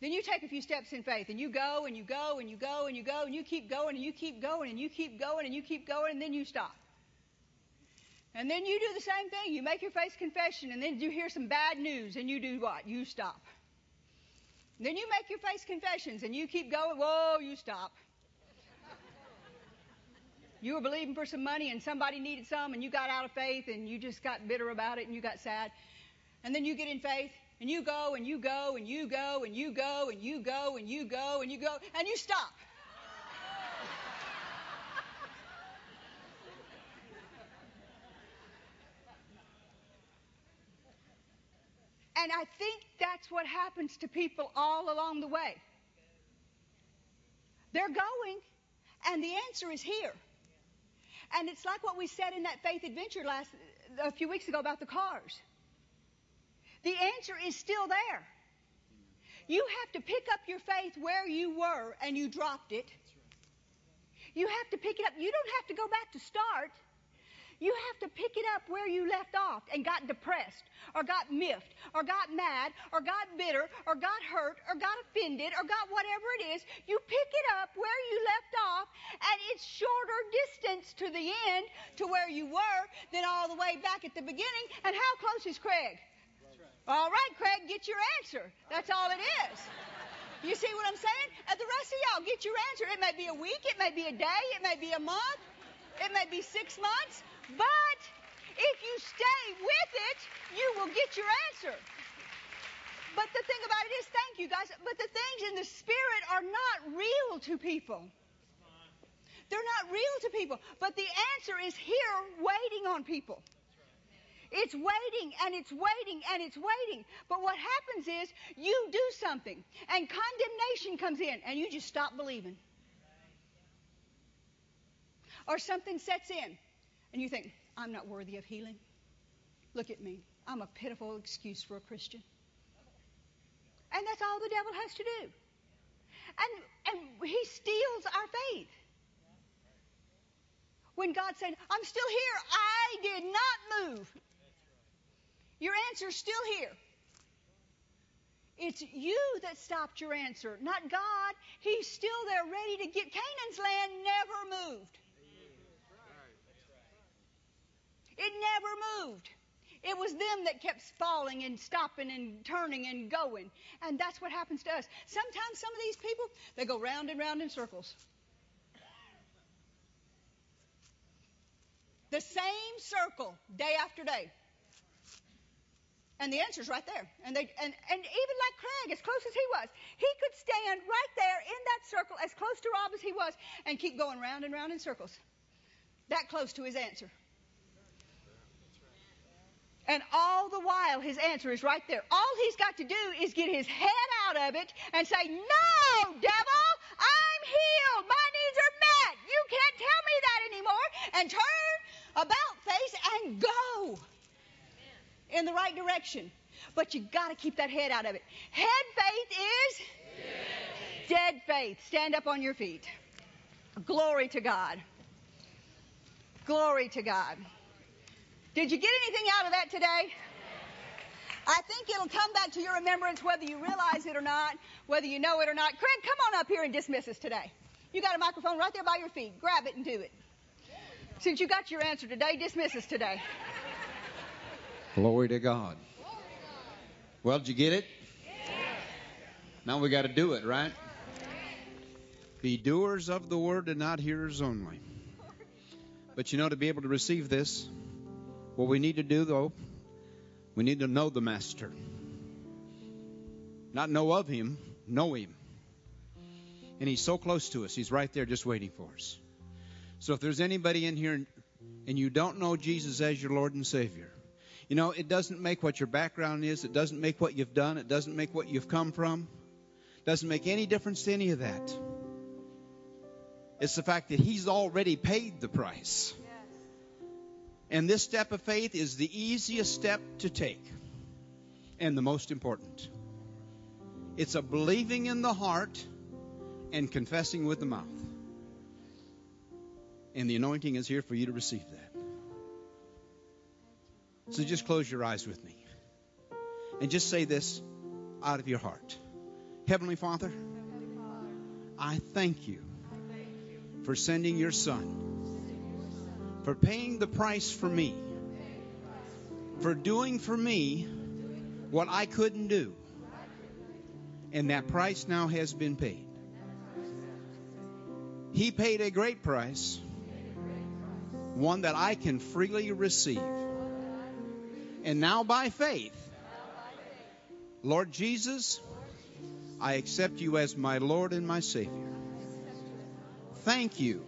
Then 0.00 0.12
you 0.12 0.22
take 0.22 0.42
a 0.42 0.48
few 0.48 0.62
steps 0.62 0.92
in 0.92 1.02
faith 1.02 1.28
and 1.28 1.38
you 1.38 1.50
go 1.50 1.84
and 1.86 1.96
you 1.96 2.04
go 2.04 2.38
and 2.38 2.48
you 2.48 2.56
go 2.56 2.86
and 2.86 2.96
you 2.96 3.02
go 3.02 3.24
and 3.24 3.34
you 3.34 3.42
keep 3.42 3.68
going 3.68 3.96
and 3.96 4.04
you 4.04 4.12
keep 4.12 4.40
going 4.40 4.70
and 4.70 4.78
you 4.78 4.88
keep 4.88 5.20
going 5.20 5.44
and 5.44 5.54
you 5.54 5.62
keep 5.62 5.86
going 5.86 6.12
and 6.12 6.22
then 6.22 6.32
you 6.32 6.44
stop. 6.44 6.74
And 8.34 8.50
then 8.50 8.64
you 8.64 8.78
do 8.78 8.86
the 8.94 9.02
same 9.02 9.28
thing. 9.28 9.52
You 9.52 9.62
make 9.62 9.82
your 9.82 9.90
faith 9.90 10.14
confession 10.18 10.72
and 10.72 10.82
then 10.82 11.00
you 11.00 11.10
hear 11.10 11.28
some 11.28 11.48
bad 11.48 11.78
news 11.78 12.16
and 12.16 12.30
you 12.30 12.40
do 12.40 12.60
what? 12.60 12.86
You 12.86 13.04
stop. 13.04 13.40
Then 14.78 14.96
you 14.96 15.06
make 15.10 15.28
your 15.28 15.38
faith 15.38 15.64
confessions 15.66 16.22
and 16.22 16.34
you 16.34 16.48
keep 16.48 16.70
going. 16.72 16.96
Whoa, 16.96 17.38
you 17.40 17.54
stop. 17.54 17.92
You 20.62 20.74
were 20.74 20.80
believing 20.82 21.14
for 21.14 21.24
some 21.24 21.42
money 21.42 21.70
and 21.70 21.82
somebody 21.82 22.20
needed 22.20 22.46
some 22.46 22.74
and 22.74 22.82
you 22.82 22.90
got 22.90 23.08
out 23.08 23.24
of 23.24 23.30
faith 23.32 23.68
and 23.68 23.88
you 23.88 23.98
just 23.98 24.22
got 24.22 24.46
bitter 24.46 24.70
about 24.70 24.98
it 24.98 25.06
and 25.06 25.14
you 25.14 25.22
got 25.22 25.40
sad. 25.40 25.70
And 26.44 26.54
then 26.54 26.64
you 26.64 26.74
get 26.74 26.88
in 26.88 27.00
faith 27.00 27.30
and 27.60 27.70
you 27.70 27.82
go 27.82 28.14
and 28.14 28.26
you 28.26 28.38
go 28.38 28.76
and 28.76 28.88
you 28.88 29.06
go 29.06 29.42
and 29.44 29.54
you 29.54 29.72
go 29.72 30.08
and 30.10 30.22
you 30.22 30.42
go 30.42 30.76
and 30.78 30.88
you 30.88 31.04
go 31.04 31.40
and 31.42 31.52
you 31.52 31.58
go 31.58 31.76
and 31.94 32.08
you 32.08 32.16
stop. 32.16 32.52
And 42.22 42.30
I 42.32 42.44
think 42.58 42.82
that's 42.98 43.30
what 43.30 43.46
happens 43.46 43.96
to 43.98 44.08
people 44.08 44.52
all 44.54 44.92
along 44.92 45.20
the 45.20 45.28
way. 45.28 45.56
They're 47.72 47.88
going, 47.88 48.38
and 49.08 49.22
the 49.22 49.32
answer 49.48 49.70
is 49.70 49.80
here. 49.80 50.12
And 51.38 51.48
it's 51.48 51.64
like 51.64 51.82
what 51.82 51.96
we 51.96 52.06
said 52.06 52.32
in 52.36 52.42
that 52.42 52.58
faith 52.62 52.82
adventure 52.84 53.22
last 53.24 53.48
a 54.02 54.12
few 54.12 54.28
weeks 54.28 54.48
ago 54.48 54.58
about 54.58 54.80
the 54.80 54.86
cars. 54.86 55.40
The 56.82 56.94
answer 57.16 57.34
is 57.46 57.56
still 57.56 57.86
there. 57.88 58.22
You 59.48 59.66
have 59.82 59.92
to 59.92 60.00
pick 60.00 60.26
up 60.32 60.40
your 60.46 60.60
faith 60.60 60.94
where 61.00 61.26
you 61.26 61.58
were 61.58 61.94
and 62.02 62.16
you 62.16 62.28
dropped 62.28 62.72
it. 62.72 62.90
You 64.34 64.46
have 64.46 64.70
to 64.70 64.78
pick 64.78 65.00
it 65.00 65.06
up. 65.06 65.12
You 65.18 65.30
don't 65.30 65.50
have 65.58 65.66
to 65.68 65.74
go 65.74 65.88
back 65.88 66.12
to 66.12 66.20
start. 66.20 66.70
You 67.60 67.76
have 67.92 68.08
to 68.08 68.08
pick 68.16 68.38
it 68.40 68.46
up 68.56 68.62
where 68.72 68.88
you 68.88 69.04
left 69.10 69.36
off 69.36 69.62
and 69.68 69.84
got 69.84 70.08
depressed, 70.08 70.64
or 70.94 71.04
got 71.04 71.28
miffed, 71.28 71.76
or 71.92 72.02
got 72.02 72.32
mad, 72.32 72.72
or 72.90 73.04
got 73.04 73.28
bitter, 73.36 73.68
or 73.84 73.94
got 73.94 74.16
hurt, 74.24 74.56
or 74.64 74.74
got 74.80 74.96
offended, 75.04 75.52
or 75.52 75.68
got 75.68 75.92
whatever 75.92 76.24
it 76.40 76.56
is. 76.56 76.64
You 76.88 76.96
pick 77.04 77.28
it 77.28 77.46
up 77.60 77.68
where 77.76 78.00
you 78.08 78.16
left 78.24 78.54
off, 78.64 78.88
and 79.12 79.36
it's 79.52 79.66
shorter 79.66 80.20
distance 80.32 80.94
to 81.04 81.12
the 81.12 81.26
end 81.52 81.68
to 82.00 82.06
where 82.06 82.30
you 82.30 82.46
were 82.46 82.82
than 83.12 83.28
all 83.28 83.46
the 83.46 83.60
way 83.60 83.76
back 83.82 84.08
at 84.08 84.14
the 84.14 84.24
beginning. 84.24 84.66
And 84.88 84.96
how 84.96 85.12
close 85.20 85.44
is 85.44 85.58
Craig? 85.58 86.00
All 86.88 87.10
right, 87.10 87.32
Craig, 87.38 87.68
get 87.68 87.86
your 87.86 87.98
answer. 88.20 88.50
That's 88.70 88.90
all 88.90 89.10
it 89.10 89.20
is. 89.20 89.58
You 90.42 90.54
see 90.56 90.72
what 90.72 90.86
I'm 90.88 90.96
saying? 90.96 91.28
And 91.52 91.56
the 91.60 91.68
rest 91.68 91.88
of 91.92 91.98
y'all, 92.00 92.22
get 92.24 92.44
your 92.44 92.56
answer. 92.72 92.84
It 92.88 93.00
may 93.00 93.12
be 93.12 93.28
a 93.28 93.36
week, 93.36 93.60
it 93.68 93.76
may 93.76 93.92
be 93.92 94.08
a 94.08 94.16
day, 94.16 94.42
it 94.56 94.62
may 94.64 94.80
be 94.80 94.92
a 94.96 95.02
month, 95.02 95.42
it 96.00 96.10
may 96.16 96.24
be 96.32 96.40
six 96.40 96.80
months, 96.80 97.22
but 97.60 97.98
if 98.56 98.76
you 98.80 98.94
stay 99.04 99.42
with 99.60 99.90
it, 100.08 100.18
you 100.56 100.66
will 100.80 100.88
get 100.88 101.12
your 101.16 101.28
answer. 101.52 101.76
But 103.14 103.28
the 103.36 103.42
thing 103.44 103.62
about 103.68 103.84
it 103.84 103.92
is, 104.00 104.06
thank 104.08 104.32
you 104.40 104.48
guys, 104.48 104.72
but 104.80 104.96
the 104.96 105.10
things 105.12 105.40
in 105.52 105.54
the 105.60 105.66
Spirit 105.68 106.22
are 106.32 106.44
not 106.46 106.76
real 106.96 107.38
to 107.50 107.58
people. 107.58 108.00
They're 109.50 109.68
not 109.82 109.92
real 109.92 110.16
to 110.22 110.30
people. 110.30 110.58
But 110.78 110.94
the 110.96 111.08
answer 111.36 111.58
is 111.66 111.74
here 111.74 112.16
waiting 112.38 112.86
on 112.86 113.04
people. 113.04 113.42
It's 114.52 114.74
waiting 114.74 115.32
and 115.44 115.54
it's 115.54 115.70
waiting 115.70 116.22
and 116.32 116.42
it's 116.42 116.56
waiting. 116.56 117.04
But 117.28 117.42
what 117.42 117.54
happens 117.56 118.08
is 118.08 118.32
you 118.56 118.88
do 118.90 119.02
something 119.18 119.62
and 119.88 120.08
condemnation 120.08 120.98
comes 120.98 121.20
in 121.20 121.40
and 121.46 121.58
you 121.58 121.70
just 121.70 121.86
stop 121.86 122.16
believing. 122.16 122.56
Or 125.46 125.58
something 125.58 125.98
sets 125.98 126.30
in 126.30 126.58
and 127.12 127.22
you 127.22 127.28
think, 127.28 127.52
I'm 127.76 127.92
not 127.92 128.08
worthy 128.08 128.36
of 128.36 128.44
healing. 128.44 128.76
Look 129.74 129.90
at 129.90 130.00
me. 130.00 130.20
I'm 130.46 130.62
a 130.62 130.66
pitiful 130.66 131.16
excuse 131.16 131.62
for 131.62 131.76
a 131.76 131.80
Christian. 131.80 132.22
And 133.92 134.06
that's 134.06 134.22
all 134.22 134.38
the 134.40 134.50
devil 134.50 134.72
has 134.82 134.94
to 134.94 135.04
do. 135.04 135.30
And, 136.38 136.62
and 136.88 137.28
he 137.28 137.38
steals 137.44 138.04
our 138.06 138.26
faith. 138.52 138.68
When 140.96 141.12
God 141.12 141.34
said, 141.36 141.54
I'm 141.70 141.84
still 141.84 142.08
here, 142.08 142.36
I 142.52 142.96
did 143.02 143.24
not 143.24 143.88
move. 143.88 144.12
Your 145.60 145.74
answer's 145.90 146.16
still 146.16 146.42
here. 146.58 146.72
It's 148.58 148.82
you 148.82 149.18
that 149.42 149.56
stopped 149.58 150.00
your 150.00 150.12
answer, 150.12 150.58
not 150.60 150.90
God. 150.90 151.32
He's 151.60 151.86
still 151.86 152.10
there 152.28 152.44
ready 152.44 152.76
to 152.84 152.92
get 152.92 153.12
Canaan's 153.12 153.58
land 153.58 153.92
never 154.04 154.72
moved. 154.72 154.98
It 158.18 158.32
never 158.52 159.08
moved. 159.08 159.30
It 159.82 159.96
was 159.96 160.12
them 160.12 160.44
that 160.44 160.60
kept 160.60 160.82
falling 160.98 161.42
and 161.44 161.58
stopping 161.58 162.10
and 162.10 162.44
turning 162.44 162.86
and 162.86 163.10
going. 163.10 163.50
And 163.82 163.98
that's 163.98 164.20
what 164.20 164.30
happens 164.30 164.62
to 164.64 164.70
us. 164.70 164.86
Sometimes 165.06 165.58
some 165.58 165.72
of 165.72 165.78
these 165.82 165.96
people, 165.96 166.26
they 166.56 166.66
go 166.66 166.78
round 166.78 167.08
and 167.08 167.18
round 167.18 167.40
in 167.40 167.48
circles. 167.48 167.94
The 172.10 172.20
same 172.20 172.76
circle 172.78 173.34
day 173.56 173.72
after 173.82 174.04
day. 174.04 174.30
And 176.20 176.30
the 176.30 176.38
answer's 176.38 176.68
right 176.68 176.84
there. 176.84 177.08
And, 177.24 177.34
they, 177.34 177.48
and, 177.64 177.72
and 177.72 178.00
even 178.00 178.36
like 178.44 178.54
Craig, 178.60 178.92
as 178.92 179.00
close 179.00 179.24
as 179.26 179.32
he 179.32 179.46
was, 179.56 179.68
he 179.96 180.10
could 180.20 180.36
stand 180.36 180.80
right 180.84 181.12
there 181.16 181.40
in 181.48 181.60
that 181.64 181.82
circle, 181.88 182.16
as 182.22 182.30
close 182.36 182.60
to 182.60 182.68
Rob 182.76 182.92
as 182.92 183.00
he 183.00 183.12
was, 183.12 183.32
and 183.64 183.78
keep 183.78 183.96
going 183.96 184.20
round 184.20 184.44
and 184.44 184.52
round 184.52 184.70
in 184.70 184.78
circles. 184.78 185.18
That 186.10 186.28
close 186.28 186.52
to 186.54 186.62
his 186.62 186.76
answer. 186.76 187.10
And 189.88 190.02
all 190.12 190.50
the 190.50 190.60
while, 190.60 191.00
his 191.00 191.16
answer 191.16 191.50
is 191.50 191.64
right 191.64 191.82
there. 191.88 192.04
All 192.12 192.32
he's 192.44 192.56
got 192.56 192.76
to 192.76 192.84
do 192.84 193.02
is 193.18 193.32
get 193.32 193.48
his 193.48 193.66
head 193.66 194.08
out 194.28 194.36
of 194.48 194.54
it 194.54 194.72
and 194.92 195.08
say, 195.08 195.24
No, 195.24 196.12
devil, 196.20 196.66
I'm 197.00 197.42
healed. 197.48 198.04
My 198.06 198.26
needs 198.36 198.58
are 198.60 198.74
met. 198.76 199.14
You 199.24 199.40
can't 199.48 199.76
tell 199.80 200.02
me 200.04 200.16
that 200.28 200.40
anymore. 200.52 200.86
And 201.16 201.30
turn 201.30 201.74
about 202.14 202.54
face 202.68 202.94
and 203.14 203.40
go 203.40 203.98
in 205.32 205.44
the 205.44 205.52
right 205.52 205.74
direction. 205.74 206.30
But 206.74 206.94
you 206.94 207.02
got 207.12 207.28
to 207.28 207.34
keep 207.34 207.56
that 207.56 207.70
head 207.70 207.90
out 207.90 208.06
of 208.06 208.14
it. 208.14 208.22
Head 208.50 208.66
faith 208.96 209.38
is 209.38 211.08
dead 211.08 211.40
faith. 211.46 211.78
Stand 211.86 212.14
up 212.14 212.26
on 212.26 212.42
your 212.42 212.54
feet. 212.54 212.84
Glory 213.86 214.28
to 214.28 214.40
God. 214.40 214.78
Glory 216.46 216.88
to 216.88 217.02
God. 217.02 217.36
Did 218.54 218.70
you 218.72 218.78
get 218.78 218.90
anything 219.04 219.26
out 219.38 219.46
of 219.46 219.52
that 219.52 219.70
today? 219.70 220.12
I 221.46 221.60
think 221.62 221.88
it'll 221.88 222.08
come 222.08 222.32
back 222.32 222.52
to 222.52 222.60
your 222.60 222.74
remembrance 222.74 223.24
whether 223.24 223.44
you 223.44 223.56
realize 223.56 224.06
it 224.06 224.16
or 224.16 224.20
not, 224.20 224.54
whether 224.86 225.06
you 225.06 225.18
know 225.18 225.40
it 225.40 225.48
or 225.48 225.54
not. 225.54 225.70
Craig, 225.78 226.02
come 226.02 226.16
on 226.28 226.40
up 226.40 226.48
here 226.48 226.62
and 226.62 226.72
dismiss 226.72 227.08
us 227.08 227.18
today. 227.18 227.50
You 227.92 228.02
got 228.02 228.14
a 228.14 228.18
microphone 228.18 228.58
right 228.58 228.72
there 228.72 228.84
by 228.84 228.96
your 228.98 229.08
feet. 229.08 229.40
Grab 229.40 229.66
it 229.66 229.74
and 229.74 229.84
do 229.84 230.00
it. 230.00 230.12
Since 231.18 231.40
you 231.40 231.48
got 231.48 231.70
your 231.70 231.84
answer 231.84 232.06
today, 232.06 232.36
dismiss 232.36 232.74
us 232.76 232.86
today. 232.86 233.20
Glory 234.94 235.28
to 235.28 235.38
God. 235.38 235.76
Well, 237.22 237.38
did 237.38 237.48
you 237.48 237.54
get 237.54 237.72
it? 237.72 237.84
Now 239.64 239.78
we 239.78 239.88
got 239.88 240.02
to 240.02 240.08
do 240.08 240.32
it, 240.32 240.44
right? 240.44 240.72
Be 242.42 242.56
doers 242.56 243.08
of 243.08 243.28
the 243.28 243.38
word 243.38 243.68
and 243.68 243.78
not 243.78 244.00
hearers 244.00 244.40
only. 244.40 244.80
But 246.16 246.32
you 246.32 246.38
know, 246.38 246.48
to 246.48 246.56
be 246.56 246.68
able 246.68 246.82
to 246.82 246.88
receive 246.88 247.28
this, 247.28 247.68
what 248.56 248.68
we 248.68 248.78
need 248.78 248.96
to 248.96 249.02
do, 249.02 249.24
though, 249.24 249.52
we 250.54 250.64
need 250.64 250.80
to 250.80 250.88
know 250.88 251.08
the 251.08 251.20
Master. 251.20 251.70
Not 253.72 253.90
know 253.90 254.12
of 254.12 254.26
Him, 254.26 254.58
know 254.88 255.14
Him. 255.14 255.34
And 256.80 256.88
He's 256.88 257.00
so 257.00 257.16
close 257.16 257.50
to 257.50 257.64
us, 257.64 257.74
He's 257.74 257.92
right 257.92 258.12
there 258.12 258.26
just 258.26 258.44
waiting 258.44 258.70
for 258.76 258.88
us. 258.94 259.18
So 260.00 260.14
if 260.14 260.20
there's 260.20 260.40
anybody 260.40 260.86
in 260.86 260.96
here 260.96 261.26
and 261.86 261.98
you 261.98 262.10
don't 262.10 262.38
know 262.38 262.56
Jesus 262.56 263.00
as 263.00 263.22
your 263.22 263.32
Lord 263.32 263.54
and 263.54 263.66
Savior, 263.66 264.10
you 264.70 264.76
know, 264.76 264.92
it 264.92 265.08
doesn't 265.08 265.40
make 265.40 265.64
what 265.64 265.80
your 265.80 265.88
background 265.88 266.44
is, 266.44 266.64
it 266.64 266.72
doesn't 266.72 267.00
make 267.00 267.20
what 267.20 267.36
you've 267.36 267.52
done, 267.52 267.76
it 267.76 267.88
doesn't 267.88 268.14
make 268.14 268.32
what 268.32 268.48
you've 268.48 268.68
come 268.68 268.92
from, 268.92 269.26
it 269.98 270.06
doesn't 270.06 270.28
make 270.28 270.46
any 270.46 270.64
difference 270.64 271.02
to 271.02 271.12
any 271.12 271.30
of 271.30 271.40
that. 271.40 271.74
It's 273.58 273.74
the 273.74 273.82
fact 273.82 274.10
that 274.10 274.20
He's 274.20 274.46
already 274.46 274.94
paid 274.94 275.40
the 275.40 275.48
price. 275.48 276.14
And 277.68 277.90
this 277.90 278.04
step 278.04 278.30
of 278.30 278.42
faith 278.42 278.76
is 278.76 278.96
the 278.96 279.10
easiest 279.12 279.74
step 279.74 280.00
to 280.18 280.30
take 280.30 280.64
and 281.80 281.98
the 281.98 282.02
most 282.02 282.30
important. 282.30 282.88
It's 284.16 284.36
a 284.36 284.42
believing 284.42 285.06
in 285.06 285.20
the 285.20 285.34
heart 285.34 285.84
and 286.72 286.88
confessing 286.88 287.44
with 287.44 287.58
the 287.58 287.66
mouth. 287.66 287.86
And 290.14 290.30
the 290.30 290.36
anointing 290.36 290.76
is 290.76 290.86
here 290.86 291.02
for 291.02 291.16
you 291.16 291.26
to 291.26 291.32
receive 291.32 291.64
that. 291.72 291.89
So 294.30 294.44
just 294.44 294.64
close 294.64 294.90
your 294.90 295.02
eyes 295.04 295.26
with 295.26 295.44
me. 295.44 295.56
And 296.80 296.90
just 296.90 297.10
say 297.10 297.24
this 297.24 297.60
out 298.22 298.40
of 298.40 298.48
your 298.48 298.58
heart 298.58 298.98
Heavenly 299.66 299.96
Father, 299.96 300.32
I 301.78 302.00
thank 302.14 302.48
you 302.48 302.62
for 303.84 303.94
sending 303.94 304.36
your 304.36 304.52
Son, 304.52 306.38
for 306.44 306.54
paying 306.54 306.98
the 306.98 307.06
price 307.06 307.50
for 307.50 307.68
me, 307.68 307.94
for 309.60 309.74
doing 309.74 310.18
for 310.18 310.36
me 310.36 310.86
what 311.70 311.88
I 311.90 312.06
couldn't 312.06 312.48
do. 312.48 312.74
And 314.32 314.50
that 314.50 314.68
price 314.68 315.08
now 315.08 315.26
has 315.26 315.52
been 315.52 315.76
paid. 315.76 316.04
He 318.32 318.52
paid 318.52 318.80
a 318.80 318.90
great 318.90 319.22
price, 319.22 319.80
one 321.34 321.62
that 321.62 321.74
I 321.74 321.96
can 321.96 322.20
freely 322.20 322.70
receive. 322.70 323.39
And 324.84 325.00
now 325.00 325.24
by 325.24 325.50
faith, 325.50 325.96
Lord 327.62 327.92
Jesus, 327.92 328.60
I 329.60 329.74
accept 329.74 330.20
you 330.20 330.38
as 330.38 330.56
my 330.56 330.78
Lord 330.78 331.12
and 331.12 331.26
my 331.26 331.40
Savior. 331.40 331.72
Thank 333.44 333.80
you 333.80 334.04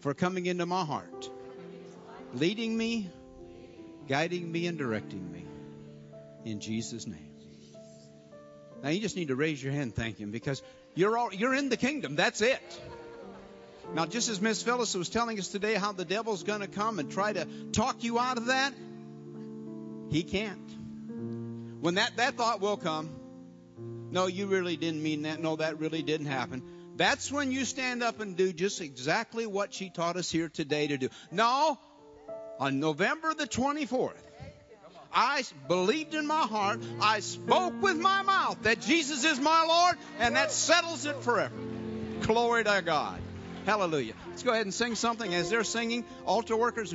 for 0.00 0.14
coming 0.14 0.46
into 0.46 0.66
my 0.66 0.84
heart, 0.84 1.30
leading 2.34 2.76
me, 2.76 3.10
guiding 4.08 4.50
me, 4.50 4.66
and 4.66 4.78
directing 4.78 5.32
me. 5.32 5.44
In 6.44 6.60
Jesus' 6.60 7.06
name. 7.06 7.30
Now 8.82 8.90
you 8.90 9.00
just 9.00 9.16
need 9.16 9.28
to 9.28 9.36
raise 9.36 9.62
your 9.62 9.72
hand 9.72 9.94
thank 9.94 10.18
Him 10.18 10.30
because 10.30 10.62
you're 10.94 11.16
all, 11.18 11.32
you're 11.32 11.54
in 11.54 11.68
the 11.68 11.76
kingdom. 11.76 12.16
That's 12.16 12.40
it. 12.40 12.60
Now, 13.94 14.04
just 14.04 14.28
as 14.28 14.40
Miss 14.40 14.62
Phyllis 14.62 14.94
was 14.94 15.08
telling 15.08 15.38
us 15.38 15.48
today 15.48 15.74
how 15.74 15.92
the 15.92 16.04
devil's 16.04 16.42
going 16.42 16.60
to 16.60 16.68
come 16.68 16.98
and 16.98 17.10
try 17.10 17.32
to 17.32 17.46
talk 17.72 18.04
you 18.04 18.18
out 18.18 18.36
of 18.36 18.46
that, 18.46 18.74
he 20.10 20.22
can't. 20.22 20.58
When 21.80 21.94
that, 21.94 22.16
that 22.16 22.34
thought 22.36 22.60
will 22.60 22.76
come, 22.76 23.10
no, 24.10 24.26
you 24.26 24.46
really 24.46 24.76
didn't 24.76 25.02
mean 25.02 25.22
that. 25.22 25.40
No, 25.40 25.56
that 25.56 25.78
really 25.78 26.02
didn't 26.02 26.26
happen. 26.26 26.62
That's 26.96 27.30
when 27.30 27.52
you 27.52 27.64
stand 27.64 28.02
up 28.02 28.20
and 28.20 28.36
do 28.36 28.52
just 28.52 28.80
exactly 28.80 29.46
what 29.46 29.72
she 29.72 29.90
taught 29.90 30.16
us 30.16 30.30
here 30.30 30.48
today 30.48 30.88
to 30.88 30.98
do. 30.98 31.08
No, 31.30 31.78
on 32.58 32.80
November 32.80 33.34
the 33.34 33.46
24th, 33.46 34.14
I 35.12 35.44
believed 35.68 36.14
in 36.14 36.26
my 36.26 36.42
heart, 36.42 36.80
I 37.00 37.20
spoke 37.20 37.80
with 37.80 37.96
my 37.98 38.22
mouth 38.22 38.62
that 38.62 38.80
Jesus 38.80 39.24
is 39.24 39.38
my 39.38 39.64
Lord, 39.64 39.96
and 40.18 40.36
that 40.36 40.50
settles 40.50 41.06
it 41.06 41.22
forever. 41.22 41.54
Glory 42.22 42.64
to 42.64 42.82
God. 42.84 43.20
Hallelujah. 43.64 44.14
Let's 44.30 44.42
go 44.42 44.50
ahead 44.50 44.64
and 44.64 44.72
sing 44.72 44.94
something 44.94 45.34
as 45.34 45.50
they're 45.50 45.64
singing. 45.64 46.04
Altar 46.24 46.56
workers, 46.56 46.94